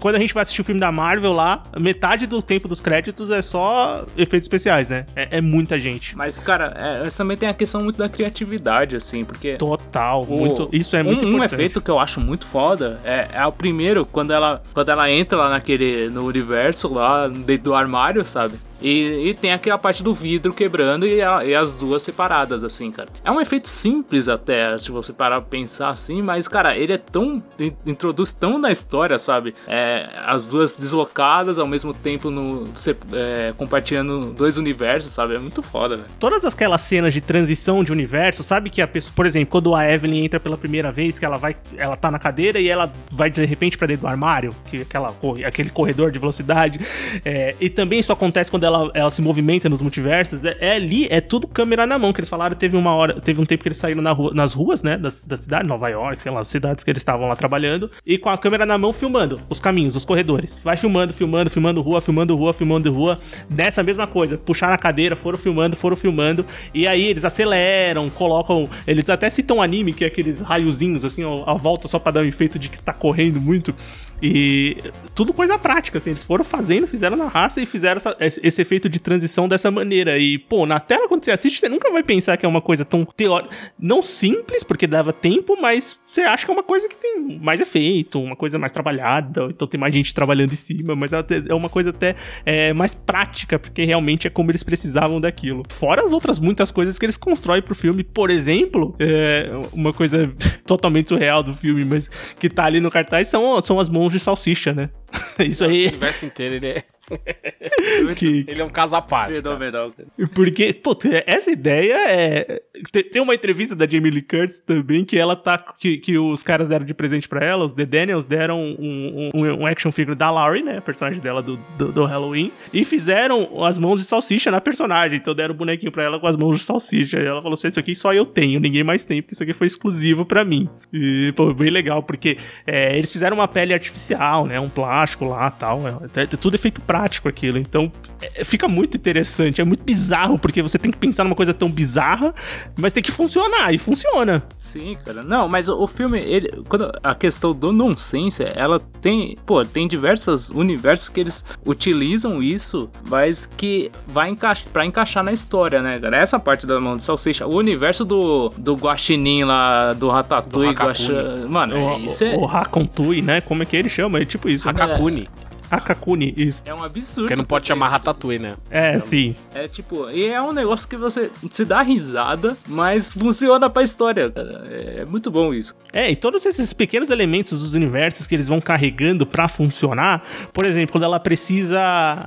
Quando 0.00 0.16
a 0.16 0.18
gente 0.18 0.34
vai 0.34 0.42
assistir 0.42 0.62
o 0.62 0.64
filme 0.64 0.80
da 0.80 0.90
Marvel 0.90 1.32
lá, 1.32 1.62
metade 1.78 2.26
do 2.26 2.42
tempo 2.42 2.66
dos 2.66 2.80
créditos 2.80 3.30
é 3.30 3.42
só 3.42 4.04
efeitos 4.16 4.46
especiais, 4.46 4.88
né? 4.88 5.04
É, 5.14 5.38
é 5.38 5.40
muita 5.40 5.78
gente. 5.78 6.16
Mas, 6.16 6.38
cara, 6.38 6.74
é, 6.76 7.08
também 7.10 7.36
tem 7.36 7.48
a 7.48 7.54
questão 7.54 7.80
muito 7.82 7.98
da 7.98 8.08
criatividade, 8.08 8.96
assim, 8.96 9.24
porque. 9.24 9.56
Total, 9.56 10.22
o, 10.22 10.36
muito. 10.36 10.68
Isso 10.72 10.96
é 10.96 11.02
muito 11.02 11.24
um, 11.24 11.28
importante. 11.28 11.52
Um 11.52 11.54
efeito 11.54 11.80
que 11.80 11.90
eu 11.90 11.98
acho 11.98 12.20
muito 12.20 12.46
foda 12.46 13.00
é, 13.04 13.28
é 13.32 13.46
o 13.46 13.52
primeiro, 13.52 14.06
quando 14.06 14.32
ela, 14.32 14.62
quando 14.72 14.88
ela 14.88 15.10
entra 15.10 15.38
lá 15.38 15.50
naquele. 15.50 16.08
no 16.08 16.24
universo, 16.24 16.92
lá 16.92 17.28
dentro 17.28 17.64
do 17.64 17.74
armário, 17.74 18.24
sabe? 18.24 18.54
E, 18.84 19.30
e 19.30 19.34
tem 19.34 19.50
aquela 19.52 19.78
parte 19.78 20.02
do 20.02 20.12
vidro 20.12 20.52
quebrando 20.52 21.06
e, 21.06 21.22
a- 21.22 21.42
e 21.44 21.54
as 21.54 21.72
duas 21.72 22.02
separadas, 22.02 22.62
assim, 22.62 22.90
cara. 22.90 23.08
É 23.24 23.30
um 23.30 23.40
efeito 23.40 23.68
simples 23.68 24.28
até, 24.28 24.78
se 24.78 24.90
você 24.90 25.12
parar 25.12 25.40
pra 25.40 25.48
pensar 25.50 25.88
assim, 25.88 26.20
mas, 26.20 26.46
cara, 26.46 26.76
ele 26.76 26.92
é 26.92 26.98
tão. 26.98 27.42
in- 27.58 27.72
introduz 27.86 28.30
tão 28.32 28.58
na 28.58 28.70
história, 28.70 29.18
sabe? 29.18 29.54
É, 29.66 30.08
as 30.26 30.46
duas 30.46 30.76
deslocadas 30.76 31.58
ao 31.58 31.66
mesmo 31.66 31.94
tempo 31.94 32.30
no, 32.30 32.68
se- 32.74 32.94
é, 33.12 33.54
compartilhando 33.56 34.32
dois 34.34 34.56
universos, 34.58 35.12
sabe? 35.12 35.34
É 35.34 35.38
muito 35.38 35.62
foda, 35.62 35.96
velho. 35.96 36.08
Todas 36.20 36.44
aquelas 36.44 36.82
cenas 36.82 37.12
de 37.14 37.20
transição 37.20 37.82
de 37.82 37.90
universo, 37.92 38.42
sabe 38.42 38.68
que 38.68 38.82
a 38.82 38.86
pessoa, 38.86 39.12
por 39.16 39.24
exemplo, 39.24 39.50
quando 39.50 39.74
a 39.74 39.90
Evelyn 39.90 40.24
entra 40.24 40.38
pela 40.38 40.58
primeira 40.58 40.92
vez, 40.92 41.18
que 41.18 41.24
ela 41.24 41.38
vai, 41.38 41.56
ela 41.76 41.96
tá 41.96 42.10
na 42.10 42.18
cadeira 42.18 42.60
e 42.60 42.68
ela 42.68 42.92
vai 43.10 43.30
de 43.30 43.44
repente 43.46 43.78
pra 43.78 43.86
dentro 43.86 44.02
do 44.02 44.08
armário, 44.08 44.50
que 44.70 44.76
é 44.78 44.82
aquela 44.82 45.14
aquele 45.46 45.70
corredor 45.70 46.10
de 46.10 46.18
velocidade. 46.18 46.78
É, 47.24 47.54
e 47.58 47.70
também 47.70 47.98
isso 48.00 48.12
acontece 48.12 48.50
quando 48.50 48.64
ela, 48.64 48.73
ela 48.94 49.10
se 49.10 49.22
movimenta 49.22 49.68
nos 49.68 49.80
multiversos. 49.80 50.44
É, 50.44 50.56
é 50.60 50.72
ali, 50.72 51.06
é 51.10 51.20
tudo 51.20 51.46
câmera 51.46 51.86
na 51.86 51.98
mão, 51.98 52.12
que 52.12 52.20
eles 52.20 52.28
falaram, 52.28 52.54
teve 52.56 52.76
uma 52.76 52.94
hora, 52.94 53.20
teve 53.20 53.40
um 53.40 53.44
tempo 53.46 53.62
que 53.62 53.68
eles 53.68 53.78
saíram 53.78 54.02
na 54.02 54.12
rua- 54.12 54.32
nas 54.34 54.54
ruas, 54.54 54.82
né, 54.82 54.96
da, 54.96 55.10
da 55.26 55.36
cidade, 55.36 55.68
Nova 55.68 55.88
York, 55.88 56.20
sei 56.22 56.32
lá, 56.32 56.40
as 56.40 56.48
cidades 56.48 56.84
que 56.84 56.90
eles 56.90 57.00
estavam 57.00 57.28
lá 57.28 57.36
trabalhando, 57.36 57.90
e 58.06 58.18
com 58.18 58.28
a 58.28 58.38
câmera 58.38 58.64
na 58.66 58.76
mão 58.78 58.92
filmando 58.92 59.38
os 59.48 59.60
caminhos, 59.60 59.96
os 59.96 60.04
corredores. 60.04 60.58
Vai 60.62 60.76
filmando, 60.76 61.12
filmando, 61.12 61.50
filmando 61.50 61.80
rua, 61.80 62.00
filmando 62.00 62.34
rua, 62.36 62.52
filmando 62.52 62.92
rua. 62.92 63.18
Nessa 63.50 63.82
mesma 63.82 64.06
coisa, 64.06 64.36
puxaram 64.36 64.74
a 64.74 64.78
cadeira, 64.78 65.16
foram 65.16 65.38
filmando, 65.38 65.76
foram 65.76 65.96
filmando, 65.96 66.44
e 66.72 66.86
aí 66.88 67.04
eles 67.04 67.24
aceleram, 67.24 68.08
colocam. 68.10 68.68
Eles 68.86 69.08
até 69.08 69.28
citam 69.30 69.62
anime, 69.62 69.92
que 69.92 70.04
é 70.04 70.06
aqueles 70.06 70.40
raiozinhos, 70.40 71.04
assim, 71.04 71.22
à 71.46 71.54
volta 71.54 71.88
só 71.88 71.98
pra 71.98 72.12
dar 72.12 72.20
um 72.20 72.24
efeito 72.24 72.58
de 72.58 72.68
que 72.68 72.78
tá 72.82 72.92
correndo 72.92 73.40
muito. 73.40 73.74
E 74.22 74.76
tudo 75.14 75.32
coisa 75.32 75.58
prática, 75.58 75.98
assim, 75.98 76.10
eles 76.10 76.24
foram 76.24 76.44
fazendo, 76.44 76.86
fizeram 76.86 77.16
na 77.16 77.26
raça 77.26 77.60
e 77.60 77.66
fizeram 77.66 77.98
essa- 77.98 78.16
esse 78.18 78.60
efeito 78.62 78.88
de 78.88 78.98
transição 78.98 79.46
dessa 79.46 79.70
maneira. 79.70 80.18
E, 80.18 80.38
pô, 80.38 80.64
na 80.66 80.80
tela, 80.80 81.08
quando 81.08 81.24
você 81.24 81.30
assiste, 81.30 81.60
você 81.60 81.68
nunca 81.68 81.90
vai 81.90 82.02
pensar 82.02 82.36
que 82.36 82.46
é 82.46 82.48
uma 82.48 82.62
coisa 82.62 82.84
tão 82.84 83.04
teórica. 83.04 83.54
Não 83.78 84.02
simples, 84.02 84.62
porque 84.62 84.86
dava 84.86 85.12
tempo, 85.12 85.56
mas 85.60 85.98
você 86.14 86.22
acha 86.22 86.44
que 86.46 86.50
é 86.50 86.54
uma 86.54 86.62
coisa 86.62 86.88
que 86.88 86.96
tem 86.96 87.38
mais 87.40 87.60
efeito, 87.60 88.22
uma 88.22 88.36
coisa 88.36 88.56
mais 88.56 88.70
trabalhada, 88.70 89.46
então 89.50 89.66
tem 89.66 89.80
mais 89.80 89.92
gente 89.92 90.14
trabalhando 90.14 90.52
em 90.52 90.56
cima, 90.56 90.94
mas 90.94 91.12
é 91.12 91.54
uma 91.54 91.68
coisa 91.68 91.90
até 91.90 92.14
é, 92.46 92.72
mais 92.72 92.94
prática, 92.94 93.58
porque 93.58 93.84
realmente 93.84 94.26
é 94.26 94.30
como 94.30 94.50
eles 94.50 94.62
precisavam 94.62 95.20
daquilo. 95.20 95.64
Fora 95.68 96.04
as 96.04 96.12
outras 96.12 96.38
muitas 96.38 96.70
coisas 96.70 96.98
que 96.98 97.04
eles 97.04 97.16
constroem 97.16 97.60
pro 97.60 97.74
filme, 97.74 98.04
por 98.04 98.30
exemplo, 98.30 98.94
é, 99.00 99.50
uma 99.72 99.92
coisa 99.92 100.32
totalmente 100.64 101.08
surreal 101.08 101.42
do 101.42 101.52
filme, 101.52 101.84
mas 101.84 102.08
que 102.38 102.48
tá 102.48 102.64
ali 102.64 102.78
no 102.78 102.90
cartaz 102.90 103.26
são, 103.26 103.60
são 103.60 103.80
as 103.80 103.88
mãos 103.88 104.10
de 104.10 104.20
salsicha, 104.20 104.72
né? 104.72 104.90
Isso 105.40 105.64
O 105.64 105.68
aí 105.68 105.88
universo 105.88 106.26
inteiro, 106.26 106.54
ele 106.54 106.66
é, 106.68 106.84
que, 108.16 108.44
ele 108.48 108.60
é 108.60 108.64
um 108.64 108.70
caso 108.70 108.96
à 108.96 109.02
parte. 109.02 109.34
Fenomenal. 109.34 109.92
Porque, 110.34 110.72
pô, 110.72 110.96
essa 111.26 111.50
ideia 111.50 111.96
é. 112.08 112.62
Tem- 113.10 113.22
uma 113.22 113.34
entrevista 113.34 113.74
da 113.74 113.86
Jamie 113.86 114.10
Lee 114.10 114.22
Curtis 114.22 114.60
também 114.60 115.04
que 115.04 115.18
ela 115.18 115.36
tá. 115.36 115.58
Que, 115.78 115.98
que 115.98 116.18
os 116.18 116.42
caras 116.42 116.68
deram 116.68 116.84
de 116.84 116.94
presente 116.94 117.28
pra 117.28 117.44
ela, 117.44 117.64
os 117.64 117.72
The 117.72 117.86
Daniels 117.86 118.24
deram 118.24 118.60
um, 118.60 119.30
um, 119.34 119.60
um 119.60 119.66
action 119.66 119.90
figure 119.90 120.16
da 120.16 120.30
Laurie, 120.30 120.62
né? 120.62 120.78
A 120.78 120.82
personagem 120.82 121.20
dela 121.20 121.42
do, 121.42 121.58
do, 121.78 121.92
do 121.92 122.04
Halloween. 122.04 122.52
E 122.72 122.84
fizeram 122.84 123.64
as 123.64 123.78
mãos 123.78 124.00
de 124.00 124.06
salsicha 124.06 124.50
na 124.50 124.60
personagem. 124.60 125.18
Então 125.18 125.34
deram 125.34 125.54
o 125.54 125.56
bonequinho 125.56 125.92
pra 125.92 126.04
ela 126.04 126.20
com 126.20 126.26
as 126.26 126.36
mãos 126.36 126.58
de 126.58 126.64
salsicha. 126.64 127.18
E 127.20 127.26
ela 127.26 127.40
falou 127.40 127.54
assim: 127.54 127.68
Isso 127.68 127.80
aqui 127.80 127.94
só 127.94 128.12
eu 128.12 128.26
tenho, 128.26 128.60
ninguém 128.60 128.84
mais 128.84 129.04
tem, 129.04 129.22
porque 129.22 129.34
isso 129.34 129.42
aqui 129.42 129.52
foi 129.52 129.66
exclusivo 129.66 130.24
pra 130.24 130.44
mim. 130.44 130.68
E, 130.92 131.32
pô, 131.36 131.52
bem 131.54 131.70
legal, 131.70 132.02
porque 132.02 132.36
é, 132.66 132.96
eles 132.96 133.10
fizeram 133.10 133.36
uma 133.36 133.48
pele 133.48 133.72
artificial, 133.72 134.46
né? 134.46 134.58
Um 134.60 134.68
plástico 134.68 135.26
lá 135.26 135.50
tal. 135.50 135.82
É, 136.16 136.22
é 136.22 136.26
tudo 136.26 136.54
efeito 136.54 136.80
prático 136.94 137.28
aquilo. 137.28 137.58
Então 137.58 137.90
é, 138.22 138.44
fica 138.44 138.68
muito 138.68 138.96
interessante, 138.96 139.60
é 139.60 139.64
muito 139.64 139.82
bizarro, 139.82 140.38
porque 140.38 140.62
você 140.62 140.78
tem 140.78 140.92
que 140.92 140.98
pensar 140.98 141.24
numa 141.24 141.34
coisa 141.34 141.52
tão 141.52 141.68
bizarra, 141.68 142.32
mas 142.76 142.92
tem 142.92 143.02
que 143.02 143.10
funcionar, 143.10 143.74
e 143.74 143.78
funciona. 143.78 144.44
Sim, 144.56 144.96
cara. 145.04 145.22
Não, 145.24 145.48
mas 145.48 145.68
o, 145.68 145.76
o 145.82 145.86
filme, 145.88 146.20
ele, 146.20 146.62
quando 146.68 146.92
a 147.02 147.14
questão 147.14 147.52
do 147.52 147.72
nonsense, 147.72 148.44
ela 148.54 148.78
tem, 149.00 149.34
pô, 149.44 149.64
tem 149.64 149.88
diversos 149.88 150.50
universos 150.50 151.08
que 151.08 151.18
eles 151.18 151.44
utilizam 151.66 152.40
isso, 152.40 152.88
mas 153.08 153.44
que 153.56 153.90
vai 154.06 154.30
encaixar 154.30 154.68
para 154.72 154.86
encaixar 154.86 155.24
na 155.24 155.32
história, 155.32 155.82
né, 155.82 155.98
cara? 155.98 156.16
Essa 156.16 156.38
parte 156.38 156.66
da 156.66 156.78
mão 156.78 156.96
de 156.96 157.02
salsicha, 157.02 157.44
o 157.46 157.56
universo 157.56 158.04
do 158.04 158.50
do 158.56 158.74
guaxinim 158.74 159.42
lá, 159.44 159.92
do 159.94 160.08
Ratatouille, 160.10 160.74
Do 160.74 160.80
guaxa... 160.80 161.46
mano, 161.48 161.74
O, 161.76 161.90
é- 161.94 161.98
isso 162.00 162.22
é, 162.24 162.36
o, 162.36 162.42
o 162.42 162.48
Hakontui, 162.48 163.20
né? 163.20 163.40
Como 163.40 163.62
é 163.62 163.66
que 163.66 163.76
ele 163.76 163.88
chama? 163.88 164.20
É 164.20 164.24
tipo 164.24 164.48
isso. 164.48 164.66
né? 164.66 164.72
Hakakuni. 164.72 165.28
Hakakuni, 165.74 166.34
isso. 166.36 166.62
é 166.64 166.74
um 166.74 166.82
absurdo. 166.82 167.22
Porque 167.28 167.36
não 167.36 167.44
pode 167.44 167.62
porque- 167.62 167.68
chamar 167.68 167.88
Ratatouille, 167.88 168.38
né? 168.42 168.54
É, 168.70 168.98
sim. 168.98 169.34
É 169.54 169.66
tipo, 169.68 170.08
e 170.10 170.26
é 170.26 170.40
um 170.40 170.52
negócio 170.52 170.88
que 170.88 170.96
você 170.96 171.30
se 171.50 171.64
dá 171.64 171.82
risada, 171.82 172.56
mas 172.66 173.12
funciona 173.12 173.68
pra 173.70 173.82
história, 173.82 174.30
cara. 174.30 174.64
É 174.70 175.04
muito 175.04 175.30
bom 175.30 175.52
isso. 175.52 175.74
É, 175.92 176.10
e 176.10 176.16
todos 176.16 176.44
esses 176.46 176.72
pequenos 176.72 177.10
elementos 177.10 177.60
dos 177.60 177.74
universos 177.74 178.26
que 178.26 178.34
eles 178.34 178.48
vão 178.48 178.60
carregando 178.60 179.26
pra 179.26 179.48
funcionar, 179.48 180.22
por 180.52 180.66
exemplo, 180.66 180.92
quando 180.92 181.04
ela 181.04 181.18
precisa. 181.20 181.78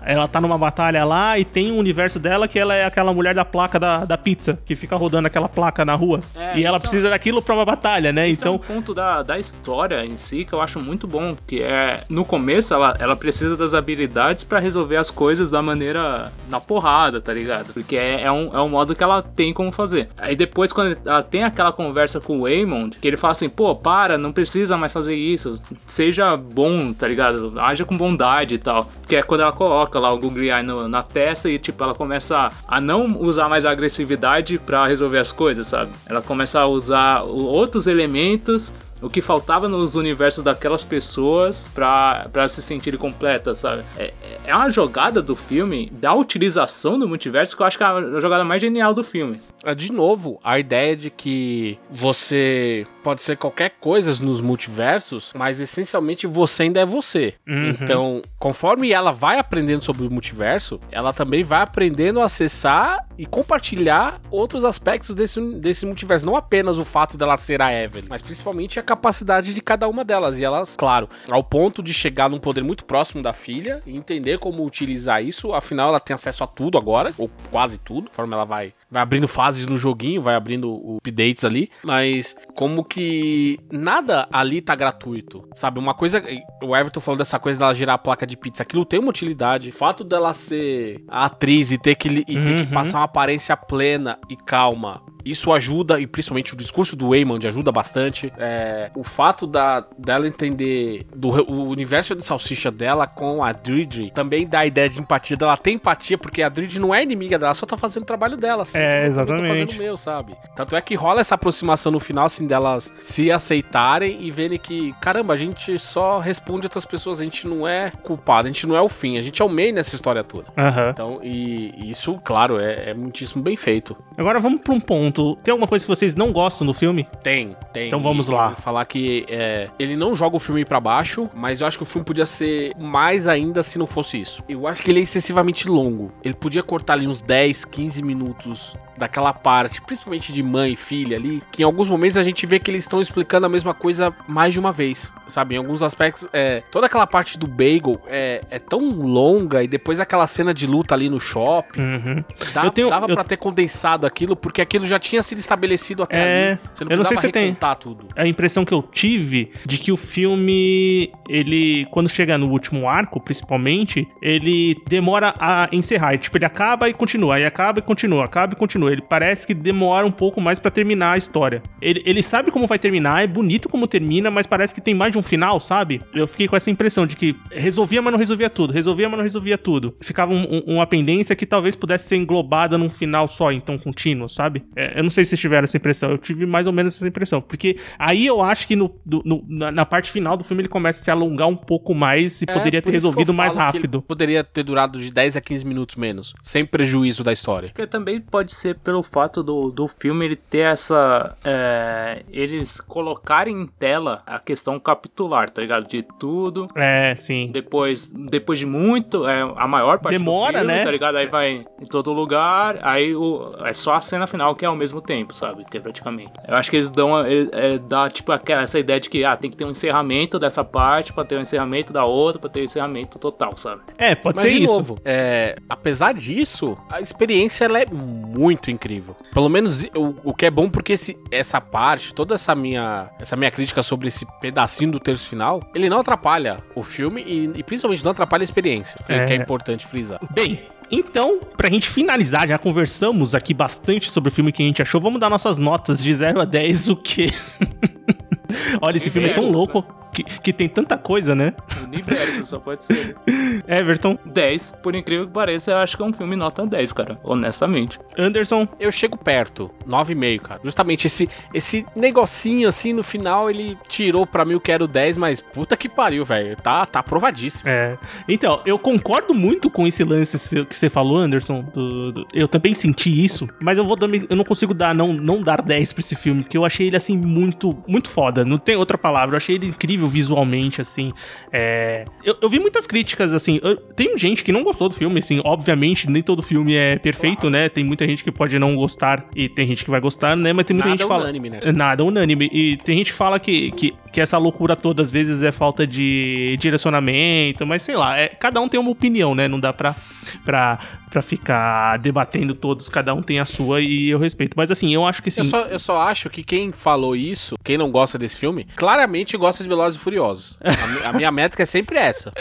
Ela 0.05 0.27
tá 0.27 0.39
numa 0.41 0.57
batalha 0.57 1.03
lá 1.03 1.37
e 1.37 1.45
tem 1.45 1.71
um 1.71 1.77
universo 1.77 2.19
dela 2.19 2.47
que 2.47 2.57
ela 2.57 2.73
é 2.75 2.85
aquela 2.85 3.13
mulher 3.13 3.33
da 3.35 3.45
placa 3.45 3.79
da, 3.79 4.05
da 4.05 4.17
pizza, 4.17 4.57
que 4.65 4.75
fica 4.75 4.95
rodando 4.95 5.27
aquela 5.27 5.49
placa 5.49 5.83
na 5.85 5.93
rua. 5.95 6.21
É, 6.35 6.57
e 6.59 6.65
ela 6.65 6.77
isso- 6.77 6.81
precisa 6.83 7.09
daquilo 7.09 7.41
pra 7.41 7.55
uma 7.55 7.65
batalha, 7.65 8.11
né? 8.11 8.27
Isso 8.29 8.47
é 8.47 8.51
um 8.51 8.55
então. 8.55 8.75
ponto 8.75 8.93
da, 8.93 9.23
da 9.23 9.37
história 9.37 10.05
em 10.05 10.17
si 10.17 10.45
que 10.45 10.53
eu 10.53 10.61
acho 10.61 10.79
muito 10.79 11.07
bom, 11.07 11.35
que 11.47 11.61
é 11.61 12.01
no 12.09 12.23
começo 12.25 12.73
ela, 12.73 12.95
ela 12.99 13.15
precisa 13.15 13.36
das 13.57 13.73
habilidades 13.73 14.43
pra 14.43 14.59
resolver 14.59 14.95
as 14.97 15.11
coisas 15.11 15.49
da 15.51 15.61
maneira 15.61 16.31
na 16.49 16.59
porrada, 16.59 17.19
tá 17.21 17.33
ligado? 17.33 17.73
Porque 17.73 17.95
é, 17.95 18.21
é 18.21 18.31
um, 18.31 18.55
é 18.55 18.61
um 18.61 18.69
modo 18.69 18.95
que 18.95 19.03
ela 19.03 19.21
tem 19.21 19.53
como 19.53 19.71
fazer. 19.71 20.09
Aí 20.17 20.35
depois 20.35 20.71
quando 20.73 20.97
ela 21.05 21.21
tem 21.23 21.43
aquela 21.43 21.71
conversa 21.71 22.19
com 22.19 22.39
o 22.39 22.41
Waymond, 22.43 22.97
que 22.99 23.07
ele 23.07 23.17
fala 23.17 23.31
assim, 23.33 23.49
pô, 23.49 23.75
para, 23.75 24.17
não 24.17 24.31
precisa 24.31 24.77
mais 24.77 24.91
fazer 24.93 25.15
isso, 25.15 25.61
seja 25.85 26.35
bom, 26.37 26.93
tá 26.93 27.07
ligado? 27.07 27.53
Haja 27.59 27.85
com 27.85 27.97
bondade 27.97 28.55
e 28.55 28.57
tal. 28.57 28.89
Que 29.07 29.15
é 29.17 29.23
quando 29.23 29.41
ela 29.41 29.51
coloca 29.53 29.99
lá 29.99 30.11
o 30.11 30.17
Google 30.19 30.43
Eye 30.43 30.63
no- 30.63 30.87
na 30.87 31.03
testa 31.03 31.49
e 31.49 31.57
tipo 31.59 31.83
ela 31.83 31.93
começa 31.93 32.51
a 32.67 32.81
não 32.81 33.17
usar 33.21 33.47
mais 33.49 33.65
a 33.65 33.71
agressividade 33.71 34.57
pra 34.59 34.85
resolver 34.87 35.19
as 35.19 35.31
coisas, 35.31 35.67
sabe? 35.67 35.91
Ela 36.09 36.21
começa 36.21 36.59
a 36.59 36.67
usar 36.67 37.23
outros 37.23 37.87
elementos 37.87 38.73
o 39.01 39.09
que 39.09 39.21
faltava 39.21 39.67
nos 39.67 39.95
universos 39.95 40.43
daquelas 40.43 40.83
pessoas 40.83 41.69
pra 41.73 42.47
se 42.47 42.61
sentirem 42.61 42.99
completas, 42.99 43.59
sabe? 43.59 43.83
É, 43.97 44.13
é 44.45 44.55
uma 44.55 44.69
jogada 44.69 45.21
do 45.21 45.35
filme, 45.35 45.89
da 45.91 46.13
utilização 46.13 46.97
do 46.97 47.07
multiverso, 47.07 47.55
que 47.55 47.61
eu 47.61 47.67
acho 47.67 47.77
que 47.77 47.83
é 47.83 47.87
a 47.87 48.19
jogada 48.19 48.43
mais 48.43 48.61
genial 48.61 48.93
do 48.93 49.03
filme. 49.03 49.39
É, 49.63 49.75
de 49.75 49.91
novo, 49.91 50.39
a 50.43 50.59
ideia 50.59 50.95
de 50.95 51.09
que 51.09 51.77
você 51.89 52.87
pode 53.07 53.21
ser 53.21 53.37
qualquer 53.37 53.69
coisa 53.79 54.21
nos 54.21 54.41
multiversos, 54.41 55.31
mas 55.33 55.61
essencialmente 55.61 56.27
você 56.27 56.63
ainda 56.63 56.81
é 56.81 56.85
você. 56.85 57.35
Uhum. 57.47 57.69
Então, 57.69 58.21
conforme 58.37 58.91
ela 58.91 59.13
vai 59.13 59.39
aprendendo 59.39 59.81
sobre 59.81 60.05
o 60.05 60.11
multiverso, 60.11 60.77
ela 60.91 61.13
também 61.13 61.41
vai 61.41 61.61
aprendendo 61.61 62.19
a 62.19 62.25
acessar 62.25 63.07
e 63.17 63.25
compartilhar 63.25 64.19
outros 64.29 64.65
aspectos 64.65 65.15
desse, 65.15 65.39
desse 65.57 65.85
multiverso. 65.85 66.25
Não 66.25 66.35
apenas 66.35 66.77
o 66.77 66.83
fato 66.83 67.17
dela 67.17 67.37
ser 67.37 67.61
a 67.61 67.73
Evelyn, 67.73 68.07
mas 68.09 68.21
principalmente 68.21 68.77
a 68.77 68.83
capacidade 68.83 69.53
de 69.53 69.61
cada 69.61 69.87
uma 69.87 70.03
delas. 70.03 70.37
E 70.37 70.43
elas, 70.43 70.75
claro, 70.75 71.07
ao 71.29 71.41
ponto 71.41 71.81
de 71.81 71.93
chegar 71.93 72.29
num 72.29 72.41
poder 72.41 72.61
muito 72.61 72.83
próximo 72.83 73.23
da 73.23 73.31
filha 73.31 73.81
e 73.85 73.95
entender 73.95 74.37
como 74.37 74.65
utilizar 74.65 75.23
isso. 75.23 75.53
Afinal, 75.53 75.87
ela 75.87 76.01
tem 76.01 76.13
acesso 76.13 76.43
a 76.43 76.47
tudo 76.47 76.77
agora, 76.77 77.13
ou 77.17 77.31
quase 77.49 77.77
tudo, 77.77 78.09
conforme 78.09 78.33
ela 78.33 78.43
vai 78.43 78.73
vai 78.89 79.01
abrindo 79.01 79.27
fases 79.27 79.67
no 79.67 79.77
joguinho, 79.77 80.21
vai 80.21 80.35
abrindo 80.35 80.69
o- 80.69 80.97
updates 80.97 81.43
ali, 81.43 81.69
mas 81.83 82.35
como 82.55 82.83
que 82.83 83.59
nada 83.71 84.27
ali 84.31 84.61
tá 84.61 84.75
gratuito, 84.75 85.47
sabe? 85.55 85.79
Uma 85.79 85.93
coisa, 85.93 86.23
o 86.63 86.75
Everton 86.75 86.99
falou 86.99 87.17
dessa 87.17 87.37
coisa 87.39 87.59
dela 87.59 87.73
girar 87.73 87.95
a 87.95 87.99
placa 87.99 88.25
de 88.25 88.37
pizza, 88.37 88.63
aquilo 88.63 88.85
tem 88.85 88.99
uma 88.99 89.09
utilidade. 89.09 89.69
O 89.69 89.73
fato 89.73 90.03
dela 90.03 90.33
ser 90.33 91.01
atriz 91.07 91.71
e 91.71 91.77
ter 91.77 91.95
que, 91.95 92.07
e 92.09 92.23
ter 92.25 92.37
Uhum. 92.37 92.65
que 92.65 92.73
passar 92.73 92.99
uma 92.99 93.03
aparência 93.05 93.55
plena 93.57 94.17
e 94.29 94.35
calma, 94.35 95.01
isso 95.25 95.51
ajuda, 95.51 95.99
e 95.99 96.07
principalmente 96.07 96.53
o 96.53 96.57
discurso 96.57 96.95
do 96.95 97.09
Waymond 97.09 97.45
ajuda 97.45 97.69
bastante. 97.71 98.31
É, 98.37 98.89
o 98.95 99.03
fato 99.03 99.45
da, 99.45 99.85
dela 99.97 100.25
entender 100.27 101.05
do 101.13 101.27
o 101.51 101.67
universo 101.67 102.15
de 102.15 102.23
salsicha 102.23 102.71
dela 102.71 103.05
com 103.05 103.43
a 103.43 103.51
Dridge 103.51 104.09
também 104.13 104.47
dá 104.47 104.59
a 104.59 104.65
ideia 104.65 104.87
de 104.89 105.01
empatia 105.01 105.35
dela. 105.35 105.57
Tem 105.57 105.75
empatia, 105.75 106.17
porque 106.17 106.41
a 106.41 106.47
Dridge 106.49 106.79
não 106.79 106.95
é 106.95 107.03
inimiga 107.03 107.37
dela, 107.37 107.53
só 107.53 107.65
tá 107.65 107.75
fazendo 107.75 108.03
o 108.03 108.05
trabalho 108.05 108.37
dela. 108.37 108.63
Assim, 108.77 108.85
É, 108.85 109.07
eu 109.07 109.11
também 109.11 109.25
Tô 109.25 109.33
exatamente. 109.33 109.47
fazendo 109.47 109.71
o 109.71 109.83
meu, 109.83 109.97
sabe? 109.97 110.35
Tanto 110.55 110.75
é 110.75 110.81
que 110.81 110.95
rola 110.95 111.21
essa 111.21 111.35
aproximação 111.35 111.91
no 111.91 111.99
final, 111.99 112.25
assim, 112.25 112.45
delas 112.47 112.93
se 113.01 113.31
aceitarem 113.31 114.17
e 114.21 114.31
verem 114.31 114.57
que, 114.59 114.93
caramba, 115.01 115.33
a 115.33 115.37
gente 115.37 115.77
só 115.79 116.19
responde 116.19 116.65
outras 116.65 116.85
pessoas, 116.85 117.19
a 117.19 117.23
gente 117.23 117.47
não 117.47 117.67
é 117.67 117.91
culpado, 118.03 118.47
a 118.47 118.51
gente 118.51 118.65
não 118.67 118.75
é 118.75 118.81
o 118.81 118.89
fim, 118.89 119.17
a 119.17 119.21
gente 119.21 119.41
é 119.41 119.45
o 119.45 119.49
meio 119.49 119.73
nessa 119.73 119.95
história 119.95 120.23
toda. 120.23 120.47
Aham. 120.57 120.89
Então, 120.91 121.19
e, 121.23 121.89
isso, 121.89 122.19
claro, 122.23 122.59
é, 122.59 122.91
é 122.91 122.93
muitíssimo 122.93 123.41
bem 123.43 123.55
feito. 123.55 123.95
Agora 124.17 124.39
vamos 124.39 124.61
para 124.61 124.73
um 124.73 124.79
ponto 124.79 125.35
tem 125.43 125.51
alguma 125.51 125.67
coisa 125.67 125.85
que 125.85 125.89
vocês 125.89 126.15
não 126.15 126.31
gostam 126.31 126.65
do 126.67 126.73
filme? 126.73 127.05
Tem, 127.23 127.55
tem. 127.71 127.87
Então 127.87 127.99
vamos 128.01 128.27
E 128.27 128.31
lá. 128.31 128.51
eu 128.51 128.55
Falar 128.61 128.85
que 128.85 129.25
é, 129.29 129.69
ele 129.79 129.95
não 129.95 130.15
joga 130.15 130.35
o 130.35 130.39
filme 130.39 130.65
pra 130.65 130.79
baixo, 130.79 131.29
mas 131.33 131.61
eu 131.61 131.67
acho 131.67 131.77
que 131.77 131.83
o 131.83 131.85
filme 131.85 132.05
podia 132.05 132.25
ser 132.25 132.73
mais 132.77 133.27
ainda 133.27 133.63
se 133.63 133.77
não 133.79 133.87
fosse 133.87 134.19
isso. 134.19 134.43
Eu 134.49 134.67
acho 134.67 134.81
que 134.83 134.91
ele 134.91 134.99
é 134.99 135.03
excessivamente 135.03 135.67
longo. 135.67 136.11
Ele 136.23 136.33
podia 136.33 136.61
cortar 136.63 136.93
ali 136.93 137.07
uns 137.07 137.21
10, 137.21 137.65
15 137.65 138.03
minutos 138.03 138.66
daquela 138.97 139.31
parte, 139.31 139.79
principalmente 139.79 140.33
de 140.33 140.41
mãe 140.41 140.71
e 140.71 140.75
filha 140.75 141.17
ali, 141.17 141.43
que 141.51 141.61
em 141.61 141.65
alguns 141.65 141.87
momentos 141.87 142.17
a 142.17 142.23
gente 142.23 142.47
vê 142.47 142.57
que 142.57 142.71
eles 142.71 142.83
estão 142.83 142.99
explicando 142.99 143.45
a 143.45 143.49
mesma 143.49 143.71
coisa 143.71 144.11
mais 144.27 144.53
de 144.53 144.59
uma 144.59 144.71
vez, 144.71 145.13
sabe? 145.27 145.53
Em 145.53 145.59
alguns 145.59 145.83
aspectos, 145.83 146.27
é, 146.33 146.63
toda 146.71 146.87
aquela 146.87 147.05
parte 147.05 147.37
do 147.37 147.45
bagel 147.45 148.01
é, 148.07 148.41
é 148.49 148.57
tão 148.57 148.79
longa 148.89 149.61
e 149.63 149.67
depois 149.67 149.99
aquela 149.99 150.25
cena 150.25 150.51
de 150.51 150.65
luta 150.65 150.95
ali 150.95 151.09
no 151.09 151.19
shopping, 151.19 151.79
Uhum. 151.79 152.23
dá, 152.55 152.63
Eu 152.65 152.71
tenho- 152.71 152.89
dava 152.89 153.05
eu- 153.07 153.13
pra 153.13 153.23
ter 153.23 153.37
condensado 153.37 154.07
aquilo, 154.07 154.35
porque 154.35 154.61
aquilo 154.61 154.87
já 154.87 154.97
tinha 154.97 155.21
sido 155.21 155.37
estabelecido 155.37 156.01
até 156.01 156.17
É, 156.17 156.49
ali. 156.53 156.59
Você 156.73 156.83
não 156.83 156.91
eu 156.91 156.97
não 156.97 157.05
sei 157.05 157.17
se 157.17 157.31
tem- 157.31 157.55
tudo. 157.79 158.07
a 158.15 158.25
impressão 158.25 158.65
que 158.65 158.73
eu 158.73 158.81
tive 158.81 159.51
de 159.63 159.77
que 159.77 159.91
o 159.91 159.97
filme, 159.97 161.11
ele, 161.29 161.85
quando 161.91 162.09
chega 162.09 162.37
no 162.37 162.49
último 162.49 162.89
arco, 162.89 163.19
principalmente, 163.19 164.07
ele 164.21 164.75
demora 164.87 165.33
a 165.39 165.69
encerrar. 165.71 166.17
Tipo, 166.17 166.37
ele 166.37 166.45
acaba 166.45 166.89
e 166.89 166.93
continua, 166.93 167.35
aí 167.35 167.45
acaba 167.45 167.79
e 167.79 167.81
continua, 167.81 168.25
acaba 168.25 168.53
e 168.53 168.55
continua. 168.57 168.91
Ele 168.91 169.01
parece 169.01 169.45
que 169.47 169.53
demora 169.53 170.05
um 170.05 170.11
pouco 170.11 170.41
mais 170.41 170.59
pra 170.59 170.69
terminar 170.71 171.13
a 171.13 171.17
história. 171.17 171.61
Ele, 171.81 172.01
ele 172.05 172.21
sabe 172.23 172.51
como 172.51 172.67
vai 172.67 172.79
terminar, 172.79 173.23
é 173.23 173.27
bonito 173.27 173.69
como 173.69 173.87
termina, 173.87 174.29
mas 174.31 174.45
parece 174.45 174.73
que 174.75 174.81
tem 174.81 174.93
mais 174.93 175.11
de 175.11 175.17
um 175.17 175.21
final, 175.21 175.59
sabe? 175.59 176.01
Eu 176.13 176.27
fiquei 176.27 176.47
com 176.47 176.55
essa 176.55 176.69
impressão 176.71 177.05
de 177.05 177.15
que 177.15 177.35
resolvia, 177.51 178.01
mas 178.01 178.11
não 178.11 178.19
resolvia 178.19 178.49
tudo, 178.49 178.73
resolvia, 178.73 179.07
mas 179.07 179.17
não 179.17 179.23
resolvia 179.23 179.57
tudo. 179.57 179.95
Ficava 180.01 180.33
um- 180.33 180.43
um- 180.67 180.75
uma 180.75 180.87
pendência 180.87 181.35
que 181.35 181.45
talvez 181.45 181.75
pudesse 181.75 182.07
ser 182.07 182.15
englobada 182.17 182.77
num 182.77 182.89
final 182.89 183.27
só, 183.27 183.51
então 183.51 183.77
contínuo, 183.77 184.27
sabe? 184.29 184.63
É, 184.75 184.99
eu 184.99 185.03
não 185.03 185.09
sei 185.09 185.23
se 185.25 185.29
vocês 185.29 185.41
tiveram 185.41 185.65
essa 185.65 185.77
impressão, 185.77 186.11
eu 186.11 186.17
tive 186.17 186.45
mais 186.45 186.67
ou 186.67 186.73
menos 186.73 186.95
essa 186.95 187.07
impressão. 187.07 187.41
Porque 187.41 187.77
aí 187.99 188.25
eu 188.25 188.41
acho 188.41 188.67
que 188.67 188.75
no, 188.75 188.93
do- 189.05 189.21
no- 189.25 189.43
na, 189.47 189.71
na 189.71 189.85
parte 189.85 190.11
final 190.11 190.35
do 190.37 190.43
filme 190.43 190.61
ele 190.61 190.69
começa 190.69 191.01
a 191.01 191.03
se 191.03 191.11
alongar 191.11 191.47
um 191.47 191.55
pouco 191.55 191.93
mais 191.93 192.41
e 192.41 192.45
É, 192.47 192.53
poderia 192.53 192.81
ter 192.81 192.91
resolvido 192.91 193.33
mais 193.33 193.53
rápido. 193.53 194.01
Poderia 194.01 194.43
ter 194.43 194.63
durado 194.63 194.99
de 194.99 195.11
10 195.11 195.37
a 195.37 195.41
15 195.41 195.65
minutos 195.65 195.95
menos, 195.95 196.33
sem 196.43 196.65
prejuízo 196.65 197.23
da 197.23 197.31
história. 197.33 197.69
Porque 197.69 197.87
também 197.87 198.19
pode 198.19 198.46
ser 198.53 198.75
pelo 198.79 199.01
fato 199.03 199.41
do, 199.43 199.71
do 199.71 199.87
filme 199.87 200.25
ele 200.25 200.35
ter 200.35 200.59
essa. 200.59 201.35
é, 201.43 202.23
eles 202.29 202.79
colocarem 202.81 203.55
em 203.61 203.67
tela 203.67 204.21
a 204.25 204.39
questão 204.39 204.79
capitular, 204.79 205.49
tá 205.49 205.61
ligado? 205.61 205.87
De 205.87 206.03
tudo. 206.19 206.67
É, 206.75 207.15
sim. 207.15 207.49
Depois, 207.51 208.07
depois 208.07 208.59
de 208.59 208.65
muito, 208.65 209.27
é, 209.27 209.41
a 209.41 209.67
maior 209.67 209.99
parte 209.99 210.17
Demora, 210.17 210.53
do 210.53 210.59
filme, 210.59 210.73
né? 210.73 210.83
tá 210.83 210.91
ligado? 210.91 211.15
Aí 211.17 211.27
vai 211.27 211.65
em 211.81 211.85
todo 211.85 212.11
lugar, 212.13 212.79
aí 212.81 213.15
o, 213.15 213.51
é 213.63 213.73
só 213.73 213.93
a 213.95 214.01
cena 214.01 214.27
final 214.27 214.55
que 214.55 214.65
é 214.65 214.67
ao 214.67 214.75
mesmo 214.75 215.01
tempo, 215.01 215.33
sabe? 215.33 215.63
Que 215.65 215.77
é 215.77 215.79
praticamente. 215.79 216.31
Eu 216.47 216.55
acho 216.55 216.69
que 216.69 216.75
eles 216.77 216.89
dão, 216.89 217.25
ele- 217.25 217.49
é, 217.53 217.77
dá 217.77 218.09
tipo 218.09 218.31
aquela, 218.31 218.61
essa 218.63 218.79
ideia 218.79 218.99
de 218.99 219.09
que 219.09 219.23
ah, 219.23 219.35
tem 219.35 219.49
que 219.49 219.57
ter 219.57 219.65
um 219.65 219.71
encerramento 219.71 220.39
dessa 220.39 220.63
parte 220.63 221.13
pra 221.13 221.23
ter 221.25 221.37
um 221.37 221.41
encerramento 221.41 221.91
da 221.93 222.05
outra, 222.05 222.39
pra 222.39 222.49
ter 222.49 222.61
um 222.61 222.65
encerramento 222.65 223.17
total, 223.19 223.55
sabe? 223.57 223.81
É, 223.97 224.15
pode 224.15 224.35
Mas 224.37 224.45
ser 224.51 224.57
de 224.57 224.63
isso. 224.63 224.73
novo, 224.73 224.99
é, 225.05 225.55
apesar 225.69 226.13
disso, 226.13 226.77
a 226.89 227.01
experiência 227.01 227.65
ela 227.65 227.79
é 227.79 227.85
muito 227.85 228.36
incrível. 228.71 229.15
Pelo 229.33 229.49
menos 229.49 229.83
o, 229.95 230.13
o 230.23 230.33
que 230.33 230.45
é 230.45 230.51
bom 230.51 230.69
porque 230.69 230.93
esse- 230.93 231.17
essa 231.31 231.59
parte, 231.59 232.13
toda 232.13 232.35
essa 232.35 232.53
minha, 232.53 233.09
essa 233.19 233.35
minha 233.35 233.49
crítica 233.51 233.81
sobre 233.81 234.07
esse 234.07 234.25
pedacinho 234.39 234.91
do 234.91 234.99
terço 234.99 235.27
final, 235.27 235.61
ele 235.73 235.89
não 235.89 235.99
atrapalha 235.99 236.59
o 236.75 236.83
filme 236.83 237.23
e, 237.23 237.51
e 237.59 237.63
principalmente 237.63 238.03
não 238.03 238.11
atrapalha 238.11 238.43
a 238.43 238.45
experiência, 238.45 238.99
que 239.05 239.11
É. 239.13 239.25
que 239.25 239.33
é 239.33 239.35
importante 239.35 239.85
frisar. 239.87 240.19
Bem, 240.33 240.61
então, 240.91 241.39
pra 241.55 241.69
gente 241.69 241.87
finalizar, 241.89 242.47
já 242.47 242.57
conversamos 242.57 243.33
aqui 243.35 243.53
bastante 243.53 244.09
sobre 244.11 244.29
o 244.29 244.31
filme 244.31 244.51
que 244.51 244.61
a 244.61 244.65
gente 244.65 244.81
achou. 244.81 244.99
Vamos 245.01 245.19
dar 245.19 245.29
nossas 245.29 245.57
notas 245.57 246.01
de 246.01 246.13
0 246.13 246.41
a 246.41 246.45
10, 246.45 246.89
o 246.89 246.95
quê? 246.95 247.27
Olha, 248.81 248.97
esse 248.97 249.09
filme 249.09 249.29
é 249.29 249.33
tão 249.33 249.51
louco 249.51 249.85
que, 250.13 250.23
que 250.23 250.53
tem 250.53 250.69
tanta 250.69 250.97
coisa, 250.97 251.35
né? 251.35 251.53
Universo, 251.83 252.45
só 252.45 252.59
pode 252.59 252.85
ser. 252.85 253.15
Everton, 253.67 254.17
10, 254.25 254.75
por 254.81 254.95
incrível 254.95 255.27
que 255.27 255.33
pareça, 255.33 255.71
eu 255.71 255.77
acho 255.77 255.97
que 255.97 256.01
é 256.03 256.05
um 256.05 256.13
filme 256.13 256.35
nota 256.35 256.65
10, 256.65 256.93
cara. 256.93 257.19
Honestamente. 257.23 257.99
Anderson, 258.17 258.67
Eu 258.79 258.91
chego 258.91 259.17
perto, 259.17 259.69
9,5, 259.85 260.39
cara. 260.41 260.61
Justamente 260.63 261.07
esse, 261.07 261.29
esse 261.53 261.85
negocinho 261.95 262.67
assim 262.69 262.93
no 262.93 263.03
final, 263.03 263.49
ele 263.49 263.77
tirou 263.89 264.25
pra 264.25 264.45
mim 264.45 264.55
o 264.55 264.59
que 264.61 264.71
era 264.71 264.83
o 264.83 264.87
10, 264.87 265.17
mas 265.17 265.41
puta 265.41 265.75
que 265.75 265.89
pariu, 265.89 266.23
velho. 266.23 266.55
Tá, 266.55 266.85
tá 266.85 266.99
aprovadíssimo. 266.99 267.69
É. 267.69 267.97
Então, 268.29 268.61
eu 268.65 268.79
concordo 268.79 269.33
muito 269.33 269.69
com 269.69 269.85
esse 269.85 270.03
lance 270.05 270.39
seu- 270.39 270.65
que 270.77 270.81
você 270.81 270.89
falou, 270.89 271.17
Anderson. 271.17 271.63
do- 271.73 272.11
do- 272.11 272.27
eu 272.33 272.47
também 272.47 272.73
senti 272.73 273.23
isso, 273.25 273.47
mas 273.59 273.77
eu 273.77 273.83
vou 273.83 273.97
eu 274.29 274.35
não 274.35 274.43
consigo 274.43 274.73
dar 274.73 274.93
não, 274.93 275.11
não 275.13 275.41
dar 275.41 275.61
10 275.61 275.91
pra 275.93 275.99
esse 276.01 276.15
filme, 276.15 276.43
porque 276.43 276.57
eu 276.57 276.63
achei 276.65 276.87
ele 276.87 276.95
assim 276.95 277.17
muito 277.17 277.77
muito 277.87 278.09
foda. 278.09 278.45
Não 278.45 278.57
tem 278.57 278.75
outra 278.75 278.97
palavra. 278.97 279.33
Eu 279.33 279.37
achei 279.37 279.55
ele 279.55 279.67
incrível 279.67 280.07
visualmente, 280.07 280.79
assim. 280.81 281.11
É, 281.51 282.05
eu, 282.23 282.35
eu 282.41 282.49
vi 282.49 282.59
muitas 282.59 282.85
críticas, 282.87 283.33
assim. 283.33 283.59
eu- 283.63 283.75
tem 283.75 284.17
gente 284.17 284.43
que 284.43 284.51
não 284.51 284.63
gostou 284.63 284.87
do 284.89 284.95
filme, 284.95 285.19
assim. 285.19 285.41
Obviamente, 285.43 286.09
nem 286.09 286.21
todo 286.21 286.41
filme 286.43 286.75
é 286.75 286.97
perfeito, 286.97 287.49
né? 287.49 287.69
Tem 287.69 287.83
muita 287.83 288.05
gente 288.07 288.23
que 288.23 288.31
pode 288.31 288.57
não 288.59 288.75
gostar 288.75 289.25
e 289.35 289.49
tem 289.49 289.65
gente 289.65 289.83
que 289.83 289.89
vai 289.91 289.99
gostar, 289.99 290.35
né? 290.37 290.53
Mas 290.53 290.65
tem 290.65 290.75
muita 290.75 290.89
Nada 290.89 290.97
gente 290.97 291.05
que 291.07 291.13
fala. 291.13 291.23
unânime, 291.23 291.49
né? 291.49 291.59
Nada 291.73 292.03
unânime. 292.03 292.49
E 292.51 292.77
tem 292.77 292.97
gente 292.97 293.11
que 293.11 293.17
fala 293.17 293.39
que, 293.39 293.71
que, 293.71 293.93
que 294.11 294.21
essa 294.21 294.37
loucura 294.37 294.75
toda 294.75 295.01
às 295.01 295.09
vezes 295.11 295.41
é 295.41 295.51
falta 295.51 295.85
de 295.87 296.55
direcionamento, 296.59 297.65
mas 297.65 297.81
sei 297.81 297.95
lá, 297.95 298.17
é, 298.17 298.27
cada 298.27 298.59
um 298.61 298.67
tem 298.67 298.79
uma 298.79 298.89
opinião, 298.91 299.33
né? 299.33 299.47
Não 299.47 299.59
dá 299.59 299.71
pra, 299.73 299.95
pra, 300.45 300.66
啊 300.67 300.79
pra 301.09 301.21
ficar 301.21 301.97
debatendo 301.97 302.53
todos, 302.53 302.89
cada 302.89 303.13
um 303.13 303.21
tem 303.21 303.39
a 303.39 303.45
sua 303.45 303.81
e 303.81 304.09
eu 304.09 304.19
respeito. 304.19 304.55
Mas 304.55 304.69
assim, 304.71 304.93
eu 304.93 305.05
acho 305.05 305.21
que 305.23 305.31
sim. 305.31 305.41
Eu 305.41 305.45
só, 305.45 305.61
eu 305.63 305.79
só 305.79 306.01
acho 306.01 306.29
que 306.29 306.43
quem 306.43 306.71
falou 306.71 307.15
isso, 307.15 307.55
quem 307.63 307.77
não 307.77 307.91
gosta 307.91 308.17
desse 308.17 308.35
filme, 308.35 308.67
claramente 308.75 309.37
gosta 309.37 309.63
de 309.63 309.69
Velozes 309.69 309.99
e 309.99 310.03
Furiosos. 310.03 310.57
A, 311.03 311.09
a 311.09 311.13
minha 311.13 311.31
métrica 311.31 311.63
é 311.63 311.65
sempre 311.65 311.97
essa. 311.97 312.31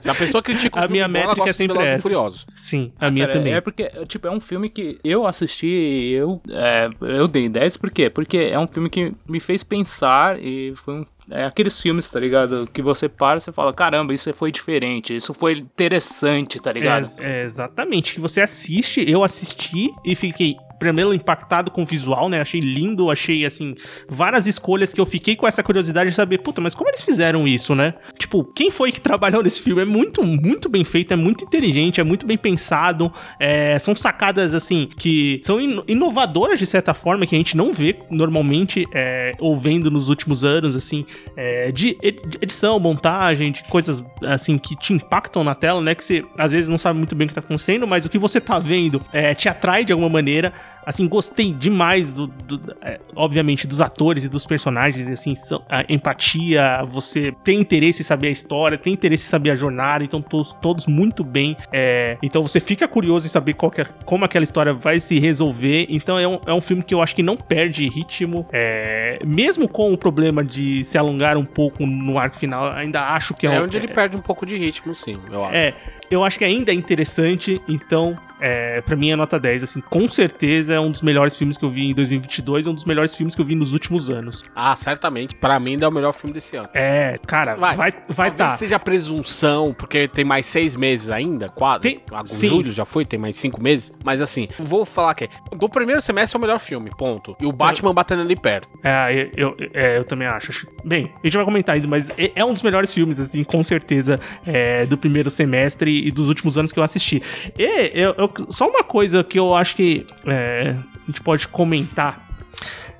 Se 0.00 0.08
a 0.08 0.14
pessoa 0.14 0.42
critica 0.42 0.76
o 0.76 0.78
A 0.78 0.82
filme 0.82 0.94
minha 0.94 1.08
métrica 1.08 1.36
gosta 1.36 1.50
é 1.50 1.52
de 1.52 1.56
sempre 1.56 1.72
Velozes 1.74 1.92
essa. 1.92 1.98
e 1.98 2.02
Furiosos. 2.02 2.46
Sim, 2.54 2.92
a 3.00 3.10
minha 3.10 3.26
Cara, 3.26 3.38
também. 3.38 3.54
É 3.54 3.60
porque, 3.60 3.90
tipo, 4.06 4.26
é 4.26 4.30
um 4.30 4.40
filme 4.40 4.68
que 4.68 4.98
eu 5.04 5.26
assisti 5.26 5.66
e 5.66 6.12
eu, 6.12 6.40
é, 6.50 6.88
eu 7.00 7.28
dei 7.28 7.48
10, 7.48 7.76
por 7.76 7.90
quê? 7.90 8.08
Porque 8.10 8.36
é 8.38 8.58
um 8.58 8.66
filme 8.66 8.88
que 8.88 9.12
me 9.28 9.40
fez 9.40 9.62
pensar 9.62 10.38
e 10.42 10.72
foi 10.74 10.94
um. 10.94 11.02
É 11.30 11.44
aqueles 11.44 11.78
filmes, 11.78 12.08
tá 12.08 12.18
ligado? 12.18 12.66
Que 12.72 12.80
você 12.80 13.06
para 13.08 13.38
e 13.38 13.40
você 13.42 13.52
fala, 13.52 13.72
caramba, 13.72 14.14
isso 14.14 14.32
foi 14.32 14.50
diferente, 14.50 15.14
isso 15.14 15.34
foi 15.34 15.58
interessante, 15.58 16.58
tá 16.58 16.72
ligado? 16.72 17.06
É, 17.20 17.40
é, 17.40 17.44
exatamente. 17.44 17.97
Que 18.02 18.20
você 18.20 18.40
assiste, 18.40 19.04
eu 19.08 19.22
assisti 19.24 19.90
e 20.04 20.14
fiquei 20.14 20.56
primeiro 20.78 21.12
impactado 21.14 21.70
com 21.70 21.82
o 21.82 21.86
visual, 21.86 22.28
né? 22.28 22.40
Achei 22.40 22.60
lindo, 22.60 23.10
achei 23.10 23.44
assim 23.44 23.74
várias 24.08 24.46
escolhas 24.46 24.92
que 24.92 25.00
eu 25.00 25.06
fiquei 25.06 25.36
com 25.36 25.46
essa 25.46 25.62
curiosidade 25.62 26.10
de 26.10 26.16
saber, 26.16 26.38
puta, 26.38 26.60
mas 26.60 26.74
como 26.74 26.90
eles 26.90 27.02
fizeram 27.02 27.46
isso, 27.46 27.74
né? 27.74 27.94
Tipo, 28.18 28.44
quem 28.44 28.70
foi 28.70 28.92
que 28.92 29.00
trabalhou 29.02 29.42
nesse 29.42 29.60
filme? 29.60 29.82
É 29.82 29.84
muito, 29.84 30.22
muito 30.24 30.68
bem 30.68 30.84
feito, 30.84 31.12
é 31.12 31.16
muito 31.16 31.44
inteligente, 31.44 32.00
é 32.00 32.04
muito 32.04 32.26
bem 32.26 32.36
pensado. 32.36 33.12
é, 33.38 33.78
são 33.78 33.94
sacadas 33.94 34.54
assim 34.54 34.88
que 34.96 35.40
são 35.44 35.60
ino- 35.60 35.84
inovadoras 35.88 36.58
de 36.58 36.66
certa 36.66 36.94
forma 36.94 37.26
que 37.26 37.34
a 37.34 37.38
gente 37.38 37.56
não 37.56 37.72
vê 37.72 37.96
normalmente 38.10 38.86
é, 38.92 39.32
ou 39.38 39.56
vendo 39.56 39.90
nos 39.90 40.08
últimos 40.08 40.44
anos, 40.44 40.76
assim, 40.76 41.04
é, 41.36 41.70
de 41.72 41.96
edição, 42.40 42.78
montagem, 42.78 43.52
de 43.52 43.62
coisas 43.64 44.02
assim 44.22 44.58
que 44.58 44.76
te 44.76 44.92
impactam 44.92 45.42
na 45.44 45.54
tela, 45.54 45.80
né? 45.80 45.94
Que 45.94 46.04
você 46.04 46.24
às 46.38 46.52
vezes 46.52 46.68
não 46.68 46.78
sabe 46.78 46.98
muito 46.98 47.14
bem 47.14 47.26
o 47.26 47.28
que 47.28 47.34
tá 47.34 47.40
acontecendo, 47.40 47.86
mas 47.86 48.04
o 48.06 48.08
que 48.10 48.18
você 48.18 48.40
tá 48.40 48.58
vendo 48.58 49.00
é, 49.12 49.34
te 49.34 49.48
atrai 49.48 49.84
de 49.84 49.92
alguma 49.92 50.08
maneira. 50.10 50.52
Assim, 50.86 51.06
gostei 51.06 51.52
demais, 51.52 52.14
do, 52.14 52.26
do- 52.26 52.74
é, 52.80 52.98
obviamente, 53.14 53.66
dos 53.66 53.78
atores 53.80 54.24
e 54.24 54.28
dos 54.28 54.46
personagens, 54.46 55.10
assim, 55.10 55.34
são- 55.34 55.62
a 55.68 55.84
empatia, 55.86 56.82
você 56.86 57.30
tem 57.44 57.60
interesse 57.60 58.00
em 58.00 58.04
saber 58.04 58.28
a 58.28 58.30
história, 58.30 58.78
tem 58.78 58.94
interesse 58.94 59.24
em 59.26 59.28
saber 59.28 59.50
a 59.50 59.56
jornada, 59.56 60.02
então 60.02 60.22
todos, 60.22 60.54
todos 60.62 60.86
muito 60.86 61.22
bem. 61.22 61.56
é, 61.72 62.16
então 62.22 62.40
você 62.42 62.58
fica 62.60 62.88
curioso 62.88 63.26
em 63.26 63.28
saber 63.28 63.54
é- 63.76 63.84
como 64.06 64.24
aquela 64.24 64.44
história 64.44 64.72
vai 64.72 64.98
se 65.00 65.18
resolver. 65.18 65.86
Então 65.90 66.18
é 66.18 66.26
um, 66.26 66.40
é 66.46 66.54
um 66.54 66.60
filme 66.60 66.82
que 66.82 66.94
eu 66.94 67.02
acho 67.02 67.14
que 67.14 67.22
não 67.22 67.36
perde 67.36 67.86
ritmo, 67.88 68.46
é, 68.52 69.18
mesmo 69.26 69.68
com 69.68 69.92
o 69.92 69.98
problema 69.98 70.42
de 70.42 70.82
se 70.84 70.96
alongar 70.96 71.36
um 71.36 71.44
pouco 71.44 71.84
no 71.86 72.18
arco 72.18 72.36
final, 72.36 72.72
ainda 72.72 73.02
acho 73.08 73.34
que 73.34 73.46
é, 73.46 73.50
É 73.54 73.60
um- 73.60 73.64
onde 73.64 73.76
ele 73.76 73.88
perde 73.88 74.16
um 74.16 74.20
pouco 74.22 74.46
de 74.46 74.56
ritmo, 74.56 74.94
sim, 74.94 75.18
eu 75.30 75.44
acho. 75.44 75.54
é, 75.56 75.74
eu 76.10 76.24
acho 76.24 76.38
que 76.38 76.44
ainda 76.44 76.70
é 76.72 76.74
interessante, 76.74 77.60
então, 77.68 78.16
é, 78.40 78.80
para 78.80 78.94
mim 78.96 79.10
é 79.10 79.16
nota 79.16 79.38
10, 79.38 79.62
assim, 79.64 79.80
com 79.80 80.08
certeza 80.08 80.74
é 80.74 80.80
um 80.80 80.90
dos 80.90 81.02
melhores 81.02 81.36
filmes 81.36 81.56
que 81.58 81.64
eu 81.64 81.70
vi 81.70 81.90
em 81.90 81.94
2022, 81.94 82.66
é 82.66 82.70
um 82.70 82.74
dos 82.74 82.84
melhores 82.84 83.14
filmes 83.16 83.34
que 83.34 83.40
eu 83.40 83.44
vi 83.44 83.54
nos 83.54 83.72
últimos 83.72 84.10
anos. 84.10 84.42
Ah, 84.54 84.74
certamente. 84.76 85.34
Pra 85.34 85.58
mim, 85.60 85.72
ainda 85.72 85.86
é 85.86 85.88
o 85.88 85.92
melhor 85.92 86.12
filme 86.12 86.32
desse 86.32 86.56
ano. 86.56 86.68
É, 86.74 87.16
cara, 87.26 87.54
vai 87.56 87.76
Vai. 87.76 87.92
vai 88.08 88.30
tá. 88.30 88.50
seja 88.50 88.78
presunção, 88.78 89.74
porque 89.76 90.06
tem 90.08 90.24
mais 90.24 90.46
seis 90.46 90.76
meses 90.76 91.10
ainda, 91.10 91.48
quatro. 91.48 91.82
Tem-. 91.90 92.00
Julho 92.48 92.70
já 92.70 92.84
foi, 92.84 93.04
tem 93.04 93.18
mais 93.18 93.36
cinco 93.36 93.62
meses. 93.62 93.92
Mas 94.04 94.22
assim, 94.22 94.48
vou 94.58 94.84
falar 94.84 95.14
que 95.14 95.28
do 95.56 95.68
primeiro 95.68 96.00
semestre 96.00 96.36
é 96.36 96.38
o 96.38 96.40
melhor 96.40 96.58
filme, 96.58 96.90
ponto. 96.96 97.36
E 97.40 97.46
o 97.46 97.52
Batman 97.52 97.92
batendo 97.92 98.22
ali 98.22 98.36
perto. 98.36 98.68
É, 98.82 99.30
eu, 99.36 99.54
eu- 99.58 99.70
é, 99.74 99.98
eu 99.98 100.04
também 100.04 100.26
acho. 100.28 100.50
Acho- 100.50 100.68
Bem, 100.84 101.12
a 101.22 101.26
gente 101.26 101.36
vai 101.36 101.44
comentar 101.44 101.74
ainda, 101.74 101.88
mas 101.88 102.08
é, 102.10 102.32
é 102.34 102.44
um 102.44 102.52
dos 102.52 102.62
melhores 102.62 102.92
filmes, 102.94 103.18
assim, 103.20 103.42
com 103.44 103.62
certeza, 103.64 104.20
é, 104.46 104.86
do 104.86 104.96
primeiro 104.96 105.30
semestre 105.30 105.97
e 106.06 106.10
dos 106.10 106.28
últimos 106.28 106.56
anos 106.58 106.72
que 106.72 106.78
eu 106.78 106.82
assisti. 106.82 107.22
E 107.58 107.90
eu- 107.94 108.14
eu- 108.16 108.32
só 108.50 108.68
uma 108.68 108.84
coisa 108.84 109.22
que 109.24 109.38
eu 109.38 109.54
acho 109.54 109.76
que. 109.76 110.06
é, 110.26 110.74
a 111.02 111.06
gente 111.10 111.20
pode 111.22 111.48
comentar. 111.48 112.26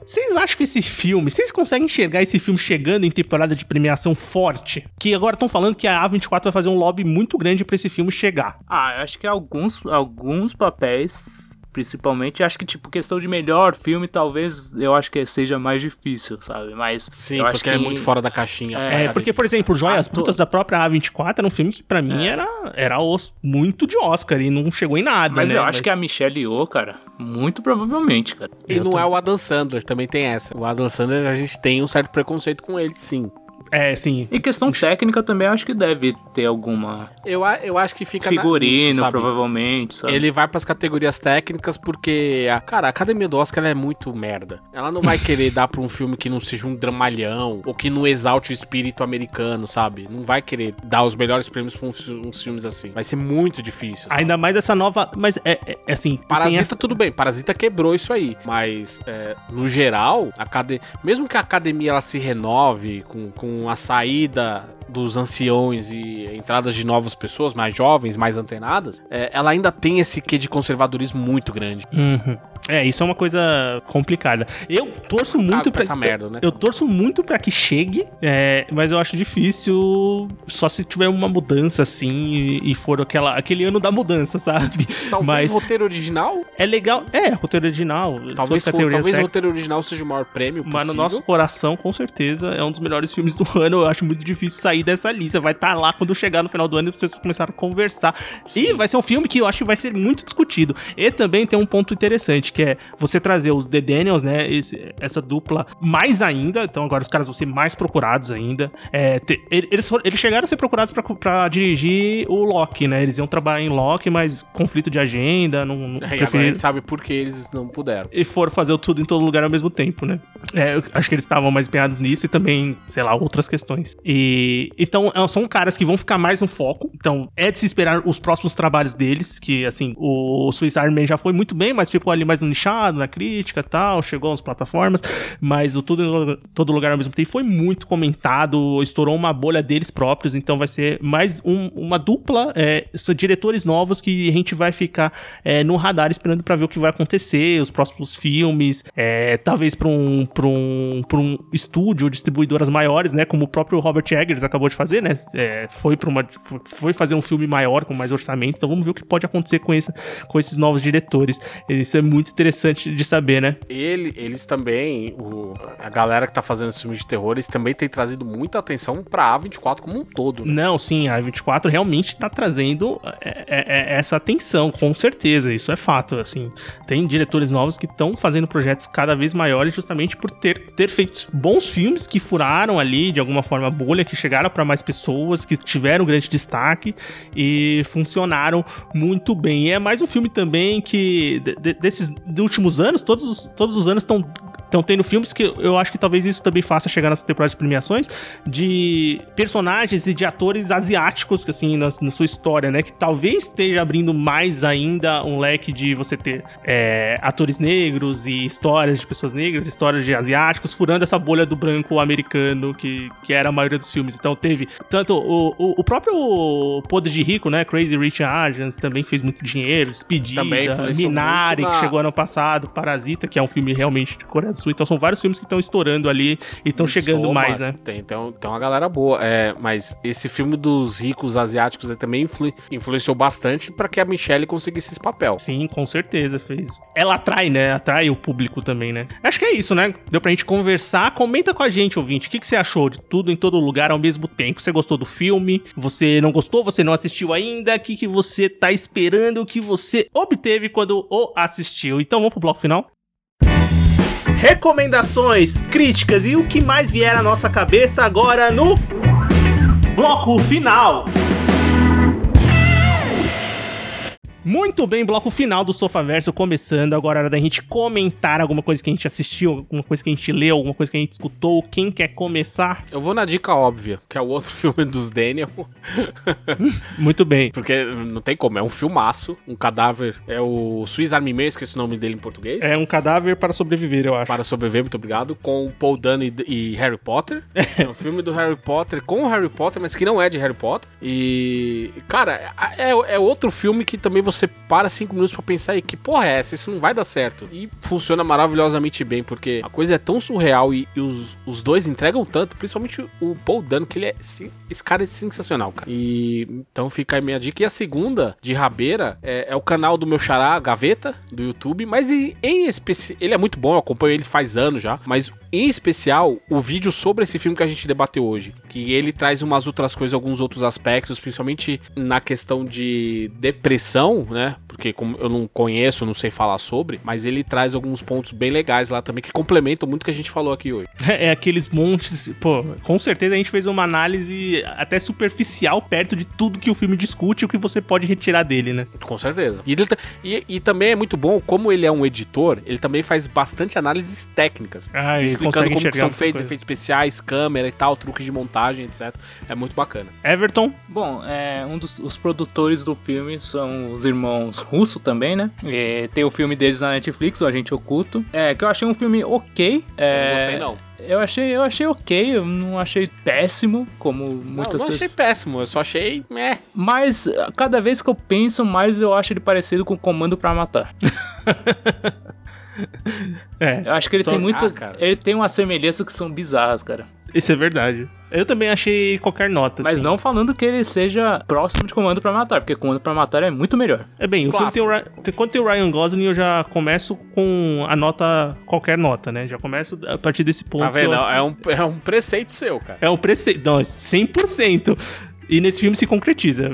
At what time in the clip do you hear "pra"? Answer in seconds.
7.62-7.74, 21.82-22.00, 45.68-45.80, 51.76-51.88, 75.72-75.82, 77.22-77.38, 110.92-111.03, 111.03-111.49, 146.43-146.57, 149.74-149.89, 150.26-150.47, 151.07-151.18, 169.04-169.38, 233.72-233.88, 240.20-240.30, 370.36-370.53, 382.20-382.30, 383.00-383.14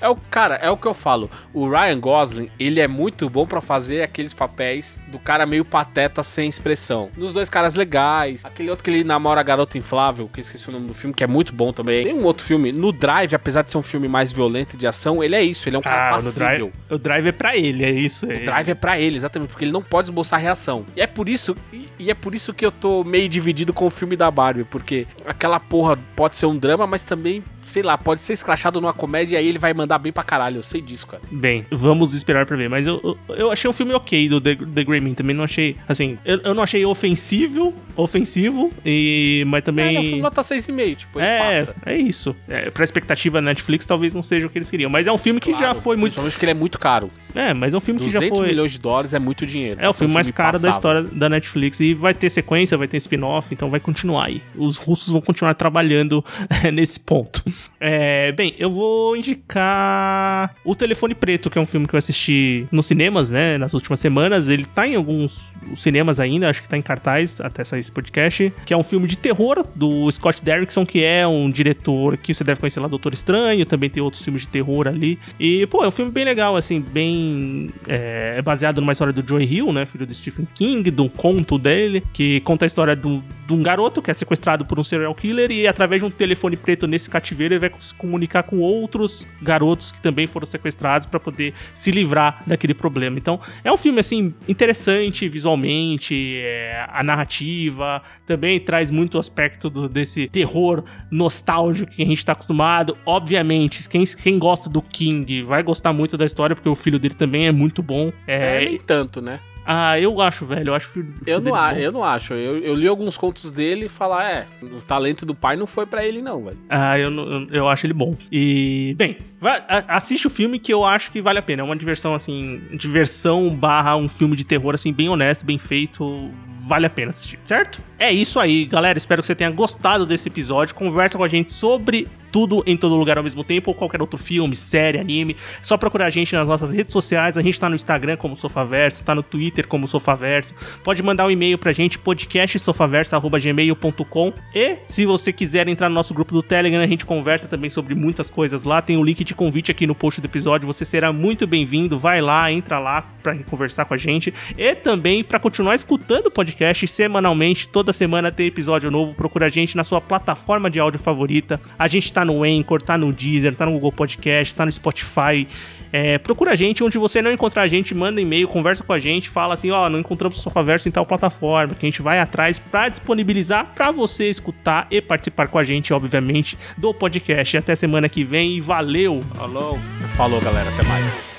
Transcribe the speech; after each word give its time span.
É 0.00 0.08
o 0.08 0.16
cara, 0.16 0.54
é 0.54 0.70
o 0.70 0.78
que 0.78 0.86
eu 0.86 0.94
falo. 0.94 1.30
O 1.52 1.68
Ryan 1.68 2.00
Gosling, 2.00 2.50
ele 2.58 2.80
é 2.80 2.88
muito 2.88 3.28
bom 3.28 3.46
pra 3.46 3.60
fazer 3.60 4.02
aqueles 4.02 4.32
papéis 4.32 4.98
do 5.08 5.18
cara 5.18 5.44
meio 5.44 5.62
pateta 5.62 6.22
sem 6.22 6.48
expressão. 6.48 7.10
Dos 7.14 7.34
dois 7.34 7.50
caras 7.50 7.74
legais. 7.74 8.44
Aquele 8.44 8.70
outro 8.70 8.82
que 8.82 8.90
ele 8.90 9.04
namora 9.04 9.40
a 9.40 9.42
garota 9.42 9.76
inflável, 9.76 10.28
que 10.32 10.40
eu 10.40 10.42
esqueci 10.42 10.68
o 10.70 10.72
nome 10.72 10.86
do 10.86 10.94
filme, 10.94 11.14
que 11.14 11.22
é 11.22 11.26
muito 11.26 11.52
bom 11.52 11.72
também. 11.72 12.04
Tem 12.04 12.14
um 12.14 12.24
outro 12.24 12.44
filme, 12.46 12.72
no 12.72 12.92
Drive, 12.92 13.34
apesar 13.34 13.62
de 13.62 13.70
ser 13.70 13.76
um 13.76 13.82
filme 13.82 14.08
mais 14.08 14.32
violento 14.32 14.76
de 14.76 14.86
ação, 14.86 15.22
ele 15.22 15.34
é 15.34 15.42
isso, 15.42 15.68
ele 15.68 15.76
é 15.76 15.78
um 15.78 15.82
cara 15.82 16.08
ah, 16.08 16.10
passível. 16.12 16.38
drive, 16.38 16.72
o 16.88 16.98
drive 16.98 17.26
é 17.26 17.32
pra 17.32 17.56
ele, 17.56 17.84
é 17.84 17.90
isso. 17.90 18.24
O 18.24 18.44
drive 18.44 18.70
é 18.70 18.74
pra 18.74 18.98
ele, 18.98 19.16
exatamente, 19.16 19.50
porque 19.50 19.64
ele 19.64 19.72
não 19.72 19.82
pode 19.82 20.06
esboçar 20.06 20.40
reação. 20.40 20.86
E 20.96 21.00
é 21.02 21.06
por 21.06 21.28
isso, 21.28 21.54
e, 21.72 21.88
e 21.98 22.10
é 22.10 22.14
por 22.14 22.34
isso 22.34 22.54
que 22.54 22.64
eu 22.64 22.70
tô 22.70 23.04
meio 23.04 23.28
dividido 23.28 23.72
com 23.72 23.86
o 23.86 23.90
filme 23.90 24.16
da 24.16 24.30
Barbie, 24.30 24.64
porque 24.64 25.06
aquela 25.26 25.60
porra 25.60 25.98
pode 26.16 26.36
ser 26.36 26.46
um 26.46 26.56
drama, 26.56 26.86
mas 26.86 27.02
também, 27.02 27.44
sei 27.62 27.82
lá, 27.82 27.89
pode 27.98 28.20
ser 28.20 28.32
escrachado 28.32 28.80
numa 28.80 28.92
comédia 28.92 29.36
e 29.36 29.38
aí 29.38 29.46
ele 29.46 29.58
vai 29.58 29.72
mandar 29.74 29.98
bem 29.98 30.12
pra 30.12 30.22
caralho. 30.22 30.56
Eu 30.58 30.62
sei 30.62 30.80
disso, 30.80 31.06
cara. 31.06 31.22
Bem, 31.30 31.66
vamos 31.70 32.14
esperar 32.14 32.46
pra 32.46 32.56
ver. 32.56 32.68
Mas 32.68 32.86
eu, 32.86 33.00
eu, 33.28 33.34
eu 33.36 33.50
achei 33.52 33.68
um 33.68 33.72
filme 33.72 33.92
ok 33.94 34.28
do 34.28 34.40
The, 34.40 34.56
The 34.56 34.84
Grey 34.84 35.00
Man. 35.00 35.14
Também 35.14 35.34
não 35.34 35.44
achei, 35.44 35.76
assim, 35.88 36.18
eu, 36.24 36.38
eu 36.40 36.54
não 36.54 36.62
achei 36.62 36.84
ofensivo, 36.84 37.74
ofensivo, 37.96 38.72
e, 38.84 39.44
mas 39.46 39.58
É, 39.58 39.62
o 39.62 39.64
também... 39.64 40.02
filme 40.02 40.20
nota 40.22 40.40
6,5, 40.42 40.96
tipo, 40.96 41.20
É, 41.20 41.64
passa. 41.64 41.74
é 41.86 41.96
isso. 41.96 42.34
É, 42.48 42.70
pra 42.70 42.84
expectativa 42.84 43.38
da 43.38 43.42
Netflix, 43.42 43.84
talvez 43.86 44.14
não 44.14 44.22
seja 44.22 44.46
o 44.46 44.50
que 44.50 44.58
eles 44.58 44.70
queriam. 44.70 44.90
Mas 44.90 45.06
é 45.06 45.12
um 45.12 45.18
filme 45.18 45.40
que 45.40 45.52
já 45.52 45.58
Claro, 45.60 45.80
foi 45.80 45.96
muito. 45.96 46.12
Principalmente 46.14 46.38
que 46.38 46.44
ele 46.44 46.50
é 46.52 46.54
muito 46.54 46.78
caro. 46.78 47.10
É, 47.34 47.54
mas 47.54 47.72
é 47.72 47.76
um 47.76 47.80
filme 47.80 48.00
que 48.00 48.06
200 48.06 48.28
já 48.28 48.34
foi. 48.36 48.48
milhões 48.48 48.72
de 48.72 48.78
dólares 48.80 49.14
é 49.14 49.18
muito 49.18 49.46
dinheiro. 49.46 49.80
É 49.80 49.88
o 49.88 49.92
ser 49.92 49.98
um 50.04 50.06
filme 50.08 50.14
mais 50.14 50.30
caro 50.32 50.58
da 50.58 50.68
passável. 50.70 51.02
história 51.02 51.18
da 51.18 51.28
Netflix. 51.28 51.78
E 51.80 51.94
vai 51.94 52.12
ter 52.12 52.28
sequência, 52.28 52.76
vai 52.76 52.88
ter 52.88 52.96
spin-off, 52.96 53.52
então 53.54 53.70
vai 53.70 53.78
continuar 53.78 54.26
aí. 54.26 54.42
Os 54.56 54.76
russos 54.76 55.08
vão 55.12 55.20
continuar 55.20 55.54
trabalhando 55.54 56.24
é, 56.64 56.70
nesse 56.72 56.98
ponto. 56.98 57.42
É, 57.80 58.30
bem, 58.32 58.54
eu 58.58 58.70
vou 58.70 59.16
indicar 59.16 60.54
O 60.64 60.74
Telefone 60.74 61.14
Preto, 61.14 61.48
que 61.48 61.58
é 61.58 61.60
um 61.60 61.66
filme 61.66 61.86
que 61.88 61.94
eu 61.94 61.98
assisti 61.98 62.66
nos 62.70 62.86
cinemas, 62.86 63.30
né, 63.30 63.56
nas 63.56 63.72
últimas 63.72 63.98
semanas. 64.00 64.48
Ele 64.48 64.64
tá 64.66 64.86
em 64.86 64.94
alguns 64.96 65.40
cinemas 65.76 66.20
ainda, 66.20 66.50
acho 66.50 66.62
que 66.62 66.68
tá 66.68 66.76
em 66.76 66.82
cartaz 66.82 67.40
até 67.40 67.64
sair 67.64 67.80
esse 67.80 67.90
podcast. 67.90 68.52
Que 68.66 68.74
é 68.74 68.76
um 68.76 68.82
filme 68.82 69.06
de 69.06 69.16
terror 69.16 69.64
do 69.74 70.10
Scott 70.10 70.42
Derrickson, 70.44 70.84
que 70.84 71.02
é 71.02 71.26
um 71.26 71.50
diretor 71.50 72.16
que 72.18 72.34
você 72.34 72.44
deve 72.44 72.60
conhecer 72.60 72.80
lá, 72.80 72.86
Doutor 72.88 73.14
Estranho. 73.14 73.64
Também 73.64 73.88
tem 73.88 74.02
outros 74.02 74.22
filmes 74.22 74.42
de 74.42 74.48
terror 74.48 74.86
ali. 74.86 75.18
E, 75.38 75.66
pô, 75.66 75.82
é 75.82 75.88
um 75.88 75.92
filme 75.92 76.10
bem 76.10 76.24
legal, 76.24 76.56
assim, 76.56 76.80
bem. 76.80 77.70
É, 77.88 78.34
é 78.38 78.42
baseado 78.42 78.80
numa 78.80 78.92
história 78.92 79.12
do 79.12 79.26
Joey 79.26 79.46
Hill, 79.46 79.72
né, 79.72 79.86
filho 79.86 80.06
do 80.06 80.12
Stephen 80.14 80.46
King, 80.54 80.90
de 80.90 81.00
um 81.00 81.08
conto 81.08 81.58
dele, 81.58 82.02
que 82.12 82.40
conta 82.40 82.64
a 82.64 82.66
história 82.66 82.94
do- 82.94 83.22
de 83.46 83.54
um 83.54 83.62
garoto 83.62 84.02
que 84.02 84.10
é 84.10 84.14
sequestrado 84.14 84.64
por 84.64 84.78
um 84.78 84.84
serial 84.84 85.14
killer 85.14 85.50
e 85.50 85.66
através 85.66 86.02
de 86.02 86.06
um 86.06 86.10
telefone 86.10 86.56
preto 86.56 86.86
nesse 86.86 87.08
cativeiro 87.08 87.54
ele 87.54 87.58
vai 87.60 87.69
se 87.78 87.94
comunicar 87.94 88.42
com 88.42 88.58
outros 88.58 89.26
garotos 89.42 89.92
que 89.92 90.00
também 90.00 90.26
foram 90.26 90.46
sequestrados 90.46 91.06
para 91.06 91.20
poder 91.20 91.54
se 91.74 91.90
livrar 91.90 92.42
daquele 92.46 92.74
problema. 92.74 93.18
Então, 93.18 93.38
é 93.62 93.70
um 93.72 93.76
filme 93.76 94.00
assim 94.00 94.34
interessante 94.48 95.28
visualmente, 95.28 96.36
é, 96.38 96.86
a 96.88 97.02
narrativa 97.02 98.02
também 98.26 98.58
traz 98.58 98.90
muito 98.90 99.18
aspecto 99.18 99.68
do- 99.70 99.88
desse 99.88 100.28
terror 100.28 100.84
nostálgico 101.10 101.92
que 101.92 102.02
a 102.02 102.06
gente 102.06 102.24
tá 102.24 102.32
acostumado. 102.32 102.96
Obviamente, 103.04 103.88
quem, 103.88 104.04
quem 104.04 104.38
gosta 104.38 104.68
do 104.70 104.80
King 104.82 105.42
vai 105.42 105.62
gostar 105.62 105.92
muito 105.92 106.16
da 106.16 106.24
história 106.24 106.56
porque 106.56 106.68
o 106.68 106.74
filho 106.74 106.98
dele 106.98 107.14
também 107.14 107.46
é 107.46 107.52
muito 107.52 107.82
bom. 107.82 108.12
É, 108.26 108.62
É, 108.62 108.64
nem 108.64 108.78
tanto, 108.78 109.20
né? 109.20 109.40
Ah, 109.72 110.00
eu 110.00 110.20
acho, 110.20 110.44
velho. 110.46 110.70
Eu 110.70 110.74
acho 110.74 110.88
filho 110.88 111.14
Eu 111.26 111.40
não, 111.40 111.54
a- 111.54 111.78
eu 111.78 111.92
não 111.92 112.02
acho. 112.04 112.34
Eu, 112.34 112.58
eu 112.58 112.74
li 112.74 112.88
alguns 112.88 113.16
contos 113.16 113.50
dele 113.50 113.86
e 113.86 113.88
falar, 113.88 114.24
é, 114.30 114.46
o 114.62 114.80
talento 114.80 115.24
do 115.24 115.34
pai 115.34 115.56
não 115.56 115.66
foi 115.66 115.86
pra 115.86 116.04
ele, 116.04 116.20
não, 116.20 116.44
velho. 116.44 116.58
Ah, 116.68 116.98
eu, 116.98 117.10
eu, 117.10 117.46
eu 117.50 117.68
acho 117.68 117.86
ele 117.86 117.92
bom. 117.94 118.16
E, 118.32 118.94
bem, 118.98 119.18
vai- 119.40 119.62
assiste 119.88 120.26
o 120.26 120.30
filme 120.30 120.58
que 120.58 120.72
eu 120.72 120.84
acho 120.84 121.12
que 121.12 121.22
vale 121.22 121.38
a 121.38 121.42
pena. 121.42 121.62
É 121.62 121.64
uma 121.64 121.76
diversão, 121.76 122.14
assim, 122.14 122.60
diversão 122.72 123.54
barra 123.54 123.96
um 123.96 124.08
filme 124.08 124.36
de 124.36 124.44
terror, 124.44 124.74
assim, 124.74 124.92
bem 124.92 125.08
honesto, 125.08 125.44
bem 125.46 125.58
feito. 125.58 126.30
Vale 126.66 126.86
a 126.86 126.90
pena 126.90 127.10
assistir, 127.10 127.38
certo? 127.44 127.80
É 127.98 128.12
isso 128.12 128.38
aí, 128.38 128.64
galera. 128.64 128.96
Espero 128.98 129.22
que 129.22 129.26
você 129.26 129.34
tenha 129.34 129.50
gostado 129.50 130.04
desse 130.06 130.28
episódio. 130.28 130.74
Conversa 130.74 131.16
com 131.18 131.24
a 131.24 131.28
gente 131.28 131.52
sobre 131.52 132.06
tudo 132.30 132.62
em 132.66 132.76
todo 132.76 132.94
lugar 132.96 133.16
ao 133.18 133.24
mesmo 133.24 133.44
tempo, 133.44 133.70
ou 133.70 133.74
qualquer 133.74 134.00
outro 134.00 134.18
filme, 134.18 134.56
série, 134.56 134.98
anime. 134.98 135.36
Só 135.62 135.76
procurar 135.76 136.06
a 136.06 136.10
gente 136.10 136.34
nas 136.34 136.46
nossas 136.46 136.72
redes 136.72 136.92
sociais. 136.92 137.36
A 137.36 137.42
gente 137.42 137.58
tá 137.58 137.68
no 137.68 137.74
Instagram 137.74 138.16
como 138.16 138.36
Sofaverso, 138.36 139.02
tá 139.04 139.12
no 139.14 139.22
Twitter 139.22 139.68
como 139.68 139.86
Sofaverso. 139.86 140.54
Pode 140.82 141.02
mandar 141.02 141.26
um 141.26 141.30
e-mail 141.30 141.58
pra 141.58 141.72
gente, 141.72 141.98
podcastsofaverso.gmail.com. 141.98 144.32
E 144.54 144.78
se 144.86 145.04
você 145.06 145.32
quiser 145.32 145.66
entrar 145.68 145.88
no 145.88 145.94
nosso 145.94 146.12
grupo 146.14 146.34
do 146.34 146.42
Telegram, 146.42 146.82
a 146.82 146.86
gente 146.86 147.06
conversa 147.06 147.48
também 147.48 147.70
sobre 147.70 147.94
muitas 147.94 148.28
coisas 148.30 148.64
lá. 148.64 148.82
Tem 148.82 148.96
o 148.96 149.04
link 149.04 149.22
de 149.24 149.34
convite 149.34 149.70
aqui 149.70 149.86
no 149.86 149.94
post 149.94 150.20
do 150.20 150.26
episódio. 150.26 150.66
Você 150.66 150.84
será 150.84 151.12
muito 151.12 151.46
bem-vindo. 151.46 151.98
Vai 151.98 152.20
lá, 152.20 152.50
entra 152.50 152.78
lá 152.78 153.02
pra 153.22 153.36
conversar 153.44 153.84
com 153.84 153.94
a 153.94 153.96
gente. 153.96 154.34
E 154.56 154.74
também 154.74 155.22
para 155.22 155.38
continuar 155.38 155.74
escutando 155.74 156.26
o 156.26 156.30
podcast 156.30 156.86
semanalmente. 156.86 157.68
Toda 157.68 157.92
semana 157.92 158.32
tem 158.32 158.46
episódio 158.46 158.90
novo. 158.90 159.14
Procura 159.14 159.46
a 159.46 159.50
gente 159.50 159.76
na 159.76 159.84
sua 159.84 160.00
plataforma 160.00 160.70
de 160.70 160.80
áudio 160.80 161.00
favorita. 161.00 161.60
A 161.78 161.88
gente 161.88 162.12
tá 162.12 162.19
no 162.24 162.42
Anchor, 162.42 162.82
tá 162.82 162.96
no 162.96 163.12
Deezer, 163.12 163.54
tá 163.54 163.66
no 163.66 163.72
Google 163.72 163.92
Podcast, 163.92 164.54
tá 164.54 164.64
no 164.64 164.72
Spotify. 164.72 165.46
É, 165.92 166.18
procura 166.18 166.52
a 166.52 166.56
gente, 166.56 166.84
onde 166.84 166.98
você 166.98 167.20
não 167.20 167.32
encontrar 167.32 167.62
a 167.62 167.68
gente, 167.68 167.94
manda 167.94 168.20
e-mail, 168.20 168.46
conversa 168.46 168.84
com 168.84 168.92
a 168.92 168.98
gente, 168.98 169.28
fala 169.28 169.54
assim, 169.54 169.70
ó, 169.70 169.88
não 169.88 169.98
encontramos 169.98 170.38
o 170.38 170.40
Sofaverso 170.40 170.88
em 170.88 170.92
tal 170.92 171.04
plataforma, 171.04 171.74
que 171.74 171.84
a 171.84 171.90
gente 171.90 172.00
vai 172.00 172.20
atrás 172.20 172.58
pra 172.58 172.88
disponibilizar 172.88 173.66
pra 173.74 173.90
você 173.90 174.30
escutar 174.30 174.86
e 174.90 175.00
participar 175.00 175.48
com 175.48 175.58
a 175.58 175.64
gente, 175.64 175.92
obviamente, 175.92 176.56
do 176.76 176.94
podcast. 176.94 177.56
Até 177.56 177.74
semana 177.74 178.08
que 178.08 178.22
vem 178.22 178.58
e 178.58 178.60
valeu! 178.60 179.24
Falou. 179.34 179.78
Falou, 180.16 180.40
galera. 180.40 180.68
Até 180.70 180.86
mais. 180.86 181.29